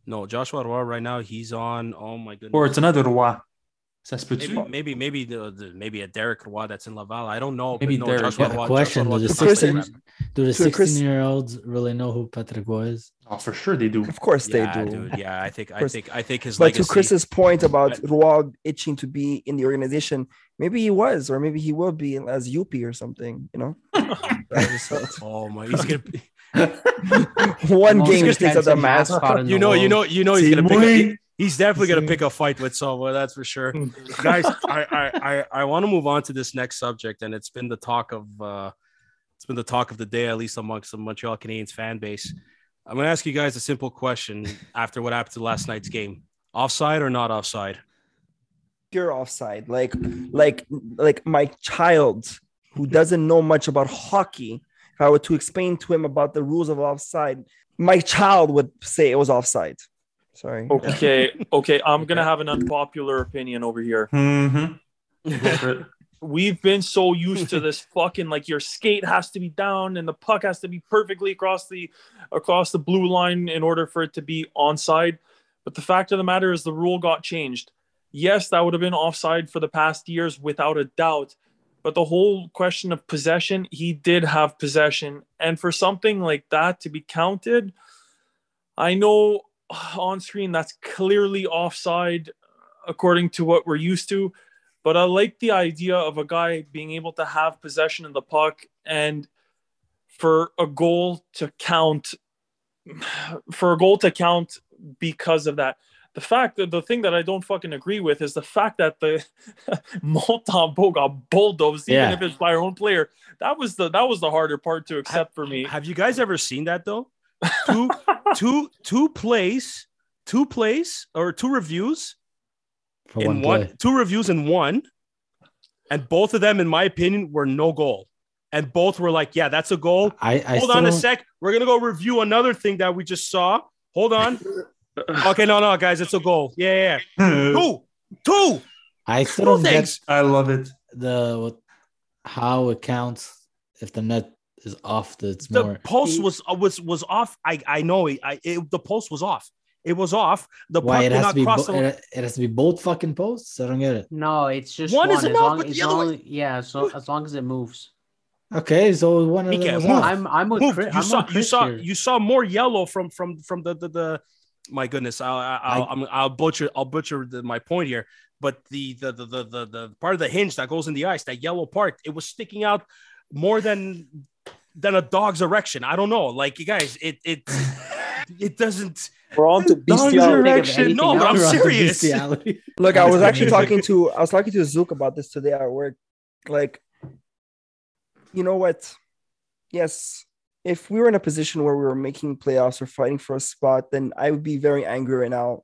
No, 0.07 0.25
Joshua 0.25 0.63
Roy 0.65 0.81
right 0.81 1.03
now 1.03 1.19
he's 1.19 1.51
on. 1.53 1.93
Oh 1.93 2.17
my 2.17 2.35
goodness. 2.35 2.51
or 2.53 2.65
it's 2.65 2.77
another 2.77 3.03
Roy? 3.03 3.35
Ça 4.03 4.17
se 4.17 4.25
peut-tu? 4.25 4.53
maybe, 4.53 4.67
maybe, 4.69 4.95
maybe 4.95 5.23
the, 5.25 5.51
the 5.51 5.71
maybe 5.75 6.01
a 6.01 6.07
Derek 6.07 6.47
Roy 6.47 6.65
that's 6.65 6.87
in 6.87 6.95
Laval. 6.95 7.27
I 7.27 7.37
don't 7.39 7.55
know. 7.55 7.77
Maybe 7.79 7.97
no, 7.99 8.07
Derek. 8.07 8.21
Joshua 8.23 8.47
Yeah, 8.49 8.55
Roy, 8.55 8.65
question: 8.67 9.03
Joshua 9.03 9.19
Do 9.19 9.21
the 9.21 9.27
just 9.27 9.39
plays 9.39 9.47
Chris- 9.49 9.59
for 9.59 9.65
them. 9.67 9.75
sixteen 9.83 10.01
do 10.33 10.45
the 10.45 10.53
To 10.53 10.57
Chris- 10.71 10.89
sixteen 10.89 11.03
year 11.07 11.21
olds 11.21 11.59
really 11.63 11.93
know 11.93 12.11
who 12.11 12.27
Patrick 12.27 12.67
Roy 12.67 12.87
is? 12.87 13.11
Oh, 13.27 13.37
for 13.37 13.53
sure 13.53 13.77
they 13.77 13.89
do. 13.89 14.03
Of 14.03 14.19
course 14.19 14.47
they 14.47 14.65
do. 14.73 14.85
dude. 14.89 15.13
Yeah, 15.19 15.39
I 15.43 15.51
think 15.51 15.71
I 15.71 15.87
think 15.87 16.09
I 16.15 16.23
think 16.23 16.43
his 16.43 16.57
But 16.57 16.65
legacy. 16.73 16.83
to 16.83 16.89
Chris's 16.89 17.25
point 17.25 17.61
about 17.61 18.01
But- 18.01 18.09
Roy 18.09 18.41
itching 18.63 18.95
to 18.97 19.07
be 19.07 19.43
in 19.45 19.55
the 19.57 19.65
organization, 19.65 20.25
maybe 20.57 20.81
he 20.81 20.89
was, 20.89 21.29
or 21.29 21.39
maybe 21.39 21.59
he 21.59 21.71
will 21.71 21.91
be 21.91 22.17
as 22.17 22.49
Youppi 22.51 22.83
or 22.83 22.93
something. 22.93 23.49
You 23.53 23.59
know, 23.59 23.75
oh 25.21 25.47
my, 25.49 25.67
he's 25.67 25.85
gonna. 25.85 25.99
Be, 25.99 26.21
one 27.67 27.99
game 28.03 28.25
he 28.25 28.33
takes 28.33 28.55
out 28.57 28.65
the 28.65 28.75
mask. 28.75 29.11
mascot 29.11 29.45
you 29.45 29.59
know, 29.59 29.73
you 29.73 29.87
know, 29.87 30.03
you 30.03 30.23
know, 30.23 30.35
he's 30.35 30.49
gonna 30.53 30.67
pick. 30.67 30.79
Simone. 30.79 31.17
A, 31.41 31.43
he's 31.43 31.57
definitely 31.57 31.87
gonna 31.87 32.07
pick 32.07 32.21
a 32.21 32.29
fight 32.29 32.59
with 32.59 32.75
someone. 32.75 33.13
That's 33.13 33.33
for 33.33 33.43
sure. 33.43 33.73
Guys, 34.23 34.45
I 34.45 34.85
I 34.91 35.11
I, 35.13 35.45
I 35.51 35.63
want 35.65 35.83
to 35.83 35.87
move 35.87 36.07
on 36.07 36.23
to 36.23 36.33
this 36.33 36.53
next 36.53 36.77
subject, 36.77 37.21
and 37.23 37.33
it's 37.33 37.49
been 37.49 37.67
the 37.67 37.77
talk 37.77 38.11
of 38.11 38.41
uh, 38.41 38.71
it's 39.37 39.45
been 39.45 39.55
the 39.55 39.63
talk 39.63 39.91
of 39.91 39.97
the 39.97 40.05
day, 40.05 40.27
at 40.27 40.37
least 40.37 40.57
amongst 40.57 40.91
the 40.91 40.97
Montreal 40.97 41.37
Canadiens 41.37 41.71
fan 41.71 41.97
base. 41.97 42.33
I'm 42.85 42.95
gonna 42.95 43.09
ask 43.09 43.25
you 43.25 43.33
guys 43.33 43.55
a 43.55 43.59
simple 43.59 43.89
question 43.89 44.47
after 44.75 45.01
what 45.01 45.13
happened 45.13 45.33
to 45.33 45.43
last 45.43 45.67
night's 45.67 45.89
game: 45.89 46.23
offside 46.53 47.01
or 47.01 47.09
not 47.09 47.31
offside? 47.31 47.79
Pure 48.91 49.13
offside, 49.13 49.69
like, 49.69 49.93
like, 50.31 50.65
like 50.97 51.25
my 51.25 51.45
child 51.61 52.39
who 52.73 52.85
doesn't 52.85 53.25
know 53.25 53.41
much 53.41 53.67
about 53.67 53.87
hockey. 53.87 54.61
If 54.93 55.01
I 55.01 55.09
were 55.09 55.19
to 55.19 55.33
explain 55.33 55.77
to 55.77 55.93
him 55.93 56.03
about 56.03 56.33
the 56.33 56.43
rules 56.43 56.69
of 56.69 56.79
offside, 56.79 57.45
my 57.77 57.99
child 57.99 58.51
would 58.51 58.69
say 58.81 59.09
it 59.09 59.15
was 59.15 59.29
offside. 59.29 59.77
Sorry. 60.33 60.67
okay. 60.69 61.31
Okay, 61.53 61.81
I'm 61.85 62.05
gonna 62.05 62.23
have 62.23 62.39
an 62.39 62.49
unpopular 62.49 63.19
opinion 63.19 63.63
over 63.63 63.81
here. 63.81 64.09
Mm-hmm. 64.13 65.81
we've 66.21 66.61
been 66.61 66.81
so 66.81 67.13
used 67.13 67.49
to 67.49 67.59
this 67.59 67.79
fucking 67.79 68.29
like 68.29 68.47
your 68.47 68.59
skate 68.59 69.03
has 69.03 69.31
to 69.31 69.39
be 69.39 69.49
down 69.49 69.97
and 69.97 70.07
the 70.07 70.13
puck 70.13 70.43
has 70.43 70.59
to 70.59 70.67
be 70.67 70.79
perfectly 70.79 71.31
across 71.31 71.67
the 71.67 71.89
across 72.31 72.71
the 72.71 72.79
blue 72.79 73.07
line 73.07 73.49
in 73.49 73.63
order 73.63 73.87
for 73.87 74.03
it 74.03 74.13
to 74.13 74.21
be 74.21 74.45
onside. 74.55 75.17
But 75.63 75.73
the 75.73 75.81
fact 75.81 76.11
of 76.11 76.17
the 76.17 76.23
matter 76.23 76.51
is 76.53 76.63
the 76.63 76.73
rule 76.73 76.99
got 76.99 77.23
changed. 77.23 77.71
Yes, 78.11 78.49
that 78.49 78.59
would 78.59 78.73
have 78.73 78.81
been 78.81 78.93
offside 78.93 79.49
for 79.49 79.59
the 79.59 79.67
past 79.67 80.07
years 80.09 80.39
without 80.39 80.77
a 80.77 80.85
doubt. 80.85 81.35
But 81.83 81.95
the 81.95 82.05
whole 82.05 82.49
question 82.49 82.91
of 82.91 83.07
possession, 83.07 83.67
he 83.71 83.93
did 83.93 84.23
have 84.23 84.59
possession. 84.59 85.23
And 85.39 85.59
for 85.59 85.71
something 85.71 86.21
like 86.21 86.45
that 86.49 86.79
to 86.81 86.89
be 86.89 87.01
counted, 87.01 87.73
I 88.77 88.93
know 88.93 89.41
on 89.97 90.19
screen 90.19 90.51
that's 90.51 90.73
clearly 90.81 91.45
offside 91.45 92.31
according 92.87 93.29
to 93.29 93.45
what 93.45 93.65
we're 93.67 93.75
used 93.75 94.09
to, 94.09 94.31
but 94.83 94.97
I 94.97 95.03
like 95.03 95.39
the 95.39 95.51
idea 95.51 95.95
of 95.95 96.17
a 96.17 96.25
guy 96.25 96.63
being 96.71 96.91
able 96.91 97.13
to 97.13 97.25
have 97.25 97.61
possession 97.61 98.05
of 98.05 98.13
the 98.13 98.21
puck 98.21 98.61
and 98.85 99.27
for 100.07 100.51
a 100.59 100.65
goal 100.67 101.23
to 101.33 101.51
count 101.59 102.13
for 103.51 103.73
a 103.73 103.77
goal 103.77 103.97
to 103.99 104.11
count 104.11 104.57
because 104.99 105.47
of 105.47 105.57
that. 105.57 105.77
The 106.13 106.21
fact 106.21 106.57
that 106.57 106.71
the 106.71 106.81
thing 106.81 107.03
that 107.03 107.13
I 107.13 107.21
don't 107.21 107.43
fucking 107.43 107.71
agree 107.71 108.01
with 108.01 108.21
is 108.21 108.33
the 108.33 108.41
fact 108.41 108.79
that 108.79 108.99
the 108.99 109.23
Montembeault 110.03 110.93
got 110.93 111.29
bulldozed, 111.29 111.87
Yeah. 111.87 112.09
even 112.09 112.17
if 112.17 112.21
it's 112.29 112.37
by 112.37 112.53
our 112.53 112.61
own 112.61 112.75
player. 112.75 113.09
That 113.39 113.57
was 113.57 113.75
the 113.75 113.89
that 113.89 114.09
was 114.09 114.19
the 114.19 114.29
harder 114.29 114.57
part 114.57 114.87
to 114.87 114.97
accept 114.97 115.33
for 115.33 115.45
me. 115.47 115.63
Have 115.63 115.85
you 115.85 115.95
guys 115.95 116.19
ever 116.19 116.37
seen 116.37 116.65
that 116.65 116.83
though? 116.83 117.07
Two, 117.65 117.89
two, 118.35 118.69
two 118.83 119.09
plays, 119.09 119.87
two 120.25 120.45
plays 120.45 121.07
or 121.15 121.31
two 121.31 121.49
reviews 121.49 122.15
For 123.09 123.21
in 123.21 123.41
one 123.41 123.41
one, 123.41 123.73
two 123.77 123.95
reviews 123.95 124.29
in 124.29 124.45
one, 124.47 124.83
and 125.89 126.07
both 126.07 126.33
of 126.33 126.41
them, 126.41 126.59
in 126.59 126.67
my 126.67 126.83
opinion, 126.83 127.31
were 127.31 127.45
no 127.45 127.73
goal, 127.73 128.07
and 128.51 128.71
both 128.71 128.99
were 128.99 129.11
like, 129.11 129.35
"Yeah, 129.35 129.49
that's 129.49 129.71
a 129.71 129.77
goal." 129.77 130.13
I, 130.21 130.35
I 130.35 130.57
Hold 130.59 130.63
still 130.63 130.77
on 130.77 130.85
a 130.85 130.91
sec. 130.91 131.25
We're 131.39 131.53
gonna 131.53 131.65
go 131.65 131.79
review 131.79 132.21
another 132.21 132.53
thing 132.53 132.77
that 132.77 132.95
we 132.95 133.03
just 133.03 133.29
saw. 133.29 133.61
Hold 133.93 134.13
on. 134.13 134.39
Okay, 135.25 135.45
no, 135.45 135.61
no, 135.61 135.77
guys, 135.77 136.01
it's 136.01 136.13
a 136.13 136.19
goal. 136.19 136.53
Yeah, 136.57 136.73
yeah, 136.73 136.99
yeah. 137.17 137.51
two, 137.53 137.81
two, 138.25 138.61
I 139.07 139.23
still 139.23 139.45
two 139.57 139.63
don't 139.63 139.63
get. 139.63 139.99
I 140.05 140.19
love 140.19 140.49
it. 140.49 140.67
the 140.91 141.55
how 142.25 142.69
it 142.69 142.81
counts 142.81 143.47
if 143.79 143.93
the 143.93 144.01
net 144.01 144.33
is 144.65 144.75
off. 144.83 145.17
The 145.17 145.29
it's 145.29 145.47
The 145.47 145.63
more. 145.63 145.79
post 145.83 146.21
was 146.21 146.41
uh, 146.49 146.53
was 146.55 146.79
was 146.81 147.03
off. 147.07 147.37
I 147.45 147.59
I 147.67 147.81
know 147.81 148.07
it. 148.07 148.19
I 148.23 148.39
it, 148.43 148.69
the 148.71 148.79
post 148.79 149.11
was 149.11 149.21
off. 149.23 149.49
It 149.83 149.93
was 149.93 150.13
off. 150.13 150.47
The 150.69 150.81
Why 150.81 151.03
it 151.03 151.11
has 151.11 151.21
not 151.23 151.29
to 151.29 151.35
be? 151.35 151.45
Bo- 151.45 151.61
the 151.63 151.83
it, 151.87 152.01
it 152.15 152.23
has 152.23 152.35
to 152.35 152.41
be 152.41 152.47
both 152.47 152.81
fucking 152.81 153.15
posts. 153.15 153.59
I 153.59 153.67
don't 153.67 153.79
get 153.79 153.95
it. 153.95 154.07
No, 154.11 154.45
it's 154.47 154.73
just 154.73 154.93
One 154.93 155.09
one, 155.09 155.17
is 155.17 155.23
as 155.23 155.29
enough, 155.31 155.41
long 155.41 155.57
but 155.57 155.67
the 155.67 155.81
other 155.81 155.95
one- 155.95 156.07
long, 156.09 156.21
yeah, 156.23 156.61
so 156.61 156.89
as 156.91 157.07
long 157.07 157.25
as 157.25 157.33
it 157.33 157.41
moves. 157.43 157.91
Okay, 158.53 158.91
so 158.93 159.25
one 159.25 159.47
of 159.47 159.59
them 159.61 159.81
move. 159.81 159.89
I'm 159.91 160.27
I'm 160.27 160.49
with 160.49 160.61
Move. 160.61 160.75
Chris. 160.75 160.93
You 160.93 160.99
I'm 160.99 161.03
saw 161.03 161.27
you 161.29 161.41
saw 161.43 161.67
here. 161.67 161.77
you 161.77 161.95
saw 161.95 162.19
more 162.19 162.43
yellow 162.43 162.85
from 162.85 163.09
from 163.09 163.39
from 163.41 163.63
the 163.63 163.75
the, 163.75 163.87
the 163.89 164.21
my 164.69 164.87
goodness. 164.87 165.21
I'll 165.21 165.37
I'll, 165.37 165.87
I'm, 165.89 166.07
I'll 166.11 166.29
butcher 166.29 166.69
I'll 166.75 166.85
butcher 166.85 167.25
the, 167.29 167.41
my 167.41 167.59
point 167.59 167.87
here. 167.87 168.05
But 168.41 168.63
the 168.69 168.93
the, 168.93 169.11
the 169.13 169.25
the 169.25 169.43
the 169.45 169.65
the 169.67 169.95
part 170.01 170.13
of 170.15 170.19
the 170.19 170.27
hinge 170.27 170.55
that 170.57 170.67
goes 170.67 170.87
in 170.87 170.93
the 170.93 171.05
ice, 171.05 171.23
that 171.23 171.41
yellow 171.41 171.65
part, 171.65 171.99
it 172.05 172.13
was 172.13 172.25
sticking 172.25 172.63
out 172.63 172.83
more 173.31 173.61
than 173.61 174.07
than 174.75 174.95
a 174.95 175.01
dog's 175.01 175.41
erection. 175.41 175.83
I 175.83 175.95
don't 175.95 176.09
know. 176.09 176.27
Like 176.27 176.59
you 176.59 176.65
guys, 176.65 176.97
it 177.01 177.19
it 177.23 177.43
it 178.39 178.57
doesn't. 178.57 179.09
We're 179.35 179.47
on 179.47 179.65
to 179.67 179.75
Dog's 179.75 180.13
bestiality. 180.13 180.93
No, 180.93 181.17
but 181.17 181.27
I'm 181.27 181.35
We're 181.37 181.45
on 181.45 181.53
to 181.53 181.93
serious. 181.93 182.03
Look, 182.79 182.97
I 182.97 183.09
was 183.09 183.21
actually 183.21 183.49
talking 183.49 183.81
to 183.83 184.11
I 184.11 184.21
was 184.21 184.29
talking 184.29 184.51
to 184.53 184.65
Zook 184.65 184.91
about 184.91 185.15
this 185.15 185.29
today 185.29 185.53
at 185.53 185.69
work. 185.69 185.95
Like, 186.47 186.81
you 188.33 188.43
know 188.43 188.57
what? 188.57 188.93
Yes, 189.71 190.25
if 190.63 190.89
we 190.89 190.99
were 190.99 191.07
in 191.07 191.15
a 191.15 191.19
position 191.19 191.63
where 191.63 191.75
we 191.75 191.83
were 191.83 191.95
making 191.95 192.37
playoffs 192.37 192.81
or 192.81 192.85
fighting 192.85 193.17
for 193.17 193.35
a 193.35 193.39
spot, 193.39 193.91
then 193.91 194.11
I 194.17 194.31
would 194.31 194.43
be 194.43 194.57
very 194.57 194.85
angry 194.85 195.15
right 195.15 195.29
now 195.29 195.63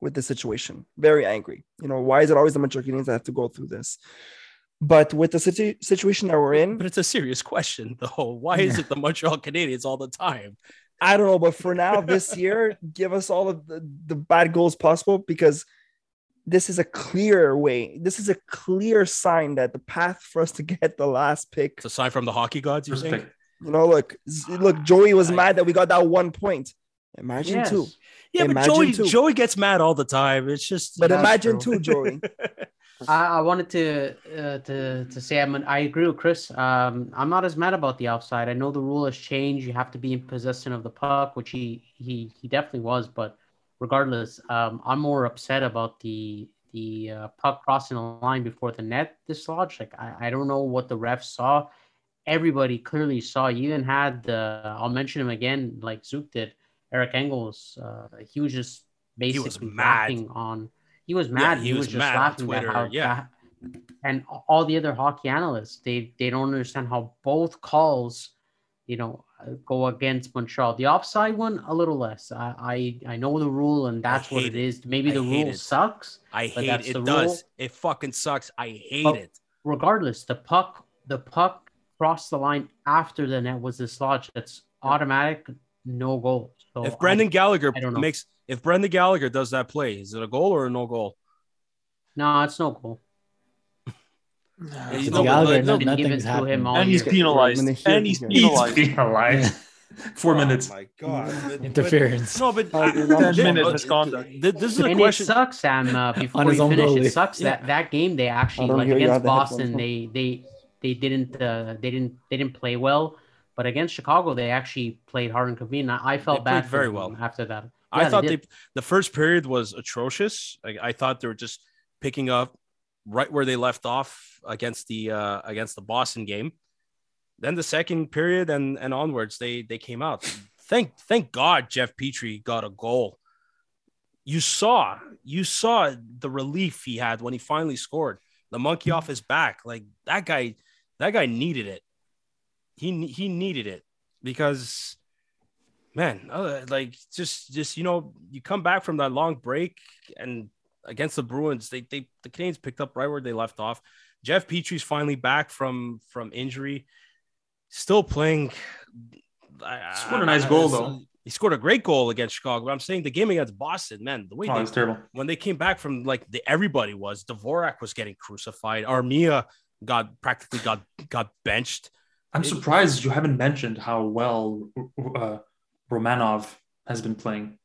with 0.00 0.14
the 0.14 0.22
situation. 0.22 0.84
Very 0.98 1.24
angry. 1.24 1.64
You 1.80 1.88
know, 1.88 2.00
why 2.00 2.22
is 2.22 2.30
it 2.30 2.36
always 2.36 2.52
the 2.52 2.58
Montreal 2.58 2.84
Canadiens 2.84 3.06
that 3.06 3.12
have 3.12 3.24
to 3.24 3.32
go 3.32 3.48
through 3.48 3.68
this? 3.68 3.98
But 4.84 5.14
with 5.14 5.30
the 5.30 5.38
situ- 5.38 5.76
situation 5.80 6.26
that 6.28 6.36
we're 6.36 6.54
in, 6.54 6.76
But 6.76 6.86
it's 6.86 6.98
a 6.98 7.04
serious 7.04 7.40
question, 7.40 7.96
though. 8.00 8.36
Why 8.40 8.58
is 8.58 8.80
it 8.80 8.88
the 8.88 8.96
Montreal 9.04 9.38
Canadiens 9.38 9.84
all 9.84 9.96
the 9.96 10.08
time? 10.08 10.56
I 11.00 11.16
don't 11.16 11.26
know, 11.26 11.38
but 11.38 11.54
for 11.54 11.72
now, 11.74 12.00
this 12.00 12.36
year, 12.36 12.76
give 12.92 13.12
us 13.12 13.30
all 13.30 13.48
of 13.48 13.66
the, 13.68 13.80
the 14.06 14.16
bad 14.16 14.52
goals 14.52 14.74
possible 14.74 15.18
because 15.18 15.64
this 16.44 16.68
is 16.68 16.80
a 16.80 16.84
clear 16.84 17.56
way. 17.56 17.96
This 18.02 18.18
is 18.18 18.28
a 18.28 18.34
clear 18.48 19.06
sign 19.06 19.54
that 19.54 19.72
the 19.72 19.78
path 19.78 20.20
for 20.20 20.42
us 20.42 20.50
to 20.52 20.64
get 20.64 20.96
the 20.96 21.06
last 21.06 21.52
pick. 21.52 21.74
It's 21.76 21.84
a 21.84 21.90
sign 21.90 22.10
from 22.10 22.24
the 22.24 22.32
hockey 22.32 22.60
gods. 22.60 22.88
You're 22.88 22.96
saying? 22.96 23.24
You 23.64 23.70
know, 23.70 23.86
look, 23.86 24.16
look, 24.48 24.82
Joey 24.82 25.14
was 25.14 25.30
mad 25.30 25.56
that 25.56 25.64
we 25.64 25.72
got 25.72 25.88
that 25.90 26.08
one 26.08 26.32
point. 26.32 26.74
Imagine 27.16 27.58
Yes. 27.58 27.70
two, 27.70 27.86
Yeah, 28.32 28.42
but 28.46 28.50
Imagine 28.52 28.74
Joey 28.74 28.92
too. 28.92 29.04
Joey 29.06 29.32
gets 29.34 29.56
mad 29.56 29.80
all 29.80 29.94
the 29.94 30.04
time. 30.04 30.48
It's 30.48 30.66
just. 30.66 30.98
but 30.98 31.12
imagine 31.12 31.60
true. 31.60 31.74
two, 31.74 31.80
Joey. 31.80 32.20
I, 33.08 33.38
I 33.38 33.40
wanted 33.40 33.70
to 33.70 34.14
uh, 34.36 34.58
to 34.58 35.04
to 35.04 35.20
say 35.20 35.40
I'm 35.40 35.54
I 35.66 35.80
agree 35.80 36.06
with 36.06 36.16
Chris. 36.16 36.50
Um, 36.50 37.10
I'm 37.14 37.28
not 37.28 37.44
as 37.44 37.56
mad 37.56 37.74
about 37.74 37.98
the 37.98 38.08
offside. 38.08 38.48
I 38.48 38.52
know 38.52 38.70
the 38.70 38.80
rule 38.80 39.04
has 39.04 39.16
changed. 39.16 39.66
You 39.66 39.72
have 39.72 39.90
to 39.92 39.98
be 39.98 40.12
in 40.12 40.22
possession 40.22 40.72
of 40.72 40.82
the 40.82 40.90
puck, 40.90 41.36
which 41.36 41.50
he 41.50 41.82
he 41.96 42.32
he 42.40 42.48
definitely 42.48 42.80
was. 42.80 43.08
But 43.08 43.36
regardless, 43.80 44.40
um, 44.48 44.80
I'm 44.84 45.00
more 45.00 45.24
upset 45.24 45.62
about 45.62 46.00
the 46.00 46.48
the 46.72 47.10
uh, 47.10 47.28
puck 47.38 47.62
crossing 47.64 47.96
the 47.96 48.02
line 48.02 48.42
before 48.42 48.72
the 48.72 48.82
net 48.82 49.18
dislodged. 49.26 49.80
Like 49.80 49.94
I, 49.98 50.28
I 50.28 50.30
don't 50.30 50.48
know 50.48 50.62
what 50.62 50.88
the 50.88 50.98
refs 50.98 51.24
saw. 51.24 51.68
Everybody 52.26 52.78
clearly 52.78 53.20
saw. 53.20 53.48
You 53.48 53.68
even 53.68 53.84
had 53.84 54.22
the 54.22 54.62
I'll 54.64 54.88
mention 54.88 55.20
him 55.20 55.30
again, 55.30 55.78
like 55.82 56.04
Zook 56.04 56.30
did. 56.30 56.54
Eric 56.92 57.10
Engels. 57.14 57.78
Uh, 57.82 58.08
he 58.28 58.40
was 58.40 58.52
just 58.52 58.84
was 59.18 59.58
basically 59.58 59.68
mad. 59.68 60.26
on. 60.34 60.68
He 61.06 61.14
was 61.14 61.28
mad. 61.28 61.58
he 61.58 61.66
he, 61.68 61.72
was 61.72 61.86
was, 61.86 61.88
just 61.88 61.98
laughing 62.00 62.46
Twitter, 62.46 62.68
at 62.68 62.74
how 62.74 62.88
yeah. 62.90 63.24
and 64.04 64.24
all 64.48 64.64
the 64.64 64.76
other 64.76 64.94
hockey 64.94 65.28
analysts 65.28 65.76
they 65.84 66.12
they 66.18 66.30
don't 66.30 66.48
understand 66.52 66.88
how 66.88 67.12
both 67.22 67.60
calls 67.60 68.30
you 68.86 68.96
know 68.96 69.24
go 69.66 69.86
against 69.86 70.34
montreal 70.34 70.74
the 70.74 70.86
offside 70.86 71.36
one 71.36 71.62
a 71.66 71.74
little 71.74 71.96
less 71.98 72.30
i 72.32 72.54
i, 73.06 73.12
I 73.12 73.16
know 73.16 73.38
the 73.38 73.48
rule 73.50 73.86
and 73.88 74.02
that's 74.02 74.30
what 74.30 74.44
it 74.44 74.54
it. 74.56 74.64
is 74.68 74.84
maybe 74.84 75.10
I 75.10 75.14
the 75.14 75.22
rule 75.22 75.48
it. 75.48 75.58
sucks 75.58 76.18
I 76.32 76.46
But 76.54 76.62
hate 76.62 76.66
that's 76.68 76.88
it. 76.88 76.92
the 76.94 77.00
It 77.00 77.06
does. 77.06 77.26
rule. 77.26 77.38
It 77.58 77.70
fucking 77.72 78.12
sucks. 78.12 78.50
I 78.58 78.68
hate 78.90 79.04
But- 79.04 79.16
it. 79.16 79.38
regardless 79.64 80.24
the 80.24 80.36
puck 80.36 80.84
the 81.06 81.18
puck 81.18 81.70
crossed 81.98 82.30
the 82.30 82.38
line 82.38 82.68
after 82.86 83.26
the 83.26 83.40
net 83.40 83.60
was 83.60 83.78
dislodged 83.78 84.30
that's 84.34 84.62
automatic 84.82 85.46
no 85.84 86.18
goal 86.18 86.54
so 86.74 86.84
If 86.86 86.94
I- 86.94 86.96
Brendan 86.96 87.28
Gallagher 87.28 87.72
I 87.76 87.80
don't 87.80 88.00
makes, 88.00 88.24
if 88.48 88.62
Brendan 88.62 88.90
Gallagher 88.90 89.28
does 89.28 89.50
that 89.50 89.68
play, 89.68 89.94
is 90.00 90.14
it 90.14 90.22
a 90.22 90.26
goal 90.26 90.52
or 90.52 90.66
a 90.66 90.70
no 90.70 90.86
goal? 90.86 91.16
no 92.16 92.42
it's 92.42 92.58
no 92.58 92.70
goal 92.72 93.00
He's 94.92 95.10
no- 95.10 95.24
Gallagher, 95.24 95.62
no, 95.62 95.76
nothing's 95.76 96.22
to 96.24 96.44
him 96.44 96.66
all 96.68 96.76
and 96.76 96.88
he's 96.88 97.04
year. 97.04 97.10
penalized. 97.12 97.56
When 97.58 97.66
they 97.66 97.72
hear 97.74 97.96
And 97.96 98.06
he's 98.06 98.22
him. 98.22 98.30
He's 98.30 98.42
penalized. 98.42 98.76
penalized. 98.76 99.54
Four 100.14 100.34
minutes. 100.36 100.70
Oh 100.70 100.74
my 100.76 100.86
god. 101.00 101.50
Interference. 101.64 102.38
No, 102.38 102.52
but 102.52 102.72
Uh, 102.72 102.92
Ten 103.32 103.36
minute 103.54 103.66
uh, 103.66 103.72
misconduct. 103.72 104.30
th- 104.30 104.54
This 104.54 104.72
is 104.74 104.80
a 104.80 104.84
and 104.84 104.96
question. 104.98 105.24
it 105.24 105.26
sucks, 105.26 105.58
Sam. 105.58 105.94
Uh, 105.94 106.12
before 106.24 106.44
his 106.44 106.58
you 106.58 106.68
finish, 106.68 106.90
goalie. 106.90 107.04
it 107.06 107.10
sucks 107.12 107.38
that 107.38 107.66
that 107.66 107.90
game 107.90 108.14
they 108.16 108.28
actually 108.28 108.68
don't 108.68 108.78
like 108.78 108.88
against 108.88 109.12
have 109.12 109.22
the 109.22 109.26
Boston 109.26 109.76
they 109.76 110.08
they 110.14 110.44
they 110.80 110.94
didn't 110.94 111.42
uh, 111.42 111.74
they 111.80 111.90
didn't 111.90 112.14
they 112.30 112.36
didn't 112.36 112.54
play 112.54 112.76
well, 112.76 113.16
but 113.56 113.66
against 113.66 113.94
Chicago 113.94 114.34
they 114.34 114.50
actually 114.50 114.98
played 115.06 115.30
hard 115.30 115.48
and 115.48 115.58
convenient. 115.58 116.00
I, 116.04 116.18
felt 116.18 116.44
They 116.44 116.50
bad 116.50 116.66
very 116.66 116.88
well. 116.88 117.16
after 117.20 117.44
that. 117.46 117.68
I 117.90 118.08
thought 118.08 118.22
they, 118.22 118.36
did. 118.36 118.48
the 118.74 118.82
first 118.82 119.12
period 119.12 119.44
was 119.44 119.74
atrocious. 119.74 120.58
I, 120.64 120.76
I 120.82 120.92
thought 120.92 121.20
they 121.20 121.28
were 121.28 121.34
just 121.34 121.60
picking 122.00 122.30
up 122.30 122.58
right 123.06 123.30
where 123.30 123.44
they 123.44 123.56
left 123.56 123.84
off 123.84 124.40
against 124.46 124.88
the 124.88 125.10
uh, 125.10 125.40
against 125.44 125.76
the 125.76 125.82
Boston 125.82 126.24
game. 126.24 126.52
Then 127.38 127.54
the 127.54 127.62
second 127.62 128.10
period 128.10 128.50
and 128.50 128.78
and 128.78 128.94
onwards, 128.94 129.38
they 129.38 129.62
they 129.62 129.78
came 129.78 130.02
out. 130.02 130.24
Thank 130.68 130.96
thank 130.96 131.32
God 131.32 131.68
Jeff 131.68 131.94
Petry 131.96 132.42
got 132.42 132.64
a 132.64 132.70
goal. 132.70 133.18
You 134.24 134.40
saw 134.40 134.98
you 135.24 135.44
saw 135.44 135.92
the 136.18 136.30
relief 136.30 136.84
he 136.84 136.96
had 136.96 137.20
when 137.20 137.32
he 137.32 137.38
finally 137.38 137.76
scored. 137.76 138.18
The 138.50 138.58
monkey 138.58 138.90
off 138.90 139.06
his 139.06 139.20
back, 139.20 139.60
like 139.64 139.84
that 140.06 140.24
guy. 140.24 140.54
That 140.98 141.12
guy 141.12 141.26
needed 141.26 141.66
it. 141.66 141.82
He 142.82 143.06
he 143.06 143.28
needed 143.28 143.68
it 143.68 143.82
because 144.24 144.96
man, 145.94 146.28
uh, 146.32 146.62
like 146.68 146.96
just 147.14 147.52
just 147.52 147.76
you 147.76 147.84
know, 147.84 148.12
you 148.30 148.40
come 148.42 148.62
back 148.64 148.82
from 148.82 148.96
that 148.96 149.12
long 149.12 149.36
break 149.36 149.76
and 150.16 150.48
against 150.84 151.14
the 151.14 151.22
Bruins, 151.22 151.68
they 151.68 151.82
they 151.82 152.08
the 152.24 152.28
Canadiens 152.28 152.60
picked 152.60 152.80
up 152.80 152.96
right 152.96 153.06
where 153.06 153.20
they 153.20 153.32
left 153.32 153.60
off. 153.60 153.80
Jeff 154.24 154.48
Petry's 154.48 154.82
finally 154.82 155.14
back 155.14 155.50
from 155.50 156.00
from 156.08 156.30
injury, 156.34 156.86
still 157.68 158.02
playing. 158.02 158.50
I- 159.64 159.94
Scored 159.94 160.22
a 160.22 160.26
nice 160.26 160.44
I- 160.44 160.48
goal, 160.48 160.68
though. 160.68 161.00
He 161.24 161.30
scored 161.30 161.52
a 161.52 161.56
great 161.58 161.84
goal 161.84 162.10
against 162.10 162.34
Chicago. 162.34 162.64
But 162.64 162.72
I'm 162.72 162.80
saying 162.80 163.04
the 163.04 163.10
game 163.12 163.30
against 163.30 163.56
Boston, 163.56 164.02
man, 164.02 164.26
the 164.28 164.34
way 164.34 164.48
Oh, 164.48 164.58
they, 164.58 164.68
terrible. 164.68 164.96
when 165.12 165.28
they 165.28 165.36
came 165.36 165.56
back 165.56 165.78
from 165.78 166.02
like 166.02 166.28
the 166.28 166.42
everybody 166.48 166.94
was 166.94 167.22
Dvorak 167.22 167.80
was 167.80 167.94
getting 167.94 168.16
crucified. 168.18 168.84
Armia 168.86 169.44
got 169.84 170.20
practically 170.20 170.58
got 170.58 170.82
got 171.10 171.30
benched. 171.44 171.90
I'm 172.32 172.42
It- 172.42 172.46
surprised 172.46 173.04
you 173.04 173.10
haven't 173.10 173.36
mentioned 173.36 173.78
how 173.78 174.04
well 174.04 174.68
uh, 175.16 175.38
Romanov 175.90 176.46
has 176.86 177.02
been 177.02 177.14
playing. 177.14 177.58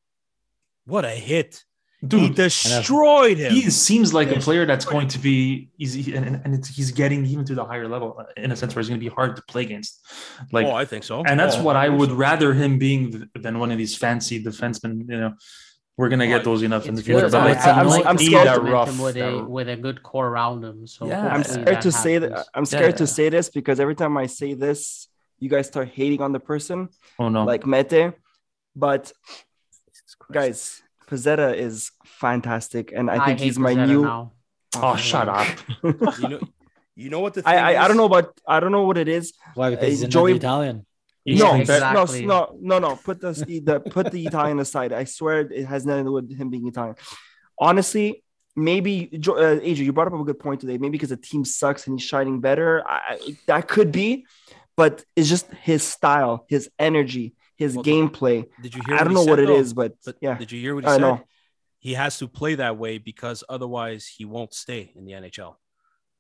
What 0.86 1.06
a 1.06 1.10
hit! 1.12 1.64
he 2.02 2.06
dude. 2.08 2.36
destroyed 2.36 3.38
him. 3.40 3.52
He 3.52 3.72
seems 3.72 4.14
like 4.14 4.30
a 4.32 4.40
player 4.40 4.68
that's 4.68 4.86
going 4.86 5.08
to 5.08 5.18
be 5.18 5.70
easy, 5.80 6.16
and, 6.16 6.40
and 6.46 6.54
it's, 6.54 6.68
he's 6.70 6.92
getting 6.92 7.26
even 7.26 7.44
to 7.46 7.56
the 7.56 7.66
higher 7.66 7.88
level 7.88 8.16
uh, 8.20 8.26
in 8.38 8.52
a 8.52 8.56
sense 8.56 8.76
where 8.76 8.82
it's 8.82 8.88
going 8.90 9.00
to 9.00 9.04
be 9.04 9.14
hard 9.14 9.36
to 9.36 9.42
play 9.48 9.64
against. 9.64 10.06
Like, 10.52 10.68
oh, 10.68 10.74
I 10.74 10.86
think 10.86 11.04
so. 11.04 11.24
and 11.26 11.40
that's 11.40 11.56
Oh, 11.56 11.64
what 11.64 11.76
I 11.76 11.90
would 11.90 12.10
100%. 12.12 12.18
rather 12.18 12.54
him 12.54 12.78
being 12.78 13.28
than 13.34 13.58
one 13.58 13.72
of 13.72 13.80
these 13.80 13.96
fancy 13.98 14.42
defensemen. 14.44 15.10
You 15.10 15.18
know, 15.22 15.34
we're 15.98 16.10
gonna 16.10 16.28
get 16.28 16.44
those 16.44 16.62
enough 16.62 16.86
in 16.88 16.94
the 16.96 17.00
It's 17.00 17.08
future. 17.08 17.22
good. 17.22 17.32
But 17.32 17.42
I, 17.42 17.46
like, 17.46 17.52
it's- 17.58 17.68
I 17.68 17.78
I'm- 17.80 17.88
like 17.88 18.06
I'm 18.06 18.18
scared- 18.18 18.46
momentum 18.64 18.72
rough- 18.74 19.00
with 19.02 19.18
a 19.18 19.20
that- 19.20 19.50
with 19.50 19.70
a 19.70 19.76
good 19.76 20.04
core 20.04 20.28
around 20.28 20.64
him. 20.64 20.86
So 20.88 21.08
Yeah. 21.08 21.28
I'm 21.28 21.44
scared 21.44 21.68
that 21.68 21.82
to 21.82 21.92
say 21.92 22.18
that. 22.20 22.48
I'm 22.54 22.66
scared 22.66 22.92
Yeah. 22.94 22.98
to 23.04 23.08
say 23.08 23.30
this 23.30 23.50
because 23.50 23.80
every 23.80 23.96
time 23.96 24.16
I 24.18 24.28
say 24.28 24.54
this, 24.54 25.08
you 25.40 25.50
guys 25.50 25.68
start 25.68 25.88
hating 25.90 26.22
on 26.22 26.32
the 26.34 26.40
person, 26.40 26.90
oh 27.20 27.30
no, 27.30 27.44
like 27.46 27.66
Mete. 27.66 28.14
But 28.76 29.12
guys, 30.32 30.82
Pezzetta 31.10 31.56
is 31.56 31.92
fantastic, 32.06 32.92
and 32.92 33.10
I 33.10 33.26
think 33.26 33.40
hate 33.40 33.46
he's 33.46 33.60
my 33.60 33.74
Pezzetta 33.74 33.88
new. 33.88 34.02
now. 34.04 34.32
oh 34.76 34.96
shut 34.96 35.28
up. 35.30 35.48
you 35.84 36.28
know, 36.30 36.40
you 36.96 37.10
know 37.10 37.20
what 37.22 37.34
the 37.34 37.42
thing 37.42 37.54
I, 37.54 37.74
I 37.74 37.86
I 37.86 37.88
don't 37.88 37.98
know, 37.98 38.10
but 38.10 38.32
I 38.48 38.60
don't 38.60 38.72
know 38.72 38.84
what 38.86 38.98
it 38.98 39.08
is. 39.08 39.34
Why? 39.56 39.72
Because 39.72 39.88
he's 39.90 40.02
Uh, 40.04 40.06
another 40.06 40.12
Joey- 40.14 40.36
Italian. 40.36 40.86
He's 41.28 41.40
no, 41.42 41.56
exactly. 41.56 42.26
no, 42.26 42.56
no, 42.62 42.80
no, 42.80 42.90
no. 42.90 42.96
Put 42.96 43.20
the, 43.20 43.34
the 43.66 43.82
put 43.82 44.12
the 44.12 44.26
Italian 44.26 44.60
aside. 44.60 44.94
I 44.94 45.04
swear 45.04 45.42
it 45.42 45.66
has 45.66 45.86
nothing 45.86 46.06
to 46.06 46.10
do 46.10 46.14
with 46.14 46.38
him 46.38 46.50
being 46.50 46.66
Italian. 46.70 46.96
Honestly, 47.60 48.24
maybe 48.56 49.10
Jo- 49.20 49.36
uh, 49.38 49.60
AJ, 49.60 49.78
you 49.80 49.92
brought 49.92 50.08
up 50.08 50.14
a 50.14 50.24
good 50.24 50.40
point 50.40 50.62
today. 50.62 50.78
Maybe 50.78 50.92
because 50.94 51.10
the 51.10 51.18
team 51.18 51.44
sucks 51.44 51.86
and 51.86 52.00
he's 52.00 52.08
shining 52.08 52.40
better. 52.40 52.82
I, 52.88 53.18
I- 53.20 53.38
that 53.48 53.68
could 53.68 53.92
be, 53.92 54.26
but 54.78 55.04
it's 55.18 55.28
just 55.28 55.48
his 55.52 55.84
style, 55.84 56.46
his 56.48 56.70
energy, 56.80 57.36
his 57.58 57.76
Well, 57.76 57.84
gameplay. 57.84 58.46
Did 58.62 58.74
you 58.76 58.82
hear? 58.88 58.96
I 58.96 59.00
don't 59.00 59.10
he 59.10 59.16
know 59.16 59.24
said, 59.24 59.30
what 59.32 59.40
it 59.40 59.48
though? 59.48 59.58
is, 59.58 59.74
but, 59.74 59.96
But 60.06 60.16
yeah, 60.22 60.38
did 60.38 60.52
you 60.54 60.62
hear 60.62 60.76
what 60.76 60.86
he 60.86 60.90
I 60.90 60.94
said? 60.94 61.02
know. 61.02 61.22
He 61.80 61.94
has 61.96 62.18
to 62.20 62.28
play 62.30 62.56
that 62.56 62.78
way 62.78 63.00
because 63.00 63.44
otherwise 63.50 64.08
he 64.08 64.24
won't 64.24 64.54
stay 64.54 64.92
in 64.96 65.04
the 65.04 65.12
NHL. 65.12 65.56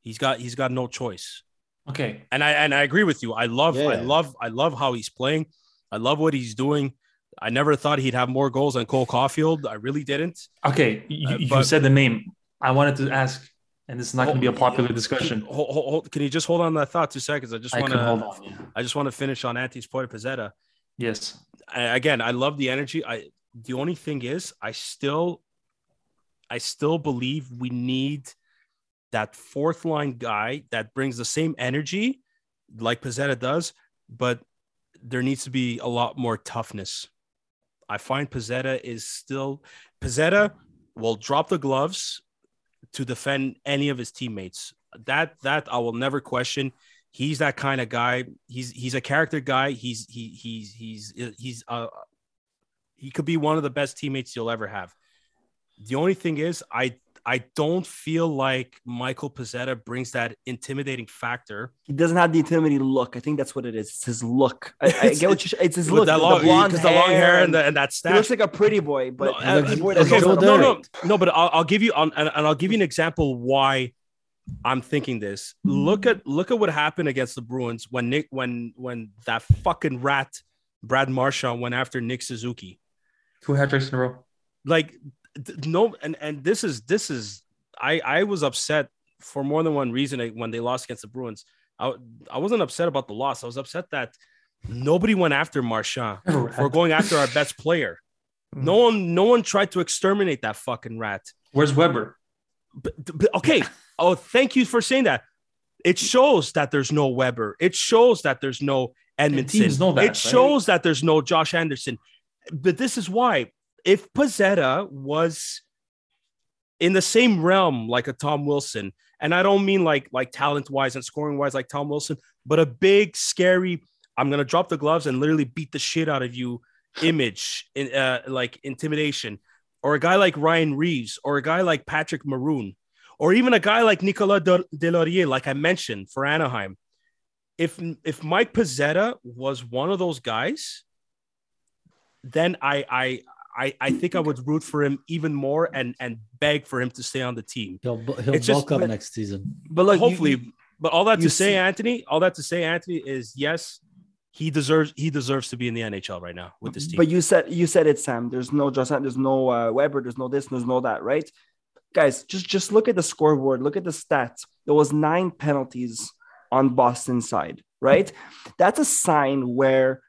He's 0.01 0.17
got 0.17 0.39
he's 0.39 0.55
got 0.55 0.71
no 0.71 0.87
choice. 0.87 1.43
Okay, 1.89 2.23
And 2.31 2.43
I 2.43 2.51
and 2.51 2.73
I 2.75 2.83
agree 2.83 3.03
with 3.03 3.23
you. 3.23 3.33
I 3.33 3.45
love 3.45 3.77
I 3.77 3.95
love 3.95 4.35
I 4.41 4.49
love 4.49 4.77
how 4.77 4.93
he's 4.93 5.09
playing. 5.09 5.47
I 5.91 5.97
love 5.97 6.19
what 6.19 6.33
he's 6.33 6.53
doing. 6.55 6.93
I 7.41 7.49
never 7.49 7.75
thought 7.75 7.99
he'd 7.99 8.13
have 8.15 8.29
more 8.29 8.49
goals 8.49 8.73
than 8.73 8.85
Cole 8.85 9.05
Caufield. 9.05 9.65
I 9.67 9.75
really 9.75 10.03
didn't. 10.03 10.37
okay. 10.65 11.03
You, 11.07 11.27
Uh, 11.29 11.37
you 11.37 11.63
said 11.63 11.83
the 11.83 11.89
name. 11.89 12.31
I 12.59 12.71
wanted 12.71 12.95
to 12.97 13.11
ask, 13.11 13.47
and 13.87 13.99
this 13.99 14.07
is 14.07 14.15
not 14.15 14.25
going 14.25 14.37
to 14.37 14.41
be 14.41 14.47
a 14.47 14.51
popular 14.51 14.89
discussion. 14.89 15.41
Hold, 15.41 15.69
hold, 15.69 15.85
hold- 15.89 16.11
can 16.11 16.23
you 16.23 16.29
just 16.29 16.47
hold 16.47 16.61
on 16.61 16.73
that 16.73 16.89
thought 16.89 17.11
two 17.11 17.19
seconds? 17.19 17.53
I 17.53 17.59
just 17.59 17.75
want 17.79 17.91
can 17.93 18.03
hold 18.03 18.19
to 18.21 18.25
on. 18.25 18.43
Yeah. 18.43 18.57
I 18.75 18.81
just 18.81 18.95
want 18.95 19.05
to 19.05 19.11
finish 19.11 19.45
on 19.45 19.55
Anti's 19.55 19.85
point 19.87 20.05
of 20.05 20.11
Pezzetta. 20.11 20.51
Yes. 20.97 21.37
I, 21.67 21.81
again, 21.95 22.19
I 22.21 22.31
love 22.31 22.57
the 22.57 22.69
energy. 22.69 23.05
I 23.05 23.25
the 23.53 23.73
only 23.73 23.95
thing 23.95 24.23
is, 24.23 24.53
I 24.61 24.71
still, 24.71 25.41
I 26.49 26.57
still 26.57 26.97
believe 26.97 27.49
we 27.51 27.69
need 27.69 28.23
that 29.11 29.35
fourth 29.35 29.85
line 29.85 30.13
guy 30.13 30.63
that 30.71 30.93
brings 30.93 31.17
the 31.17 31.25
same 31.25 31.55
energy 31.57 32.21
like 32.77 33.01
Pezzetta 33.01 33.37
does, 33.39 33.73
but 34.09 34.41
there 35.01 35.21
needs 35.21 35.43
to 35.45 35.49
be 35.49 35.79
a 35.79 35.87
lot 35.87 36.17
more 36.17 36.37
toughness. 36.37 37.07
I 37.89 37.97
find 37.97 38.29
Pezzetta 38.29 38.81
is 38.83 39.05
still 39.05 39.63
Pezzetta 40.01 40.51
will 40.95 41.15
drop 41.15 41.47
the 41.47 41.57
gloves 41.57 42.21
to 42.93 43.05
defend 43.05 43.57
any 43.65 43.89
of 43.89 43.97
his 43.97 44.11
teammates. 44.11 44.73
That 45.05 45.39
that 45.43 45.67
I 45.71 45.77
will 45.77 45.93
never 45.93 46.19
question. 46.19 46.73
He's 47.11 47.39
that 47.39 47.55
kind 47.55 47.79
of 47.79 47.89
guy. 47.89 48.25
He's 48.47 48.71
he's 48.71 48.95
a 48.95 49.01
character 49.01 49.39
guy. 49.39 49.71
He's 49.71 50.05
he 50.09 50.29
he's 50.29 50.73
he's 50.73 51.13
he's 51.37 51.63
uh 51.67 51.87
he 52.95 53.11
could 53.11 53.25
be 53.25 53.37
one 53.37 53.57
of 53.57 53.63
the 53.63 53.69
best 53.69 53.97
teammates 53.97 54.35
you'll 54.35 54.51
ever 54.51 54.67
have. 54.67 54.93
The 55.87 55.95
only 55.95 56.15
thing 56.15 56.37
is, 56.39 56.63
I 56.71 56.95
I 57.29 57.43
don't 57.57 57.85
feel 57.85 58.25
like 58.25 58.79
Michael 58.85 59.29
Pezzetta 59.29 59.83
brings 59.83 60.11
that 60.11 60.37
intimidating 60.45 61.07
factor. 61.07 61.73
He 61.83 61.91
doesn't 61.91 62.15
have 62.15 62.31
the 62.31 62.39
intimidating 62.39 62.81
look. 62.81 63.17
I 63.17 63.19
think 63.19 63.37
that's 63.37 63.53
what 63.53 63.65
it 63.65 63.75
is. 63.75 63.89
It's 63.89 64.05
his 64.05 64.23
look. 64.23 64.73
I, 64.81 64.93
I 65.01 65.13
get 65.13 65.27
what 65.27 65.43
you. 65.43 65.57
It's 65.59 65.75
his 65.75 65.91
look. 65.91 66.05
that 66.05 66.17
the 66.17 66.23
long, 66.23 66.41
blonde 66.41 66.71
because 66.71 66.83
the 66.83 66.91
long 66.91 67.09
hair 67.09 67.43
and, 67.43 67.53
the, 67.53 67.65
and 67.65 67.75
that 67.75 67.91
he 68.01 68.13
looks 68.13 68.29
like 68.29 68.39
a 68.39 68.47
pretty 68.47 68.79
boy, 68.79 69.11
but 69.11 69.31
No, 69.43 69.59
uh, 69.59 69.75
boy 69.75 69.91
okay, 69.91 70.09
doesn't 70.09 70.29
okay, 70.29 70.45
no, 70.45 70.57
no, 70.57 70.81
no, 71.03 71.17
but 71.17 71.27
I'll, 71.27 71.49
I'll 71.51 71.63
give 71.65 71.83
you 71.83 71.91
on, 71.91 72.13
and, 72.15 72.31
and 72.33 72.47
I'll 72.47 72.55
give 72.55 72.71
you 72.71 72.77
an 72.77 72.81
example 72.81 73.37
why 73.37 73.91
I'm 74.63 74.81
thinking 74.81 75.19
this. 75.19 75.53
Look 75.65 76.05
at 76.05 76.25
look 76.25 76.51
at 76.51 76.59
what 76.59 76.69
happened 76.69 77.09
against 77.09 77.35
the 77.35 77.41
Bruins 77.41 77.87
when 77.89 78.09
Nick 78.09 78.27
when 78.29 78.73
when 78.77 79.11
that 79.25 79.41
fucking 79.41 80.01
rat 80.01 80.31
Brad 80.81 81.09
Marchand 81.09 81.59
went 81.59 81.75
after 81.75 81.99
Nick 81.99 82.21
Suzuki. 82.21 82.79
Two 83.41 83.53
hat 83.53 83.69
tricks 83.69 83.89
in 83.89 83.95
a 83.95 83.97
row. 83.97 84.23
Like 84.65 84.91
th- 84.91 85.01
no, 85.65 85.95
and 86.01 86.15
and 86.19 86.43
this 86.43 86.63
is 86.63 86.81
this 86.81 87.09
is 87.09 87.43
I 87.79 87.99
I 87.99 88.23
was 88.23 88.43
upset 88.43 88.87
for 89.19 89.43
more 89.43 89.63
than 89.63 89.73
one 89.73 89.91
reason 89.91 90.19
when 90.35 90.51
they 90.51 90.59
lost 90.59 90.85
against 90.85 91.01
the 91.01 91.07
Bruins. 91.07 91.45
I 91.79 91.93
I 92.31 92.37
wasn't 92.39 92.61
upset 92.61 92.87
about 92.87 93.07
the 93.07 93.13
loss. 93.13 93.43
I 93.43 93.47
was 93.47 93.57
upset 93.57 93.89
that 93.91 94.15
nobody 94.67 95.15
went 95.15 95.33
after 95.33 95.61
Marchand 95.61 96.19
for 96.25 96.69
going 96.69 96.91
after 96.91 97.17
our 97.17 97.27
best 97.27 97.57
player. 97.57 97.99
Mm. 98.55 98.63
No 98.63 98.75
one, 98.77 99.13
no 99.13 99.23
one 99.23 99.43
tried 99.43 99.71
to 99.71 99.79
exterminate 99.79 100.41
that 100.41 100.55
fucking 100.55 100.99
rat. 100.99 101.21
Where's 101.51 101.73
Weber? 101.73 102.17
But, 102.73 102.93
but- 103.17 103.35
okay. 103.35 103.63
Oh, 103.99 104.13
thank 104.13 104.55
you 104.55 104.63
for 104.63 104.79
saying 104.79 105.05
that. 105.05 105.23
It 105.83 105.97
shows 105.97 106.51
that 106.51 106.69
there's 106.69 106.91
no 106.91 107.07
Weber. 107.07 107.55
It 107.59 107.73
shows 107.73 108.21
that 108.21 108.41
there's 108.41 108.61
no 108.61 108.93
Edmundson. 109.17 109.49
teams 109.49 109.79
that, 109.79 109.97
it 109.97 109.97
right? 109.97 110.15
shows 110.15 110.67
that 110.67 110.83
there's 110.83 111.03
no 111.03 111.19
Josh 111.19 111.55
Anderson. 111.55 111.97
But 112.51 112.77
this 112.77 112.99
is 112.99 113.09
why. 113.09 113.51
If 113.87 114.11
Pezzetta 114.11 114.91
was 114.91 115.61
in 116.81 116.91
the 116.91 117.01
same 117.01 117.41
realm 117.41 117.87
like 117.87 118.09
a 118.09 118.13
Tom 118.13 118.45
Wilson, 118.45 118.91
and 119.21 119.33
I 119.33 119.43
don't 119.43 119.65
mean 119.65 119.85
like 119.85 120.09
like 120.11 120.31
talent 120.31 120.69
wise 120.69 120.95
and 120.95 121.05
scoring 121.05 121.37
wise 121.37 121.53
like 121.53 121.69
Tom 121.69 121.87
Wilson, 121.87 122.17
but 122.45 122.59
a 122.59 122.65
big, 122.65 123.15
scary, 123.15 123.81
I'm 124.17 124.29
gonna 124.29 124.43
drop 124.43 124.67
the 124.67 124.77
gloves 124.77 125.07
and 125.07 125.21
literally 125.21 125.45
beat 125.45 125.71
the 125.71 125.79
shit 125.79 126.09
out 126.09 126.21
of 126.21 126.35
you 126.35 126.59
image 127.01 127.69
in 127.75 127.93
uh, 127.93 128.23
like 128.27 128.59
intimidation, 128.61 129.39
or 129.81 129.95
a 129.95 129.99
guy 129.99 130.17
like 130.17 130.35
Ryan 130.35 130.75
Reaves, 130.75 131.17
or 131.23 131.37
a 131.37 131.41
guy 131.41 131.61
like 131.61 131.85
Patrick 131.85 132.25
Maroon, 132.25 132.75
or 133.17 133.33
even 133.33 133.53
a 133.53 133.59
guy 133.59 133.83
like 133.83 134.03
Nicolas 134.03 134.43
De- 134.43 134.65
Deslauriers, 134.75 135.27
like 135.27 135.47
I 135.47 135.53
mentioned 135.53 136.09
for 136.09 136.25
Anaheim. 136.25 136.77
If 137.57 137.79
if 138.03 138.21
Mike 138.21 138.51
Pezzetta 138.51 139.15
was 139.23 139.63
one 139.63 139.91
of 139.91 139.97
those 139.97 140.19
guys, 140.19 140.83
then 142.23 142.57
I 142.61 142.85
I 142.89 143.21
I, 143.57 143.73
I 143.81 143.91
think 143.91 144.13
I 144.15 144.19
would 144.19 144.47
root 144.47 144.63
for 144.63 144.83
him 144.83 144.99
even 145.07 145.33
more 145.33 145.69
and 145.73 145.95
and 145.99 146.17
beg 146.39 146.67
for 146.67 146.79
him 146.79 146.91
to 146.91 147.01
stay 147.03 147.21
on 147.21 147.33
the 147.35 147.41
team. 147.41 147.79
He'll 147.81 147.97
bu- 147.97 148.13
he'll 148.21 148.35
It's 148.35 148.45
just- 148.45 148.71
up 148.71 148.79
but- 148.81 148.87
next 148.89 149.13
season. 149.13 149.55
But 149.69 149.85
look, 149.87 149.95
you- 149.95 149.99
Hopefully, 150.07 150.31
you- 150.31 150.51
but 150.79 150.91
all 150.93 151.05
that 151.05 151.17
you 151.19 151.23
to 151.23 151.29
say, 151.29 151.51
see- 151.51 151.55
Anthony, 151.55 152.03
all 152.07 152.19
that 152.19 152.35
to 152.35 152.43
say, 152.43 152.63
Anthony 152.63 152.97
is 152.97 153.33
yes, 153.35 153.79
he 154.31 154.51
deserves 154.51 154.93
he 154.95 155.09
deserves 155.09 155.49
to 155.49 155.57
be 155.57 155.67
in 155.67 155.73
the 155.73 155.81
NHL 155.81 156.21
right 156.21 156.35
now 156.35 156.53
with 156.61 156.73
this 156.75 156.85
team. 156.87 156.97
But 156.97 157.07
you 157.07 157.19
said 157.21 157.51
you 157.51 157.65
said 157.65 157.87
it, 157.87 157.97
Sam. 157.99 158.29
There's 158.29 158.51
no 158.53 158.69
Josh, 158.69 158.89
there's 158.89 159.17
no 159.17 159.49
uh, 159.49 159.71
Weber, 159.71 160.01
there's 160.03 160.17
no 160.19 160.27
this, 160.27 160.45
there's 160.45 160.65
no 160.65 160.79
that, 160.81 161.01
right? 161.01 161.29
Guys, 161.95 162.23
just 162.25 162.45
just 162.47 162.71
look 162.71 162.87
at 162.87 162.95
the 162.95 163.01
scoreboard, 163.03 163.63
look 163.63 163.75
at 163.77 163.83
the 163.83 163.89
stats. 163.89 164.45
There 164.65 164.75
was 164.75 164.93
nine 164.93 165.31
penalties 165.31 166.11
on 166.51 166.69
Boston's 166.75 167.27
side, 167.27 167.63
right? 167.81 168.11
That's 168.59 168.77
a 168.77 168.85
sign 168.85 169.55
where 169.55 169.89
the 169.89 170.01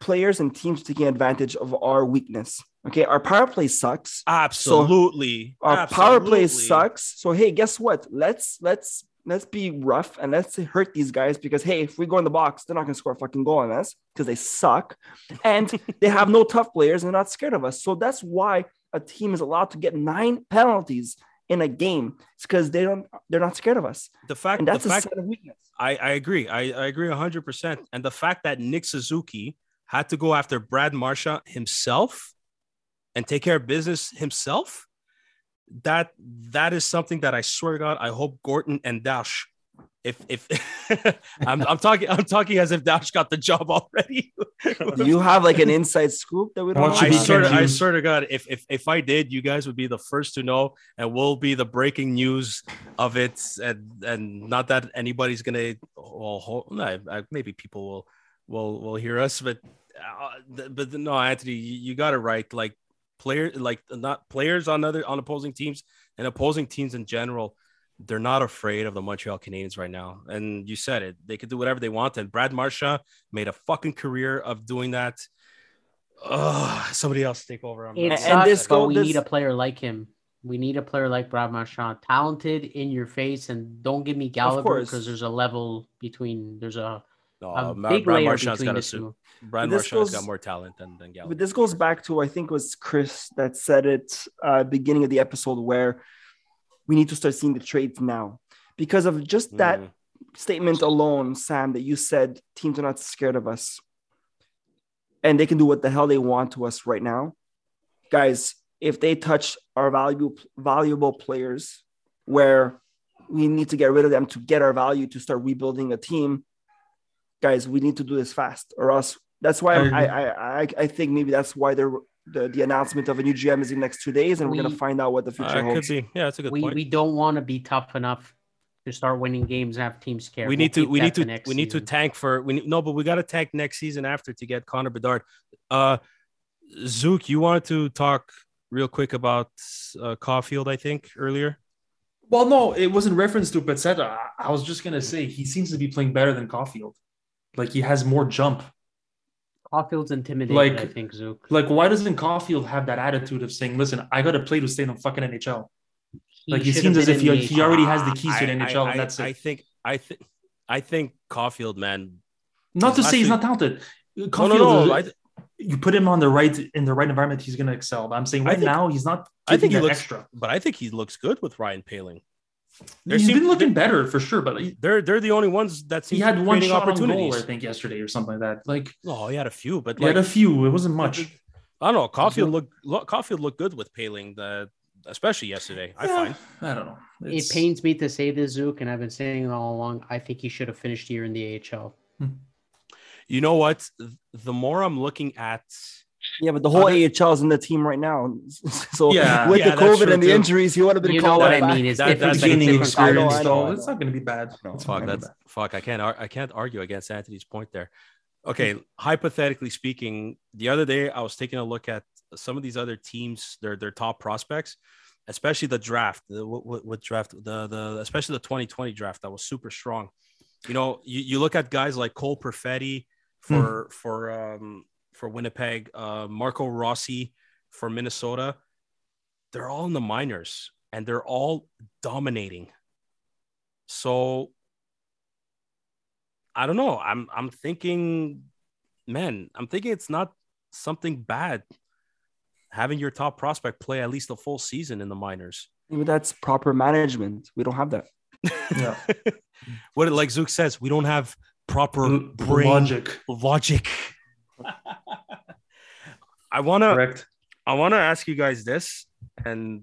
players 0.00 0.40
and 0.40 0.54
teams 0.54 0.82
taking 0.82 1.06
advantage 1.06 1.56
of 1.56 1.74
our 1.82 2.04
weakness. 2.04 2.62
Okay, 2.86 3.04
our 3.04 3.20
power 3.20 3.46
play 3.46 3.68
sucks. 3.68 4.22
absolutely, 4.26 5.56
Our 5.60 5.86
power 5.86 6.20
play 6.20 6.46
sucks. 6.46 7.14
So 7.20 7.32
hey, 7.32 7.50
guess 7.50 7.78
what? 7.78 8.06
Let's 8.10 8.58
let's 8.60 9.04
let's 9.26 9.44
be 9.44 9.70
rough 9.70 10.16
and 10.18 10.32
let's 10.32 10.56
hurt 10.56 10.94
these 10.94 11.10
guys 11.10 11.36
because 11.36 11.62
hey, 11.62 11.82
if 11.82 11.98
we 11.98 12.06
go 12.06 12.18
in 12.18 12.24
the 12.24 12.30
box, 12.30 12.64
they're 12.64 12.74
not 12.74 12.82
gonna 12.84 12.94
score 12.94 13.12
a 13.12 13.16
fucking 13.16 13.44
goal 13.44 13.58
on 13.58 13.72
us 13.72 13.94
because 14.14 14.26
they 14.26 14.34
suck, 14.36 14.96
and 15.44 15.68
they 16.00 16.08
have 16.08 16.28
no 16.28 16.44
tough 16.44 16.72
players 16.72 17.02
and 17.02 17.12
they're 17.12 17.18
not 17.20 17.30
scared 17.30 17.52
of 17.54 17.64
us. 17.64 17.82
So 17.82 17.94
that's 17.94 18.20
why 18.22 18.64
a 18.92 19.00
team 19.00 19.34
is 19.34 19.40
allowed 19.40 19.70
to 19.72 19.78
get 19.78 19.94
nine 19.94 20.44
penalties 20.48 21.16
in 21.48 21.60
a 21.60 21.68
game. 21.68 22.16
It's 22.36 22.46
because 22.46 22.70
they 22.70 22.84
don't 22.84 23.06
they're 23.28 23.40
not 23.40 23.56
scared 23.56 23.76
of 23.76 23.84
us, 23.84 24.08
The 24.28 24.36
fact, 24.36 24.60
and 24.60 24.68
that's 24.68 24.84
the 24.84 24.90
a 24.90 24.92
fact, 24.92 25.04
sign 25.04 25.18
of 25.18 25.24
weakness. 25.26 25.56
I, 25.78 25.96
I 25.96 26.10
agree. 26.10 26.48
I, 26.48 26.60
I 26.70 26.86
agree 26.86 27.10
hundred 27.10 27.42
percent. 27.44 27.80
And 27.92 28.04
the 28.04 28.10
fact 28.10 28.44
that 28.44 28.60
Nick 28.60 28.84
Suzuki 28.84 29.56
had 29.88 30.08
to 30.10 30.16
go 30.16 30.34
after 30.34 30.60
Brad 30.60 30.94
Marchand 30.94 31.42
himself 31.46 32.32
and 33.14 33.26
take 33.26 33.42
care 33.42 33.56
of 33.56 33.66
business 33.66 34.10
himself, 34.10 34.86
that 35.82 36.10
that 36.52 36.72
is 36.72 36.84
something 36.84 37.20
that 37.20 37.34
I 37.34 37.40
swear 37.42 37.72
to 37.74 37.78
God, 37.80 37.98
I 38.00 38.08
hope 38.10 38.38
Gorton 38.44 38.80
and 38.84 39.02
Darche. 39.02 39.44
If 40.04 40.16
if 40.28 40.46
I'm, 41.46 41.62
I'm 41.66 41.78
talking 41.78 42.08
I'm 42.08 42.24
talking 42.24 42.58
as 42.58 42.70
if 42.70 42.84
Darche 42.84 43.12
got 43.12 43.28
the 43.30 43.36
job 43.36 43.70
already. 43.70 44.32
You 44.96 45.20
have 45.20 45.44
like 45.44 45.60
an 45.60 45.70
inside 45.70 46.12
scoop 46.12 46.52
that 46.54 46.64
we 46.64 46.72
don't? 46.74 46.82
Why 46.82 46.88
know 46.88 46.94
don't 46.94 47.02
I 47.04 47.06
you 47.06 47.12
about? 47.12 47.20
be 47.20 47.26
swear, 47.26 47.40
to, 47.42 47.48
I 47.48 47.60
Use- 47.62 47.78
swear 47.78 47.92
to 47.92 48.02
God, 48.02 48.26
if, 48.30 48.46
if 48.48 48.64
if 48.68 48.88
I 48.88 49.00
did, 49.00 49.32
you 49.32 49.40
guys 49.40 49.66
would 49.66 49.76
be 49.76 49.86
the 49.86 49.98
first 49.98 50.34
to 50.34 50.42
know, 50.42 50.74
and 50.96 51.12
we'll 51.12 51.36
be 51.36 51.54
the 51.54 51.64
breaking 51.64 52.14
news 52.14 52.62
of 52.98 53.16
it. 53.16 53.40
And 53.62 54.02
and 54.04 54.48
not 54.48 54.68
that 54.68 54.90
anybody's 54.94 55.42
gonna, 55.42 55.76
well, 55.96 56.38
hold, 56.40 56.68
no, 56.70 56.98
maybe 57.30 57.52
people 57.52 57.88
will 57.88 58.06
will 58.48 58.80
will 58.80 58.96
hear 58.96 59.18
us, 59.20 59.40
but 59.40 59.58
uh, 59.98 60.68
but 60.68 60.92
no, 60.92 61.16
Anthony, 61.18 61.52
you, 61.52 61.78
you 61.78 61.94
got 61.94 62.14
it 62.14 62.18
right. 62.18 62.50
Like 62.52 62.74
player 63.18 63.50
like 63.54 63.80
not 63.90 64.28
players 64.28 64.68
on 64.68 64.84
other 64.84 65.06
on 65.06 65.18
opposing 65.18 65.52
teams 65.52 65.82
and 66.16 66.26
opposing 66.26 66.66
teams 66.66 66.94
in 66.94 67.06
general. 67.06 67.54
They're 68.00 68.20
not 68.20 68.42
afraid 68.42 68.86
of 68.86 68.94
the 68.94 69.02
Montreal 69.02 69.40
Canadiens 69.40 69.76
right 69.76 69.90
now. 69.90 70.20
And 70.28 70.68
you 70.68 70.76
said 70.76 71.02
it. 71.02 71.16
They 71.26 71.36
could 71.36 71.48
do 71.48 71.56
whatever 71.56 71.80
they 71.80 71.88
want. 71.88 72.16
And 72.16 72.30
Brad 72.30 72.52
Marchand 72.52 73.00
made 73.32 73.48
a 73.48 73.52
fucking 73.52 73.94
career 73.94 74.38
of 74.38 74.66
doing 74.66 74.92
that. 74.92 75.18
Ugh, 76.24 76.94
somebody 76.94 77.24
else 77.24 77.44
take 77.44 77.64
over. 77.64 77.86
It 77.86 77.94
not- 77.94 77.96
And 77.96 78.18
sucks, 78.18 78.44
this 78.48 78.66
but 78.68 78.86
we 78.86 78.94
this- 78.94 79.06
need 79.06 79.16
a 79.16 79.22
player 79.22 79.52
like 79.52 79.78
him. 79.78 80.08
We 80.44 80.58
need 80.58 80.76
a 80.76 80.82
player 80.82 81.08
like 81.08 81.30
Brad 81.30 81.50
Marchand, 81.50 81.98
talented 82.06 82.64
in 82.64 82.92
your 82.92 83.06
face, 83.06 83.48
and 83.48 83.82
don't 83.82 84.04
give 84.04 84.16
me 84.16 84.28
Gallagher 84.28 84.80
because 84.80 85.04
there's 85.04 85.22
a 85.22 85.28
level 85.28 85.88
between. 86.00 86.60
There's 86.60 86.76
a, 86.76 87.02
No, 87.40 87.50
a 87.54 87.74
Ma- 87.74 87.88
big 87.90 88.04
Brad 88.04 88.16
layer 88.16 88.24
Marchand's 88.26 88.58
between 88.60 88.66
got 88.66 88.72
the 88.74 88.78
a 88.80 88.82
suit. 88.82 88.98
two. 88.98 89.16
Brad 89.42 89.70
But 89.70 89.76
this 89.76 89.92
Marchand's 89.92 90.10
goes- 90.10 90.20
got 90.20 90.26
more 90.26 90.38
talent 90.38 90.76
than, 90.76 90.96
than 90.98 91.12
Gallagher. 91.12 91.28
But 91.28 91.38
this 91.38 91.52
goes 91.52 91.72
back 91.74 92.02
to 92.04 92.20
I 92.20 92.26
think 92.28 92.50
it 92.50 92.54
was 92.54 92.74
Chris 92.74 93.28
that 93.36 93.56
said 93.56 93.86
it 93.86 94.24
uh, 94.42 94.64
beginning 94.64 95.04
of 95.04 95.10
the 95.10 95.20
episode 95.20 95.58
where 95.60 96.02
we 96.88 96.96
need 96.96 97.08
to 97.10 97.16
start 97.16 97.34
seeing 97.34 97.54
the 97.54 97.60
trades 97.60 98.00
now 98.00 98.40
because 98.76 99.06
of 99.06 99.22
just 99.26 99.56
that 99.58 99.78
Mm. 99.80 99.90
statement 100.36 100.82
alone, 100.82 101.34
Sam, 101.36 101.72
that 101.74 101.82
you 101.82 101.94
said 101.96 102.40
teams 102.56 102.78
are 102.78 102.82
not 102.82 102.98
scared 102.98 103.36
of 103.36 103.46
us 103.46 103.78
and 105.22 105.38
they 105.38 105.46
can 105.46 105.58
do 105.58 105.64
what 105.66 105.82
the 105.82 105.90
hell 105.90 106.06
they 106.06 106.18
want 106.18 106.52
to 106.52 106.64
us 106.64 106.86
right 106.86 107.02
now. 107.02 107.34
Guys, 108.10 108.54
if 108.80 108.98
they 109.00 109.14
touch 109.14 109.56
our 109.76 109.90
valuable 109.90 110.34
valuable 110.56 111.12
players 111.12 111.84
where 112.24 112.80
we 113.28 113.46
need 113.48 113.68
to 113.70 113.76
get 113.76 113.92
rid 113.92 114.04
of 114.04 114.10
them 114.10 114.26
to 114.26 114.38
get 114.40 114.62
our 114.62 114.72
value 114.72 115.06
to 115.08 115.18
start 115.20 115.42
rebuilding 115.42 115.92
a 115.92 115.96
team, 115.96 116.44
guys, 117.42 117.68
we 117.68 117.80
need 117.80 117.96
to 117.98 118.04
do 118.04 118.16
this 118.16 118.32
fast 118.32 118.74
or 118.76 118.90
else 118.92 119.18
that's 119.40 119.62
why 119.62 119.76
I 119.76 119.88
I. 119.88 120.04
I, 120.04 120.60
I, 120.62 120.66
I 120.78 120.86
think 120.88 121.12
maybe 121.12 121.30
that's 121.30 121.54
why 121.54 121.74
they're 121.74 121.92
the, 122.26 122.48
the 122.48 122.62
announcement 122.62 123.08
of 123.08 123.18
a 123.18 123.22
new 123.22 123.32
GM 123.32 123.62
is 123.62 123.70
in 123.70 123.78
the 123.78 123.84
next 123.86 124.02
two 124.02 124.12
days, 124.12 124.40
and 124.40 124.50
we, 124.50 124.58
are 124.58 124.62
gonna 124.64 124.74
find 124.74 125.00
out 125.00 125.12
what 125.12 125.24
the 125.24 125.32
future 125.32 125.58
Uh, 125.64 125.70
it 125.70 125.74
could 125.74 125.88
be. 125.88 126.08
Yeah, 126.14 126.24
that's 126.24 126.38
a 126.40 126.42
good 126.42 126.52
We 126.52 126.60
point. 126.60 126.74
we 126.74 126.84
don't 126.84 127.14
want 127.14 127.36
to 127.36 127.40
be 127.40 127.60
tough 127.60 127.94
enough 127.94 128.34
to 128.84 128.92
start 128.92 129.18
winning 129.20 129.44
games 129.46 129.76
and 129.76 129.84
have 129.84 130.00
teams 130.00 130.28
care. 130.28 130.46
we 130.46 130.56
We'll 130.56 130.58
need 130.58 130.72
to 130.74 130.86
we 130.86 131.00
need 131.00 131.14
to 131.14 131.24
next 131.24 131.48
we 131.48 131.54
need 131.54 131.70
to 131.70 131.80
tank 131.80 132.14
for 132.14 132.42
we 132.42 132.54
need, 132.54 132.66
no 132.66 132.82
but 132.82 132.92
we 132.92 133.04
got 133.04 133.14
to 133.16 133.22
tank 133.22 133.50
next 133.52 133.78
season 133.78 134.04
after 134.04 134.32
to 134.32 134.44
get 134.46 134.66
Connor 134.66 134.90
Bedard. 134.90 135.22
Uh 135.70 135.98
Zook, 136.86 137.28
you 137.28 137.40
wanted 137.40 137.64
to 137.66 137.88
talk 137.90 138.30
real 138.70 138.88
quick 138.88 139.14
about 139.14 139.50
uh, 140.02 140.16
Caufield, 140.16 140.66
I 140.66 140.76
think 140.76 141.10
earlier. 141.16 141.58
Well, 142.28 142.44
no, 142.44 142.72
it 142.72 142.88
was 142.88 143.06
in 143.06 143.16
reference 143.16 143.50
to 143.52 143.62
Pezzetta. 143.62 144.00
I- 144.00 144.28
I 144.38 144.50
was 144.50 144.62
just 144.64 144.84
gonna 144.84 145.00
say 145.00 145.26
he 145.26 145.44
seems 145.44 145.70
to 145.70 145.78
be 145.78 145.88
playing 145.88 146.12
better 146.12 146.32
than 146.34 146.46
Caufield. 146.48 146.94
Like 147.58 147.70
he 147.72 147.80
has 147.82 148.04
more 148.04 148.24
jump. 148.24 148.62
Caufield's 149.72 150.10
intimidating. 150.12 150.56
Like- 150.56 150.80
I 150.80 150.86
think 150.86 151.12
Zook. 151.12 151.46
Like, 151.50 151.68
why 151.68 151.88
doesn't 151.88 152.16
Caufield 152.16 152.64
have 152.66 152.86
that 152.86 152.98
attitude 152.98 153.42
of 153.42 153.52
saying, 153.52 153.76
"Listen, 153.76 154.08
I 154.10 154.22
got 154.22 154.32
to 154.32 154.40
play 154.40 154.60
to 154.60 154.68
stay 154.68 154.84
in 154.84 154.88
the 154.88 154.94
fucking 154.96 155.22
NHL"? 155.24 155.68
Like 156.46 156.62
he 156.62 156.72
should 156.72 156.82
seems 156.82 156.96
as 156.96 157.08
if 157.08 157.20
he, 157.20 157.28
in 157.28 157.36
he 157.36 157.60
already 157.60 157.84
has 157.84 158.00
the 158.02 158.10
Ah, 158.10 158.14
keys 158.14 158.38
to 158.38 158.46
the 158.46 158.52
NHL, 158.52 158.86
I, 158.86 158.90
and 158.92 159.00
that's 159.00 159.20
I, 159.20 159.26
it. 159.26 159.28
I 159.28 159.32
think 159.34 159.64
I 159.84 159.96
think 159.98 160.20
I 160.68 160.80
think 160.80 161.12
Caufield, 161.28 161.76
man. 161.76 162.18
Not 162.74 162.94
to 162.94 163.02
he's 163.02 163.10
say 163.10 163.18
he's 163.18 163.28
not 163.28 163.44
actually- 163.44 163.76
talented. 163.76 163.82
No, 164.16 164.46
no, 164.46 164.56
no. 164.86 164.94
is- 164.96 165.08
I, 165.08 165.42
you 165.58 165.76
put 165.76 165.94
him 165.94 166.08
on 166.08 166.18
the 166.20 166.28
right 166.28 166.56
in 166.72 166.84
the 166.86 166.94
right 166.94 167.08
environment, 167.10 167.42
he's 167.42 167.56
gonna 167.56 167.72
excel. 167.72 168.08
But 168.08 168.14
I'm 168.16 168.24
saying 168.26 168.44
right 168.44 168.54
think- 168.54 168.64
now 168.64 168.88
he's 168.88 169.04
not. 169.04 169.28
I 169.46 169.58
think 169.58 169.72
he 169.74 169.80
looks 169.80 169.98
extra. 169.98 170.26
but 170.32 170.48
I 170.48 170.58
think 170.58 170.76
he 170.76 170.88
looks 170.88 171.16
good 171.18 171.42
with 171.42 171.58
Ryan 171.58 171.82
Poehling. 171.82 172.22
There 173.06 173.18
He's 173.18 173.26
seems- 173.26 173.40
been 173.40 173.48
looking 173.48 173.72
better 173.74 174.06
for 174.06 174.20
sure, 174.20 174.42
but 174.42 174.60
he, 174.60 174.76
They're 174.80 175.02
they're 175.02 175.20
the 175.20 175.32
only 175.32 175.48
ones 175.48 175.84
that 175.84 176.04
seem 176.04 176.16
he 176.16 176.22
had 176.22 176.36
one 176.38 176.58
creating 176.58 176.68
shot 176.68 176.88
on 176.88 177.08
goal, 177.08 177.34
I 177.34 177.40
think, 177.42 177.62
yesterday 177.62 178.00
or 178.00 178.08
something 178.08 178.38
like 178.38 178.40
that. 178.40 178.66
Like 178.66 178.94
oh, 179.06 179.28
he 179.28 179.36
had 179.36 179.46
a 179.46 179.50
few, 179.50 179.80
but 179.80 179.98
he 179.98 180.04
like 180.04 180.16
had 180.16 180.24
a 180.24 180.28
few. 180.28 180.64
It 180.66 180.70
wasn't 180.70 180.94
much. 180.94 181.26
I 181.80 181.92
don't 181.92 181.94
know. 181.94 182.08
Caufield 182.08 182.50
looked 182.50 182.72
look, 182.84 183.08
Caufield 183.08 183.40
looked 183.40 183.58
good 183.58 183.74
with 183.74 183.92
Poehling, 183.94 184.34
the 184.36 184.68
especially 185.06 185.48
yesterday. 185.48 185.94
I 185.96 186.06
find. 186.06 186.34
I 186.60 186.74
don't 186.74 186.86
know. 186.86 186.98
It 187.22 187.48
pains 187.50 187.82
me 187.82 187.94
to 187.94 188.08
say 188.08 188.30
this, 188.30 188.52
Zook, 188.52 188.80
and 188.80 188.90
I've 188.90 189.00
been 189.00 189.10
saying 189.10 189.44
it 189.44 189.50
all 189.50 189.74
along. 189.76 190.04
I 190.10 190.18
think 190.18 190.40
he 190.40 190.48
should 190.48 190.68
have 190.68 190.78
finished 190.78 191.08
here 191.08 191.24
in 191.24 191.32
the 191.32 191.62
AHL. 191.72 191.96
Hmm. 192.18 192.26
You 193.26 193.40
know 193.40 193.54
what? 193.54 193.88
The 194.32 194.52
more 194.52 194.82
I'm 194.82 194.98
looking 195.00 195.36
at, 195.36 195.64
Yeah, 196.40 196.52
but 196.52 196.62
the 196.62 196.70
whole 196.70 196.86
Other- 196.88 197.10
AHL 197.24 197.32
is 197.32 197.40
in 197.42 197.48
the 197.48 197.58
team 197.58 197.86
right 197.86 197.98
now. 197.98 198.34
So 198.98 199.12
Yeah. 199.12 199.48
with 199.48 199.58
Yeah, 199.60 199.74
the 199.74 199.82
COVID 199.82 200.12
and 200.12 200.22
the 200.22 200.28
too. 200.28 200.32
injuries, 200.34 200.74
he 200.74 200.82
would 200.82 200.96
have 200.96 201.02
been 201.02 201.12
You 201.12 201.20
know 201.22 201.38
what 201.38 201.50
back. 201.50 201.62
I 201.62 201.74
mean? 201.74 201.86
Is 201.86 201.98
That- 201.98 202.18
that's 202.18 202.20
but 202.20 202.28
it's 202.36 202.44
gaining 202.44 202.68
I 202.68 202.72
know, 202.72 202.80
experience, 202.82 203.34
I 203.34 203.36
know, 203.38 203.42
so 203.42 203.66
I 203.66 203.72
it's 203.72 203.86
not 203.86 203.98
going 204.00 204.12
to 204.12 204.18
be 204.18 204.24
bad. 204.24 204.54
No, 204.64 204.74
it's 204.74 204.84
fuck 204.84 205.04
that's 205.06 205.26
bad. 205.26 205.34
fuck. 205.46 205.74
I 205.74 205.80
can't 205.80 206.00
ar- 206.02 206.16
I 206.18 206.28
can't 206.28 206.52
argue 206.54 206.80
against 206.80 207.10
Anthony's 207.10 207.44
point 207.44 207.70
there. 207.72 207.90
Okay, 208.46 208.76
hypothetically 208.98 209.68
speaking, 209.70 210.36
the 210.54 210.68
other 210.68 210.84
day 210.84 211.10
I 211.10 211.20
was 211.20 211.34
taking 211.36 211.58
a 211.58 211.64
look 211.64 211.88
at 211.88 212.04
some 212.36 212.56
of 212.56 212.62
these 212.62 212.76
other 212.76 212.96
teams, 212.96 213.58
their 213.60 213.76
their 213.76 213.90
top 213.90 214.20
prospects, 214.20 214.76
especially 215.26 215.68
the 215.68 215.78
draft. 215.78 216.22
The, 216.28 216.46
what, 216.46 216.64
what, 216.64 216.84
what 216.84 217.00
draft? 217.00 217.32
The 217.32 217.66
the 217.66 217.98
especially 218.00 218.34
the 218.34 218.40
2020 218.40 218.92
draft 218.92 219.22
that 219.22 219.30
was 219.30 219.42
super 219.44 219.70
strong. 219.70 220.08
You 220.66 220.74
know, 220.74 221.00
you, 221.04 221.20
you 221.20 221.38
look 221.40 221.54
at 221.56 221.70
guys 221.70 221.96
like 221.96 222.14
Cole 222.14 222.36
Perfetti 222.38 223.06
for 223.40 223.88
for 223.90 224.30
um 224.54 224.84
for 225.18 225.28
Winnipeg, 225.28 225.90
uh, 225.94 226.26
Marco 226.28 226.66
Rossi 226.66 227.32
for 227.70 227.90
Minnesota. 227.90 228.54
They're 229.52 229.68
all 229.68 229.84
in 229.86 229.92
the 229.92 230.00
minors 230.00 230.70
and 230.92 231.06
they're 231.06 231.24
all 231.24 231.68
dominating. 232.02 232.68
So 233.86 234.50
I 236.54 236.66
don't 236.66 236.76
know. 236.76 236.98
I'm 236.98 237.28
I'm 237.34 237.50
thinking, 237.50 238.42
man, 239.06 239.50
I'm 239.54 239.66
thinking 239.66 239.92
it's 239.92 240.10
not 240.10 240.32
something 240.70 241.22
bad 241.22 241.62
having 242.70 242.98
your 242.98 243.10
top 243.10 243.38
prospect 243.38 243.80
play 243.80 244.02
at 244.02 244.10
least 244.10 244.30
a 244.30 244.36
full 244.36 244.58
season 244.58 245.00
in 245.00 245.08
the 245.08 245.14
minors. 245.14 245.68
Maybe 245.90 246.04
that's 246.04 246.32
proper 246.32 246.74
management. 246.74 247.50
We 247.56 247.64
don't 247.64 247.76
have 247.76 247.90
that. 247.90 248.06
Yeah. 248.76 248.94
what 249.94 250.12
like 250.12 250.30
Zook 250.30 250.48
says, 250.48 250.80
we 250.80 250.88
don't 250.88 251.06
have 251.06 251.34
proper 251.66 252.18
brain 252.18 252.68
Logic, 252.68 253.18
logic. 253.28 253.88
I 256.52 256.60
wanna? 256.60 257.14
I 257.66 257.74
wanna 257.74 257.96
ask 257.96 258.26
you 258.26 258.34
guys 258.34 258.64
this, 258.64 259.06
and 259.44 259.82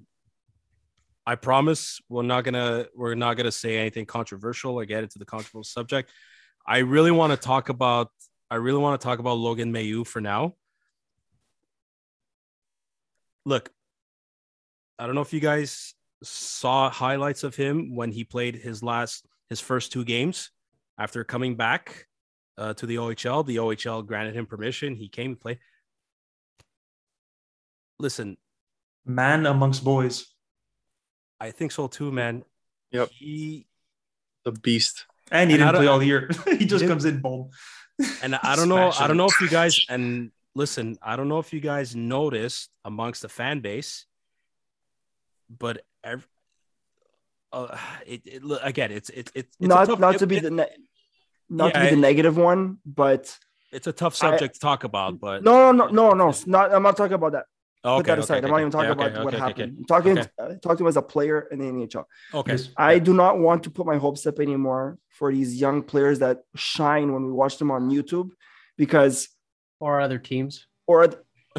I 1.25 1.35
promise 1.35 2.01
we're 2.09 2.23
not 2.23 2.43
gonna 2.43 2.87
we're 2.95 3.15
not 3.15 3.35
gonna 3.35 3.51
say 3.51 3.77
anything 3.77 4.05
controversial 4.05 4.75
or 4.75 4.85
get 4.85 5.03
into 5.03 5.19
the 5.19 5.25
controversial 5.25 5.63
subject. 5.63 6.11
I 6.67 6.79
really 6.79 7.11
want 7.11 7.31
to 7.31 7.37
talk 7.37 7.69
about 7.69 8.09
I 8.49 8.55
really 8.55 8.79
want 8.79 8.99
to 8.99 9.03
talk 9.03 9.19
about 9.19 9.37
Logan 9.37 9.73
Mailloux 9.73 10.05
for 10.05 10.21
now. 10.21 10.55
Look, 13.45 13.69
I 14.97 15.05
don't 15.05 15.15
know 15.15 15.21
if 15.21 15.33
you 15.33 15.39
guys 15.39 15.93
saw 16.23 16.89
highlights 16.89 17.43
of 17.43 17.55
him 17.55 17.95
when 17.95 18.11
he 18.11 18.23
played 18.23 18.55
his 18.55 18.81
last 18.81 19.25
his 19.49 19.59
first 19.59 19.91
two 19.91 20.03
games 20.03 20.51
after 20.97 21.23
coming 21.23 21.55
back 21.55 22.07
uh, 22.57 22.73
to 22.75 22.85
the 22.85 22.95
OHL. 22.95 23.45
The 23.45 23.57
OHL 23.57 24.05
granted 24.05 24.35
him 24.35 24.45
permission. 24.45 24.95
He 24.95 25.07
came 25.09 25.35
to 25.35 25.39
play. 25.41 25.59
Listen, 27.99 28.37
Man 29.05 29.45
amongst 29.45 29.83
boys. 29.83 30.25
I 31.39 31.51
think 31.51 31.71
so 31.71 31.87
too, 31.87 32.11
man. 32.11 32.43
Yep. 32.91 33.09
He 33.11 33.67
The 34.43 34.51
beast. 34.51 35.05
And 35.31 35.49
he 35.49 35.55
And 35.55 35.63
didn't 35.63 35.75
play 35.75 35.87
all 35.87 36.01
year. 36.03 36.29
he 36.45 36.65
just 36.65 36.79
didn't- 36.81 36.89
comes 36.89 37.05
in, 37.05 37.21
boom. 37.21 37.49
and 38.23 38.35
I 38.35 38.55
don't 38.55 38.67
know. 38.69 38.91
I 38.99 39.07
don't 39.07 39.17
know 39.17 39.25
if 39.27 39.39
you 39.41 39.47
guys 39.49 39.85
and 39.89 40.31
listen. 40.55 40.97
I 41.01 41.15
don't 41.15 41.27
know 41.29 41.39
if 41.39 41.53
you 41.53 41.59
guys 41.59 41.95
noticed 41.95 42.69
amongst 42.83 43.21
the 43.21 43.29
fan 43.29 43.59
base, 43.61 44.05
but 45.49 45.81
ev- 46.03 46.27
uh, 47.53 47.77
it, 48.05 48.21
it 48.25 48.43
look- 48.43 48.61
again, 48.63 48.91
it's 48.91 49.09
it's 49.09 49.31
it's 49.35 49.55
it's 49.59 49.65
a 49.65 49.67
not 49.67 49.85
tough, 49.87 49.99
not 49.99 50.15
it- 50.15 50.19
to 50.19 50.27
be 50.27 50.37
it- 50.37 50.43
the 50.43 50.51
ne- 50.51 50.75
not 51.49 51.73
to 51.73 51.79
be 51.79 51.85
the 51.87 51.91
I- 51.97 51.99
negative 51.99 52.37
one, 52.37 52.77
but 52.85 53.37
it's 53.71 53.87
a 53.87 53.93
tough 53.93 54.15
subject 54.15 54.53
to 54.55 54.59
talk 54.59 54.83
about. 54.83 55.19
But 55.19 55.43
no, 55.43 55.71
no, 55.71 55.87
no, 55.87 56.09
no, 56.09 56.13
no. 56.13 56.33
Not. 56.45 56.73
I'm 56.73 56.83
not 56.83 56.95
talking 56.97 57.13
about 57.13 57.33
that. 57.33 57.45
okay, 57.83 57.97
Put 57.99 58.05
that 58.07 58.19
aside. 58.19 58.37
okay, 58.37 58.45
I'm 58.45 58.51
not 58.51 58.59
even 58.61 58.71
talking 58.71 58.85
Yeah, 58.87 58.91
about 58.93 59.11
okay, 59.11 59.23
what 59.23 59.33
okay, 59.33 59.43
okay, 59.43 59.47
happened. 59.63 59.77
I'm 59.79 59.85
talking 59.85 60.17
Okay. 60.19 60.29
uh, 60.39 60.47
talking 60.61 60.77
to 60.77 60.83
him 60.83 60.87
as 60.87 60.97
a 60.97 61.01
player 61.01 61.47
in 61.51 61.59
the 61.59 61.65
NHL. 61.65 62.05
Okay, 62.33 62.53
Yes. 62.53 62.69
I 62.77 62.99
do 62.99 63.13
not 63.13 63.37
want 63.39 63.63
to 63.63 63.69
put 63.69 63.85
my 63.85 63.97
hopes 63.97 64.25
up 64.25 64.39
anymore 64.39 64.97
for 65.09 65.31
these 65.31 65.59
young 65.59 65.83
players 65.83 66.19
that 66.19 66.39
shine 66.55 67.11
when 67.13 67.25
we 67.25 67.31
watch 67.31 67.57
them 67.57 67.69
on 67.71 67.89
YouTube, 67.89 68.29
because 68.77 69.27
Or 69.79 69.99
other 70.01 70.19
teams. 70.19 70.67
or 70.87 71.09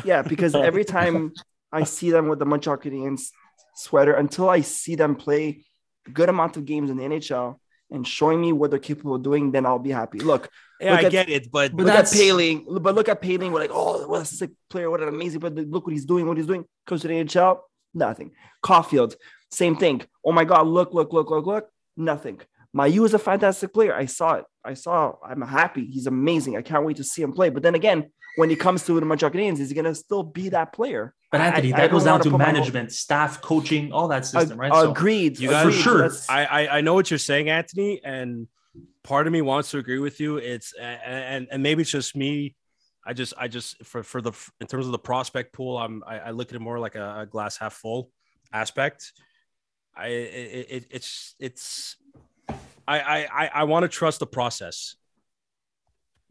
yeah, 0.04 0.22
because 0.22 0.54
every 0.54 0.84
time 0.84 1.32
I 1.72 1.84
see 1.84 2.10
them 2.10 2.28
with 2.28 2.38
the 2.38 2.46
Montreal 2.46 2.78
Canadiens 2.78 3.30
sweater, 3.74 4.14
until 4.14 4.48
I 4.48 4.60
see 4.62 4.94
them 4.94 5.16
play 5.16 5.64
a 6.06 6.10
good 6.10 6.28
amount 6.28 6.56
of 6.56 6.64
games 6.64 6.90
in 6.90 6.96
the 6.96 7.04
NHL 7.04 7.58
and 7.90 8.06
showing 8.06 8.40
me 8.40 8.52
what 8.52 8.70
they're 8.70 8.78
capable 8.80 9.14
of 9.14 9.22
doing, 9.22 9.52
then 9.52 9.64
I'll 9.66 9.78
be 9.78 9.90
happy. 9.90 10.18
Look, 10.18 10.50
yeah, 10.80 10.92
Look 10.92 11.00
I 11.00 11.04
at- 11.06 11.12
get 11.12 11.28
it, 11.28 11.50
but 11.52 11.70
But 11.72 11.84
look 11.84 11.86
that's- 11.86 12.12
at 12.14 12.18
Poehling, 12.20 12.82
but 12.82 12.94
look 12.94 13.08
at 13.08 13.22
Poehling. 13.22 13.52
We're 13.52 13.60
like, 13.60 13.70
oh, 13.72 14.06
what 14.08 14.22
a 14.22 14.24
sick 14.24 14.50
player, 14.70 14.90
what 14.90 15.00
an 15.02 15.08
amazing 15.08 15.40
but 15.40 15.54
Look 15.54 15.86
what 15.86 15.92
he's 15.92 16.04
doing, 16.04 16.26
what 16.26 16.36
he's 16.36 16.46
doing. 16.46 16.64
Comes 16.86 17.02
to 17.02 17.08
the 17.08 17.14
NHL, 17.14 17.60
nothing. 17.94 18.32
Caufield, 18.64 19.14
same 19.50 19.76
thing. 19.76 20.02
Oh 20.24 20.32
my 20.32 20.44
God, 20.44 20.66
look, 20.66 20.92
look, 20.92 21.12
look, 21.12 21.30
look, 21.30 21.46
look, 21.46 21.68
nothing. 21.96 22.40
Mailloux 22.76 23.06
is 23.06 23.14
a 23.14 23.18
fantastic 23.18 23.72
player. 23.72 23.94
I 23.94 24.04
saw 24.06 24.34
it. 24.34 24.44
I 24.62 24.74
saw. 24.74 25.14
I'm 25.24 25.40
happy. 25.40 25.86
He's 25.86 26.06
amazing. 26.06 26.56
I 26.58 26.62
can't 26.62 26.84
wait 26.84 26.96
to 26.98 27.04
see 27.04 27.22
him 27.22 27.32
play. 27.32 27.48
But 27.48 27.62
then 27.62 27.74
again, 27.74 28.10
when 28.36 28.50
it 28.50 28.60
comes 28.60 28.84
to 28.86 28.98
the 29.00 29.06
Montreal 29.06 29.32
Canadiens, 29.32 29.58
is 29.60 29.68
he 29.70 29.74
gonna 29.74 29.94
still 29.94 30.22
be 30.22 30.48
that 30.50 30.72
player? 30.72 31.14
But 31.32 31.40
Anthony, 31.40 31.72
I 31.72 31.76
that 31.78 31.82
don't 31.88 31.90
goes 31.92 32.04
down 32.04 32.12
wanna 32.20 32.24
to 32.24 32.30
my 32.30 32.38
management, 32.38 32.92
staff, 32.92 33.40
coaching, 33.42 33.92
all 33.92 34.08
that 34.08 34.24
system, 34.26 34.58
right? 34.58 34.70
Ag- 34.72 34.82
So- 34.84 34.90
agreed. 34.92 35.38
You 35.40 35.50
guys- 35.50 35.66
agreed. 35.66 35.76
For 35.76 35.82
sure. 35.82 36.10
I, 36.28 36.44
I 36.44 36.76
I 36.78 36.80
know 36.82 36.94
what 36.94 37.10
you're 37.10 37.18
saying, 37.18 37.48
Anthony, 37.50 38.00
and 38.04 38.46
part 39.02 39.26
of 39.26 39.32
me 39.32 39.42
wants 39.42 39.70
to 39.72 39.78
agree 39.78 39.98
with 39.98 40.20
you. 40.20 40.36
It's 40.36 40.72
and 40.78 41.48
and 41.50 41.62
maybe 41.62 41.82
it's 41.82 41.90
just 41.90 42.14
me. 42.16 42.54
I 43.04 43.12
just 43.12 43.34
I 43.38 43.48
just 43.48 43.84
for 43.84 44.02
for 44.02 44.20
the 44.20 44.32
in 44.60 44.66
terms 44.66 44.86
of 44.86 44.92
the 44.92 44.98
prospect 44.98 45.52
pool, 45.52 45.78
I'm 45.78 46.02
I, 46.06 46.18
I 46.18 46.30
look 46.30 46.48
at 46.50 46.56
it 46.56 46.60
more 46.60 46.78
like 46.78 46.94
a, 46.96 47.20
a 47.20 47.26
glass 47.26 47.56
half 47.56 47.74
full 47.74 48.10
aspect. 48.52 49.12
I 49.96 50.08
it, 50.08 50.66
it 50.70 50.86
it's 50.90 51.34
it's 51.40 51.96
I 52.86 53.00
I 53.00 53.28
I, 53.44 53.50
I 53.54 53.64
want 53.64 53.84
to 53.84 53.88
trust 53.88 54.18
the 54.20 54.26
process. 54.26 54.96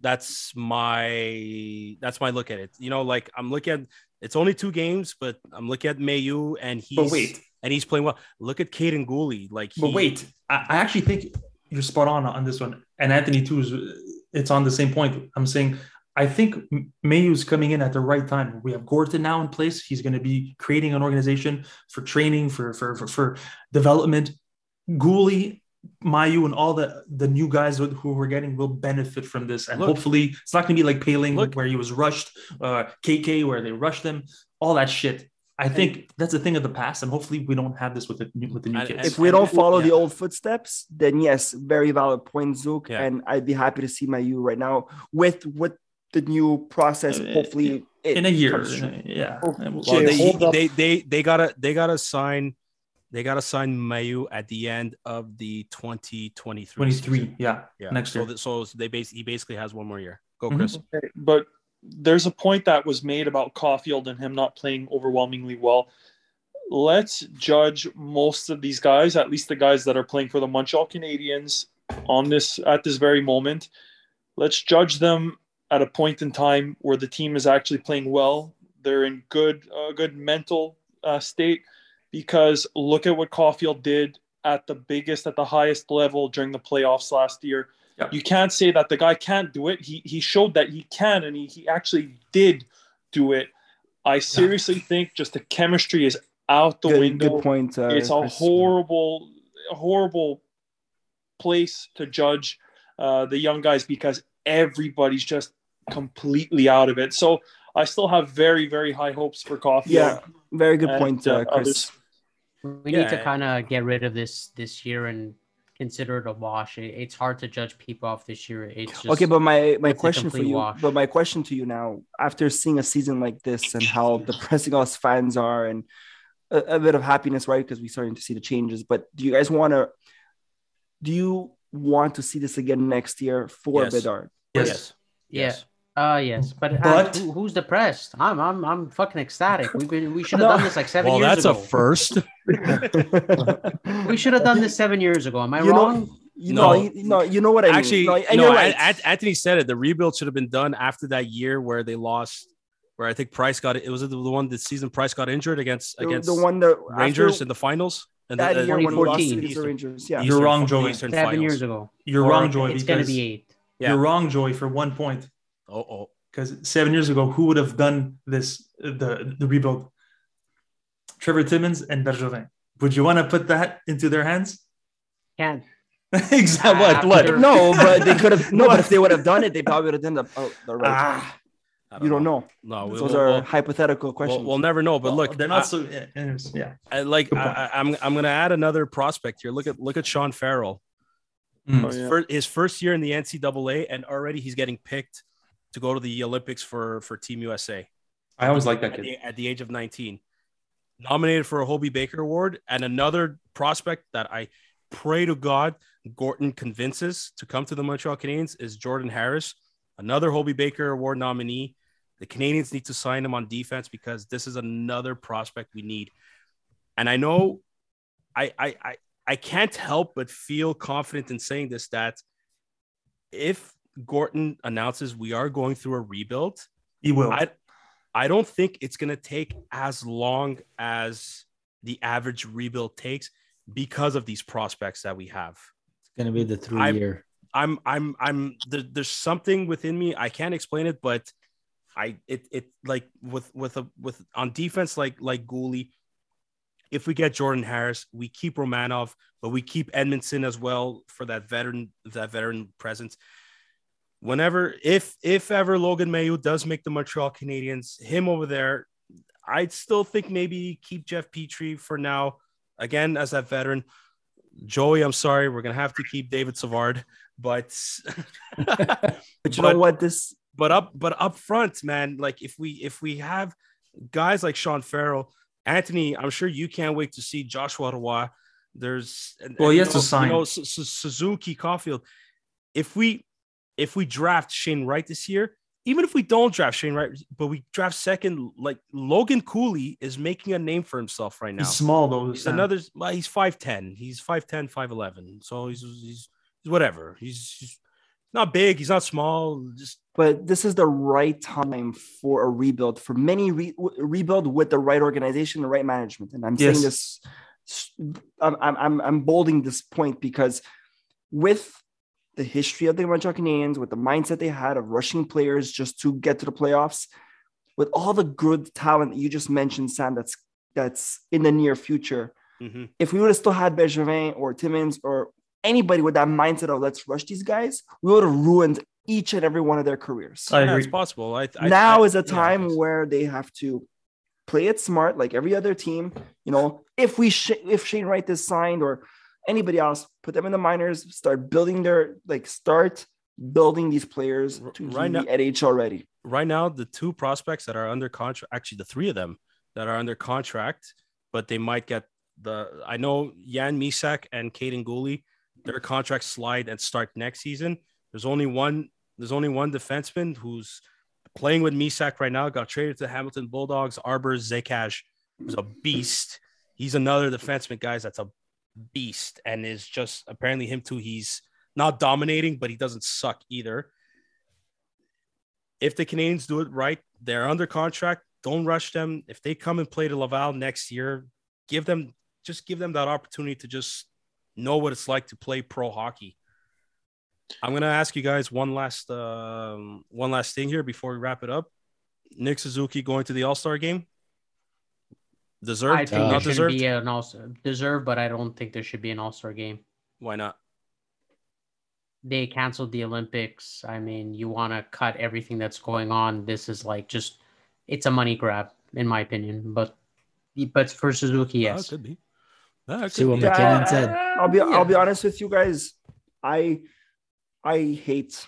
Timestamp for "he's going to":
19.84-20.20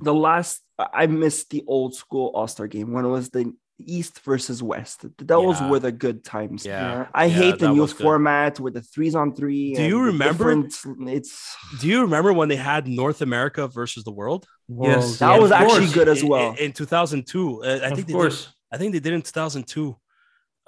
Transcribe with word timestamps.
the 0.00 0.14
last 0.14 0.62
I 0.78 1.06
missed 1.06 1.50
the 1.50 1.64
old 1.66 1.94
school 1.94 2.30
All-Star 2.34 2.66
game 2.68 2.92
when 2.92 3.04
it 3.04 3.08
was 3.08 3.30
the 3.30 3.52
East 3.78 4.20
versus 4.20 4.62
West. 4.62 5.04
Those 5.18 5.60
Yeah. 5.60 5.68
were 5.70 5.78
the 5.80 5.90
good 5.92 6.24
times. 6.24 6.64
Yeah. 6.64 7.06
I 7.12 7.24
Yeah, 7.24 7.34
hate 7.34 7.58
the 7.58 7.70
new 7.72 7.82
was 7.82 7.92
good. 7.92 8.02
format 8.04 8.60
with 8.60 8.74
the 8.74 8.82
threes 8.82 9.14
on 9.14 9.34
three. 9.34 9.74
Do 9.74 9.82
you 9.84 10.00
remember- 10.00 10.52
It's 11.08 11.56
Do 11.80 11.88
you 11.88 12.02
remember 12.02 12.32
when 12.32 12.48
they 12.48 12.56
had 12.56 12.86
North 12.86 13.20
America 13.20 13.66
versus 13.66 14.04
the 14.04 14.12
world? 14.12 14.46
Yes. 14.68 15.18
that 15.18 15.32
yeah. 15.34 15.38
was 15.38 15.50
actually 15.50 15.80
course. 15.80 15.94
good 15.94 16.08
as 16.08 16.22
well. 16.24 16.52
in, 16.52 16.56
in 16.66 16.72
2002. 16.72 17.62
Uh, 17.64 17.66
I 17.66 17.78
think 17.78 17.82
of 17.92 17.96
they 17.96 18.02
did 18.04 18.12
course. 18.12 18.48
I 18.72 18.78
think 18.78 18.92
they 18.92 19.00
did 19.00 19.12
in 19.12 19.22
2002. 19.22 19.96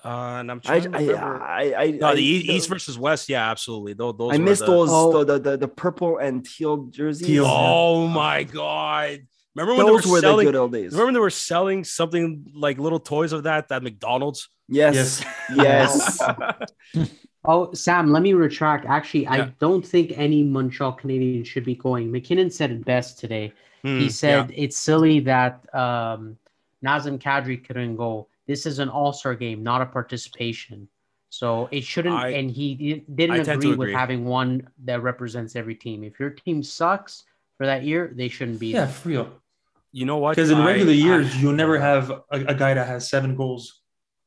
Uh, 0.04 0.08
and 0.40 0.50
I'm 0.50 0.60
I 0.66 0.80
trying 0.80 0.92
to 0.92 0.98
I, 0.98 1.00
remember. 1.00 1.42
I, 1.42 1.74
I, 1.74 1.90
no, 1.92 2.14
the 2.14 2.22
East 2.22 2.68
versus 2.68 2.98
West. 2.98 3.28
Yeah, 3.28 3.50
absolutely. 3.50 3.94
Those, 3.94 4.14
those 4.18 4.32
I 4.34 4.36
were 4.38 4.44
missed 4.44 4.60
the- 4.60 4.66
those 4.66 4.88
Oh. 4.92 5.24
the, 5.24 5.38
the, 5.38 5.50
the 5.50 5.56
the 5.56 5.68
purple 5.68 6.18
and 6.18 6.44
teal 6.44 6.76
jerseys. 6.90 7.26
Teal. 7.26 7.46
Oh 7.46 8.06
my 8.06 8.44
god! 8.44 9.20
Remember 9.56 9.74
when 9.82 9.86
Those 9.86 10.04
they 10.04 10.10
were 10.10 10.12
were 10.16 10.20
the 10.20 10.26
selling? 10.26 10.46
good 10.46 10.54
old 10.56 10.72
days. 10.72 10.92
Remember 10.92 11.06
when 11.06 11.14
they 11.14 11.20
were 11.20 11.30
selling 11.30 11.82
something 11.82 12.44
like 12.54 12.78
little 12.78 13.00
toys 13.00 13.32
of 13.32 13.44
that 13.44 13.72
at 13.72 13.82
McDonald's? 13.82 14.48
Yes, 14.68 15.24
yes. 15.54 16.20
Oh, 17.48 17.72
Sam, 17.72 18.10
let 18.10 18.22
me 18.24 18.32
retract. 18.32 18.86
Actually, 18.86 19.28
I 19.28 19.52
don't 19.60 19.86
think 19.86 20.12
any 20.16 20.42
Montreal 20.42 20.92
Canadian 20.94 21.44
should 21.44 21.64
be 21.64 21.76
going. 21.76 22.10
MacKinnon 22.10 22.50
said 22.50 22.72
it 22.72 22.84
best 22.84 23.20
today. 23.20 23.52
Hmm, 23.82 24.00
he 24.00 24.10
said 24.10 24.50
it's 24.52 24.76
silly 24.76 25.20
that 25.20 25.64
um, 25.72 26.36
Nazem 26.84 27.20
Kadri 27.20 27.64
couldn't 27.64 27.94
go. 27.94 28.26
This 28.48 28.66
is 28.66 28.80
an 28.80 28.88
All 28.88 29.12
Star 29.12 29.36
game, 29.36 29.62
not 29.62 29.80
a 29.80 29.86
participation. 29.86 30.88
So 31.30 31.68
it 31.70 31.84
shouldn't. 31.84 32.16
I- 32.16 32.30
and 32.30 32.50
he 32.50 33.04
didn't 33.14 33.44
tend 33.44 33.48
agree 33.60 33.70
with 33.76 33.88
agree. 33.90 33.94
having 33.94 34.24
one 34.24 34.66
that 34.84 35.02
represents 35.04 35.54
every 35.54 35.76
team. 35.76 36.02
If 36.02 36.18
your 36.18 36.30
team 36.30 36.64
sucks 36.64 37.26
for 37.58 37.66
that 37.66 37.84
year, 37.84 38.12
they 38.12 38.28
shouldn't 38.28 38.58
be. 38.58 38.68
Yeah, 38.72 38.86
there. 38.86 38.88
for 38.88 39.08
real. 39.08 39.30
You 39.96 40.04
know 40.04 40.18
what? 40.18 40.36
Because 40.36 40.50
in 40.50 40.58
I- 40.58 40.66
regular 40.66 40.92
I- 40.92 40.94
years, 40.94 41.40
you'll 41.40 41.54
never 41.54 41.78
have 41.78 42.10
a, 42.10 42.20
a 42.30 42.54
guy 42.54 42.74
that 42.74 42.86
has 42.86 43.08
seven 43.08 43.34
goals 43.34 43.80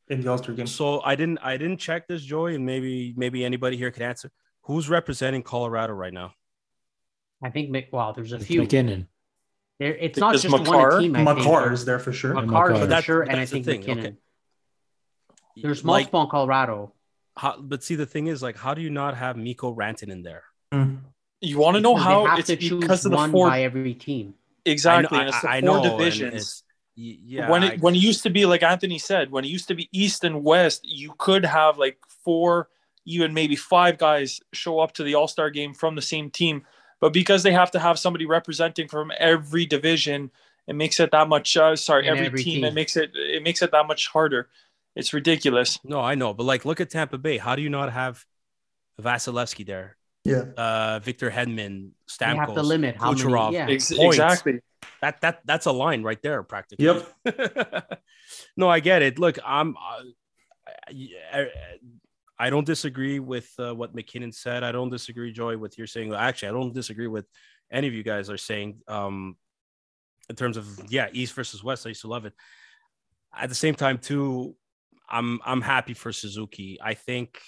in 0.07 0.19
the 0.21 0.31
All 0.31 0.37
Star 0.39 0.55
game. 0.55 0.65
So 0.65 0.99
I 1.01 1.13
didn't. 1.13 1.37
I 1.43 1.57
didn't 1.57 1.77
check 1.77 2.07
this, 2.07 2.23
Joey, 2.23 2.55
and 2.55 2.65
maybe 2.65 3.13
maybe 3.15 3.45
anybody 3.45 3.77
here 3.77 3.91
can 3.91 4.01
answer. 4.01 4.31
Who's 4.63 4.89
representing 4.89 5.43
Colorado 5.43 5.93
right 5.93 6.11
now? 6.11 6.33
I 7.43 7.51
think. 7.51 7.69
Mc- 7.69 7.89
Wow, 7.93 8.13
there's 8.13 8.33
a 8.33 8.37
It's 8.37 8.45
few. 8.45 8.61
MacKinnon. 8.61 9.07
There, 9.77 9.95
it's 9.95 10.17
not 10.17 10.33
Is 10.33 10.41
just 10.41 10.51
one 10.51 10.63
Makar- 10.63 10.99
team. 11.01 11.15
I 11.15 11.23
think. 11.23 11.37
Makar 11.45 11.71
is 11.71 11.85
there 11.85 11.99
for 11.99 12.13
sure. 12.13 12.33
Makar. 12.33 12.47
Makar 12.47 12.75
for 12.75 12.87
that's- 12.87 13.03
sure, 13.03 13.21
and 13.21 13.33
I 13.33 13.35
that's 13.35 13.51
the 13.51 13.61
think 13.61 13.65
thing, 13.67 13.79
MacKinnon. 13.81 14.05
okay. 14.07 15.61
There's 15.61 15.85
Like, 15.85 16.05
multiple 16.11 16.23
in 16.23 16.29
Colorado. 16.29 16.93
how, 17.37 17.61
but 17.61 17.83
see, 17.83 17.93
the 17.93 18.07
thing 18.07 18.25
is, 18.25 18.41
like, 18.41 18.57
how 18.57 18.73
do 18.73 18.81
you 18.81 18.89
not 18.89 19.15
have 19.15 19.37
Mikko 19.37 19.75
Rantanen 19.75 20.09
in 20.09 20.23
there? 20.23 20.43
Mm. 20.73 21.01
You 21.41 21.59
want 21.59 21.75
to 21.75 21.81
know 21.81 21.95
how 21.95 22.35
it's 22.37 22.49
because 22.49 23.05
of 23.05 23.11
the 23.11 23.17
one 23.17 23.31
four 23.31 23.47
by 23.49 23.61
every 23.63 23.93
team. 23.93 24.33
Exactly, 24.65 25.17
I 25.17 25.21
and 25.21 25.29
it's 25.29 25.41
the 25.41 25.47
I, 25.47 25.57
I 25.57 25.61
four 25.61 25.77
know, 25.77 25.97
divisions. 25.97 26.63
yeah, 26.95 27.49
when 27.49 27.63
I- 27.63 27.73
it 27.73 27.81
when 27.81 27.95
it 27.95 27.99
used 28.01 28.23
to 28.23 28.29
be 28.29 28.45
like 28.45 28.63
Anthony 28.63 28.97
said, 28.99 29.31
when 29.31 29.45
it 29.45 29.49
used 29.49 29.67
to 29.69 29.75
be 29.75 29.89
East 29.91 30.23
and 30.23 30.43
West, 30.43 30.81
you 30.83 31.13
could 31.17 31.45
have 31.45 31.77
like 31.77 31.97
four, 32.23 32.69
even 33.05 33.33
maybe 33.33 33.55
five 33.55 33.97
guys 33.97 34.39
show 34.53 34.79
up 34.79 34.93
to 34.93 35.03
the 35.03 35.15
All 35.15 35.27
Star 35.27 35.49
game 35.49 35.73
from 35.73 35.95
the 35.95 36.01
same 36.01 36.29
team. 36.29 36.65
But 36.99 37.13
because 37.13 37.43
they 37.43 37.53
have 37.53 37.71
to 37.71 37.79
have 37.79 37.97
somebody 37.97 38.25
representing 38.25 38.87
from 38.89 39.11
every 39.17 39.65
division, 39.65 40.31
it 40.67 40.75
makes 40.75 40.99
it 40.99 41.11
that 41.11 41.29
much. 41.29 41.55
Uh, 41.55 41.75
sorry, 41.75 42.07
every, 42.07 42.27
every 42.27 42.43
team, 42.43 42.55
team. 42.55 42.63
It 42.65 42.73
makes 42.73 42.97
it 42.97 43.11
it 43.15 43.43
makes 43.43 43.61
it 43.61 43.71
that 43.71 43.87
much 43.87 44.07
harder. 44.07 44.49
It's 44.95 45.13
ridiculous. 45.13 45.79
no, 45.83 46.01
I 46.01 46.15
know, 46.15 46.33
but 46.33 46.43
like, 46.43 46.65
look 46.65 46.81
at 46.81 46.89
Tampa 46.89 47.17
Bay. 47.17 47.37
How 47.37 47.55
do 47.55 47.61
you 47.61 47.69
not 47.69 47.93
have 47.93 48.25
Vasilevskiy 49.01 49.65
there? 49.65 49.95
Yeah. 50.29 50.63
Uh, 50.63 50.99
Victor 50.99 51.29
Hedman, 51.29 51.91
Stamkos, 52.07 52.17
They 52.19 52.35
have 52.37 52.53
to 52.55 52.63
limit 52.63 52.95
how 52.97 53.11
many. 53.11 53.23
Kucherov. 53.23 53.51
Yeah. 53.53 53.67
Ex- 53.69 53.93
Points. 53.93 54.15
exactly. 54.15 54.59
That 55.01 55.21
that 55.21 55.41
that's 55.45 55.65
a 55.65 55.71
line 55.71 56.03
right 56.03 56.21
there, 56.21 56.43
practically. 56.43 56.85
Yep. 56.85 57.99
no, 58.57 58.69
I 58.69 58.79
get 58.79 59.01
it. 59.01 59.19
Look, 59.19 59.37
I'm. 59.45 59.75
Uh, 59.77 60.03
I, 61.33 61.47
I 62.37 62.49
don't 62.49 62.65
disagree 62.65 63.19
with 63.19 63.51
uh, 63.59 63.75
what 63.75 63.93
MacKinnon 63.93 64.31
said. 64.31 64.63
I 64.63 64.71
don't 64.71 64.89
disagree, 64.89 65.31
Joy, 65.33 65.57
with 65.57 65.77
your 65.77 65.87
saying. 65.87 66.13
Actually, 66.13 66.49
I 66.49 66.51
don't 66.51 66.73
disagree 66.73 67.07
with 67.07 67.25
any 67.71 67.87
of 67.87 67.93
you 67.93 68.03
guys 68.03 68.29
are 68.29 68.37
saying. 68.37 68.81
Um, 68.87 69.35
in 70.29 70.35
terms 70.35 70.57
of 70.57 70.65
yeah, 70.89 71.07
East 71.11 71.33
versus 71.33 71.63
West, 71.63 71.85
I 71.85 71.89
used 71.89 72.01
to 72.01 72.07
love 72.07 72.25
it. 72.25 72.33
At 73.37 73.49
the 73.49 73.55
same 73.55 73.75
time, 73.75 73.97
too, 73.97 74.55
I'm 75.09 75.39
I'm 75.45 75.61
happy 75.61 75.93
for 75.93 76.13
Suzuki. 76.13 76.79
I 76.81 76.93
think 76.93 77.39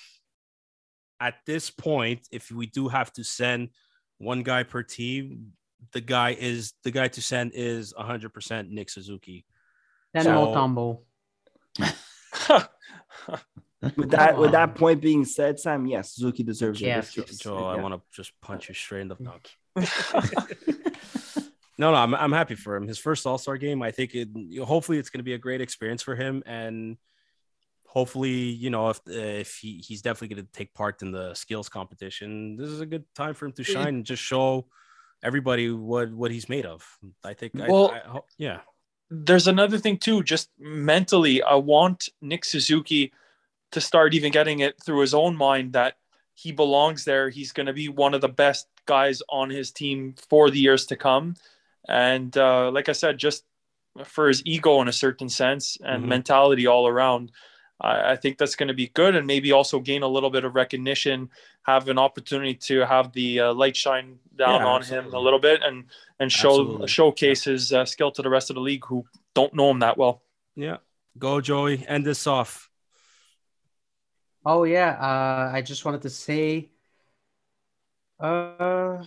at 1.22 1.35
this 1.45 1.69
point, 1.69 2.27
if 2.31 2.52
we 2.52 2.65
do 2.65 2.88
have 2.89 3.14
to 3.14 3.23
send 3.23 3.69
one 4.18 4.43
guy 4.43 4.64
per 4.64 4.84
team, 4.84 5.53
the 5.93 6.02
guy 6.02 6.31
is 6.38 6.73
the 6.84 6.91
guy 6.91 7.07
to 7.10 7.22
send 7.22 7.52
is 7.53 7.93
100% 7.93 8.69
Nick 8.69 8.89
Suzuki. 8.89 9.45
Then 10.14 10.23
So- 10.23 10.31
Montembeault. 10.31 10.99
With 13.95 14.11
that, 14.11 14.38
with 14.38 14.52
that 14.52 14.76
point 14.76 15.02
being 15.02 15.26
said, 15.26 15.60
Sam, 15.60 15.88
yes, 15.88 16.14
Suzuki 16.14 16.43
deserves 16.43 16.80
Yeah. 16.80 16.99
it. 16.99 17.10
Joe, 17.11 17.23
Joe 17.39 17.57
I 17.65 17.76
Yeah. 17.77 17.81
want 17.81 17.95
to 17.95 18.02
just 18.15 18.39
punch 18.39 18.69
you 18.69 18.76
straight 18.76 19.02
in 19.02 19.07
the 19.07 19.15
no. 19.19 19.34
no, 21.80 21.91
no, 21.91 21.95
I'm, 21.95 22.14
I'm 22.14 22.31
happy 22.31 22.53
for 22.53 22.76
him. 22.76 22.88
His 22.88 22.99
first 22.99 23.26
All 23.26 23.39
Star 23.39 23.57
game, 23.57 23.81
I 23.81 23.89
think 23.89 24.14
it. 24.14 24.30
Hopefully, 24.64 24.99
it's 24.99 25.10
going 25.10 25.19
to 25.19 25.23
be 25.23 25.34
a 25.34 25.39
great 25.39 25.61
experience 25.61 26.03
for 26.03 26.15
him, 26.15 26.43
and 26.45 26.98
hopefully, 27.95 28.31
you 28.63 28.69
know, 28.69 28.89
if 28.89 28.99
if 29.07 29.57
he, 29.61 29.84
he's 29.88 30.01
definitely 30.01 30.35
going 30.35 30.45
to 30.45 30.51
take 30.53 30.73
part 30.73 31.01
in 31.01 31.11
the 31.11 31.34
skills 31.34 31.68
competition, 31.69 32.55
this 32.55 32.69
is 32.69 32.80
a 32.80 32.85
good 32.85 33.03
time 33.15 33.34
for 33.34 33.45
him 33.45 33.51
to 33.53 33.63
shine 33.63 33.95
and 33.95 34.05
just 34.05 34.23
show 34.23 34.65
everybody 35.23 35.69
what 35.69 36.11
what 36.13 36.31
he's 36.31 36.47
made 36.49 36.65
of. 36.65 36.80
I 37.23 37.34
think. 37.34 37.51
I- 37.59 37.68
Well- 37.68 37.91
I, 37.91 37.99
ho- 38.07 38.26
yeah, 38.38 38.59
there's 39.09 39.47
another 39.47 39.77
thing 39.77 39.97
too 39.97 40.23
just 40.23 40.49
mentally 40.57 41.43
i 41.43 41.53
want 41.53 42.07
nick 42.22 42.45
suzuki 42.45 43.11
to 43.76 43.81
start 43.81 44.13
even 44.13 44.31
getting 44.31 44.59
it 44.61 44.73
through 44.81 45.01
his 45.01 45.13
own 45.13 45.35
mind 45.35 45.73
that 45.73 45.93
he 46.34 46.49
belongs 46.53 47.03
there 47.03 47.27
he's 47.30 47.51
going 47.51 47.65
to 47.65 47.73
be 47.73 47.89
one 47.89 48.13
of 48.13 48.22
the 48.22 48.30
best 48.45 48.68
guys 48.85 49.22
on 49.27 49.49
his 49.49 49.69
team 49.69 50.15
for 50.30 50.49
the 50.49 50.59
years 50.68 50.85
to 50.85 50.95
come 50.95 51.35
and 51.89 52.38
uh, 52.38 52.72
like 52.72 52.88
i 52.88 52.93
said 52.93 53.18
just 53.18 53.43
for 54.05 54.30
his 54.30 54.41
ego 54.45 54.81
in 54.81 54.88
a 54.88 54.93
certain 55.05 55.27
sense 55.27 55.77
and 55.84 56.05
Mhm. 56.05 56.07
mentality 56.15 56.65
all 56.65 56.88
around 56.88 57.31
I, 57.82 58.12
I 58.12 58.16
think 58.16 58.38
that's 58.38 58.56
going 58.56 58.68
to 58.70 58.74
be 58.74 58.88
good 58.88 59.16
and 59.16 59.28
maybe 59.28 59.52
also 59.52 59.80
gain 59.80 60.03
a 60.03 60.08
little 60.08 60.30
bit 60.30 60.45
of 60.45 60.56
recognition 60.56 61.30
have 61.64 61.90
an 61.90 61.99
opportunity 61.99 62.56
to 62.56 62.82
have 62.86 63.12
the 63.14 63.40
uh, 63.41 63.53
light 63.53 63.76
shine 63.76 64.20
down 64.38 64.62
Yeah, 64.62 64.66
on 64.66 64.84
him 64.84 65.14
a 65.14 65.20
little 65.20 65.40
bit 65.40 65.62
and 65.64 65.86
and 66.20 66.32
show 66.32 66.52
Absolutely. 66.52 66.88
showcase 66.88 67.44
his 67.45 67.74
uh, 67.74 67.86
skill 67.86 68.12
to 68.12 68.22
the 68.22 68.30
rest 68.30 68.49
of 68.49 68.56
the 68.56 68.62
league 68.62 68.86
who 68.86 69.06
don't 69.34 69.53
know 69.53 69.70
him 69.72 69.80
that 69.80 69.98
well. 69.98 70.22
yeah. 70.56 70.78
Go, 71.18 71.41
Joey. 71.41 71.86
End 71.88 72.06
this 72.06 72.26
off. 72.28 72.70
Oh 74.45 74.64
yeah, 74.64 74.91
uh, 74.99 75.52
I 75.53 75.62
just 75.62 75.86
wanted 75.86 76.02
to 76.03 76.10
say, 76.10 76.72
uh, 78.20 79.03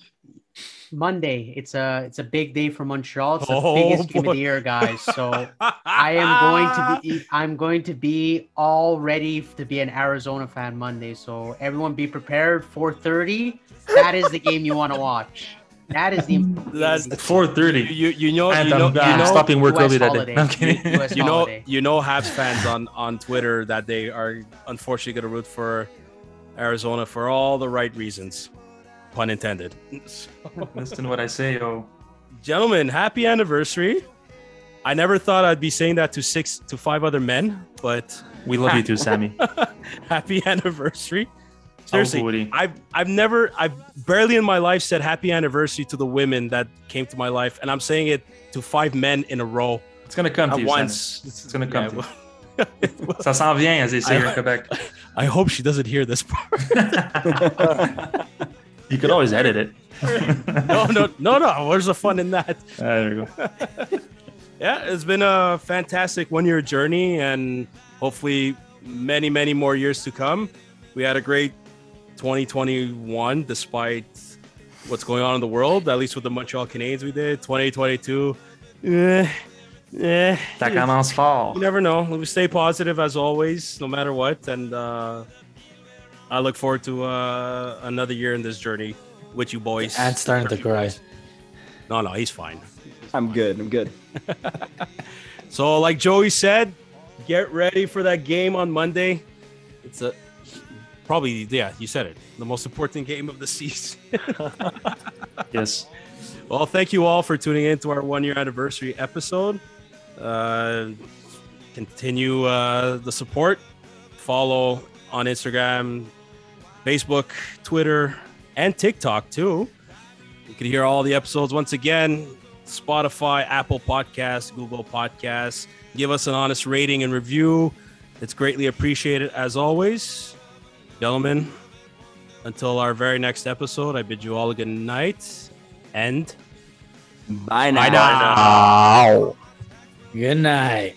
Monday. 0.92 1.52
It's 1.56 1.74
a 1.74 2.02
it's 2.06 2.18
a 2.18 2.24
big 2.24 2.54
day 2.54 2.68
for 2.70 2.84
Montreal. 2.84 3.36
It's 3.36 3.46
the 3.48 3.54
Oh, 3.54 3.74
biggest 3.74 4.08
game 4.10 4.26
of 4.28 4.34
the 4.34 4.40
year, 4.40 4.60
guys. 4.60 5.00
So 5.00 5.48
I 5.60 6.12
am 6.16 6.40
going 6.40 6.68
to 6.76 7.00
be 7.02 7.26
I'm 7.30 7.56
going 7.56 7.82
to 7.84 7.94
be 7.94 8.48
all 8.56 8.98
ready 9.00 9.40
to 9.56 9.64
be 9.64 9.80
an 9.80 9.90
Arizona 9.90 10.46
fan 10.46 10.76
Monday. 10.76 11.14
So 11.14 11.56
everyone 11.60 11.94
be 11.94 12.06
prepared. 12.06 12.64
4:30. 12.64 13.58
That 13.94 14.14
is 14.14 14.30
the 14.30 14.38
game 14.38 14.64
you 14.64 14.74
want 14.74 14.92
to 14.92 14.98
watch. 15.00 15.56
That 15.88 16.14
is 16.14 16.24
the 16.24 16.38
That's- 16.72 17.06
At 17.12 17.18
4:30. 17.18 17.94
You 17.94 18.08
you 18.08 18.32
know 18.32 18.52
And 18.52 18.68
you 18.70 18.78
know, 18.78 18.86
I'm, 18.88 18.94
you 19.12 19.16
know 19.18 19.24
stopping 19.26 19.60
work 19.60 19.78
early 19.78 19.98
that 19.98 20.12
day. 20.26 20.34
No, 20.34 20.42
I'm 20.42 20.48
kidding. 20.48 20.94
US 21.00 21.14
you 21.16 21.22
know 21.24 21.32
holiday. 21.44 21.62
you 21.66 21.80
know 21.82 22.00
Habs 22.00 22.28
fans 22.28 22.64
on 22.64 22.88
on 22.94 23.18
Twitter 23.18 23.64
that 23.66 23.86
they 23.86 24.08
are 24.08 24.40
unfortunately 24.66 25.12
going 25.20 25.30
to 25.30 25.34
root 25.36 25.46
for 25.46 25.88
Arizona 26.56 27.04
for 27.04 27.28
all 27.28 27.58
the 27.58 27.68
right 27.68 27.94
reasons, 27.96 28.48
pun 29.14 29.30
intended. 29.30 29.74
Listen 30.74 31.04
to 31.04 31.08
what 31.08 31.20
I 31.20 31.26
say, 31.26 31.58
oh. 31.60 31.86
Gentlemen, 32.42 32.88
happy 32.88 33.26
anniversary! 33.26 34.04
I 34.84 34.92
never 34.92 35.18
thought 35.18 35.44
I'd 35.46 35.60
be 35.60 35.70
saying 35.70 35.94
that 35.94 36.12
to 36.12 36.22
six 36.22 36.58
to 36.68 36.76
five 36.76 37.04
other 37.04 37.20
men, 37.20 37.64
but 37.80 38.22
We 38.46 38.58
love 38.58 38.74
you 38.74 38.82
too, 38.82 38.96
Sammy. 39.06 39.34
happy 40.08 40.42
anniversary! 40.44 41.28
Seriously, 41.86 42.48
I've 42.52 42.72
I've 42.92 43.08
never 43.08 43.50
I've 43.58 43.72
barely 44.06 44.36
in 44.36 44.44
my 44.44 44.58
life 44.58 44.82
said 44.82 45.00
happy 45.00 45.30
anniversary 45.32 45.84
to 45.86 45.96
the 45.96 46.06
women 46.06 46.48
that 46.48 46.66
came 46.88 47.06
to 47.06 47.16
my 47.16 47.28
life, 47.28 47.58
and 47.62 47.70
I'm 47.70 47.80
saying 47.80 48.08
it 48.08 48.26
to 48.52 48.60
five 48.62 48.94
men 48.94 49.24
in 49.28 49.40
a 49.40 49.44
row 49.44 49.80
It's 50.04 50.14
gonna 50.14 50.30
come 50.30 50.48
to 50.50 50.54
at 50.56 50.60
you, 50.60 50.66
once. 50.66 50.96
Sammy. 51.22 51.28
It's 51.28 51.52
gonna 51.52 51.66
come 51.66 51.88
to 51.90 51.96
you. 51.96 52.02
well- 52.02 52.08
Ça 53.20 53.34
s'en 53.34 53.54
vient, 53.56 53.82
as 53.84 53.90
they 53.90 54.00
say 54.00 54.16
I- 54.16 54.28
in 54.28 54.32
Quebec. 54.34 54.66
I 55.16 55.24
hope 55.26 55.48
she 55.50 55.62
doesn't 55.62 55.86
hear 55.86 56.04
this 56.06 56.22
part. 56.22 56.50
You 58.90 58.98
could 58.98 59.10
always 59.10 59.32
edit 59.32 59.56
it. 59.56 59.70
no, 60.68 60.86
no, 60.86 61.08
no, 61.18 61.38
no. 61.38 61.68
Where's 61.68 61.86
the 61.86 61.94
fun 61.94 62.18
in 62.18 62.30
that? 62.32 62.56
Ah, 62.78 62.82
there 62.82 63.14
you 63.14 63.28
go. 63.36 63.48
Yeah, 64.60 64.84
it's 64.84 65.04
been 65.04 65.20
a 65.22 65.58
fantastic 65.58 66.30
one 66.30 66.46
year 66.46 66.62
journey 66.62 67.20
and 67.20 67.66
hopefully 68.00 68.56
many, 68.82 69.28
many 69.28 69.52
more 69.52 69.74
years 69.76 70.04
to 70.04 70.10
come. 70.12 70.48
We 70.94 71.02
had 71.02 71.16
a 71.16 71.20
great 71.20 71.52
2021 72.16 73.44
despite 73.44 74.06
what's 74.88 75.04
going 75.04 75.22
on 75.22 75.34
in 75.34 75.40
the 75.40 75.46
world, 75.48 75.88
at 75.88 75.98
least 75.98 76.14
with 76.14 76.24
the 76.24 76.30
Montreal 76.30 76.66
Canadiens 76.66 77.02
we 77.02 77.12
did. 77.12 77.42
2022, 77.42 78.36
eh, 78.84 79.28
eh, 80.00 80.36
Ça 80.58 80.70
commence 80.70 81.12
fall. 81.12 81.54
you 81.54 81.60
never 81.60 81.80
know. 81.80 82.02
We 82.02 82.24
stay 82.24 82.48
positive 82.48 82.98
as 83.00 83.16
always, 83.16 83.78
no 83.80 83.88
matter 83.88 84.12
what. 84.12 84.46
And 84.48 84.72
uh, 84.72 85.24
I 86.34 86.40
look 86.40 86.56
forward 86.56 86.82
to 86.84 87.04
uh, 87.04 87.78
another 87.82 88.12
year 88.12 88.34
in 88.34 88.42
this 88.42 88.58
journey 88.58 88.96
with 89.34 89.52
you 89.52 89.60
boys. 89.60 89.96
And 89.98 90.16
starting 90.16 90.48
to 90.48 90.56
cry. 90.60 90.90
No, 91.88 92.00
no, 92.00 92.12
he's 92.12 92.30
fine. 92.30 92.60
I'm 93.12 93.32
good. 93.32 93.60
I'm 93.60 93.68
good. 93.68 93.90
So, 95.54 95.78
like 95.78 96.00
Joey 96.00 96.30
said, 96.30 96.74
get 97.28 97.52
ready 97.52 97.86
for 97.86 98.02
that 98.02 98.24
game 98.24 98.56
on 98.56 98.72
Monday. 98.72 99.22
It's 99.84 100.02
a 100.02 100.12
probably 101.04 101.44
yeah, 101.44 101.72
you 101.78 101.86
said 101.86 102.06
it, 102.06 102.16
the 102.40 102.44
most 102.44 102.66
important 102.66 103.06
game 103.06 103.28
of 103.28 103.38
the 103.38 103.46
season. 103.46 104.00
Yes. 105.52 105.86
well, 106.48 106.66
thank 106.66 106.92
you 106.92 107.04
all 107.06 107.22
for 107.22 107.36
tuning 107.36 107.66
in 107.66 107.78
to 107.80 107.90
our 107.90 108.02
one 108.02 108.24
year 108.24 108.36
anniversary 108.36 108.98
episode. 108.98 109.60
Uh, 110.20 110.90
continue 111.74 112.44
uh, 112.46 112.96
the 112.96 113.12
support. 113.12 113.60
Follow 114.16 114.82
on 115.12 115.26
Instagram, 115.26 116.06
Facebook, 116.84 117.26
Twitter, 117.62 118.16
and 118.56 118.76
TikTok 118.76 119.30
too. 119.30 119.68
You 120.48 120.54
can 120.54 120.66
hear 120.66 120.84
all 120.84 121.02
the 121.02 121.14
episodes 121.14 121.52
once 121.52 121.72
again. 121.72 122.26
Spotify, 122.66 123.46
Apple 123.48 123.80
Podcasts, 123.80 124.54
Google 124.54 124.84
Podcasts. 124.84 125.66
Give 125.96 126.10
us 126.10 126.26
an 126.26 126.34
honest 126.34 126.66
rating 126.66 127.02
and 127.02 127.12
review. 127.12 127.72
It's 128.20 128.34
greatly 128.34 128.66
appreciated 128.66 129.30
as 129.30 129.56
always. 129.56 130.34
Gentlemen, 131.00 131.52
until 132.44 132.78
our 132.78 132.94
very 132.94 133.18
next 133.18 133.46
episode, 133.46 133.96
I 133.96 134.02
bid 134.02 134.22
you 134.22 134.36
all 134.36 134.50
a 134.50 134.54
good 134.54 134.68
night 134.68 135.50
and 135.92 136.34
Bye 137.28 137.72
Bye 137.72 137.88
now. 137.88 139.34
Good 140.12 140.38
night. 140.38 140.94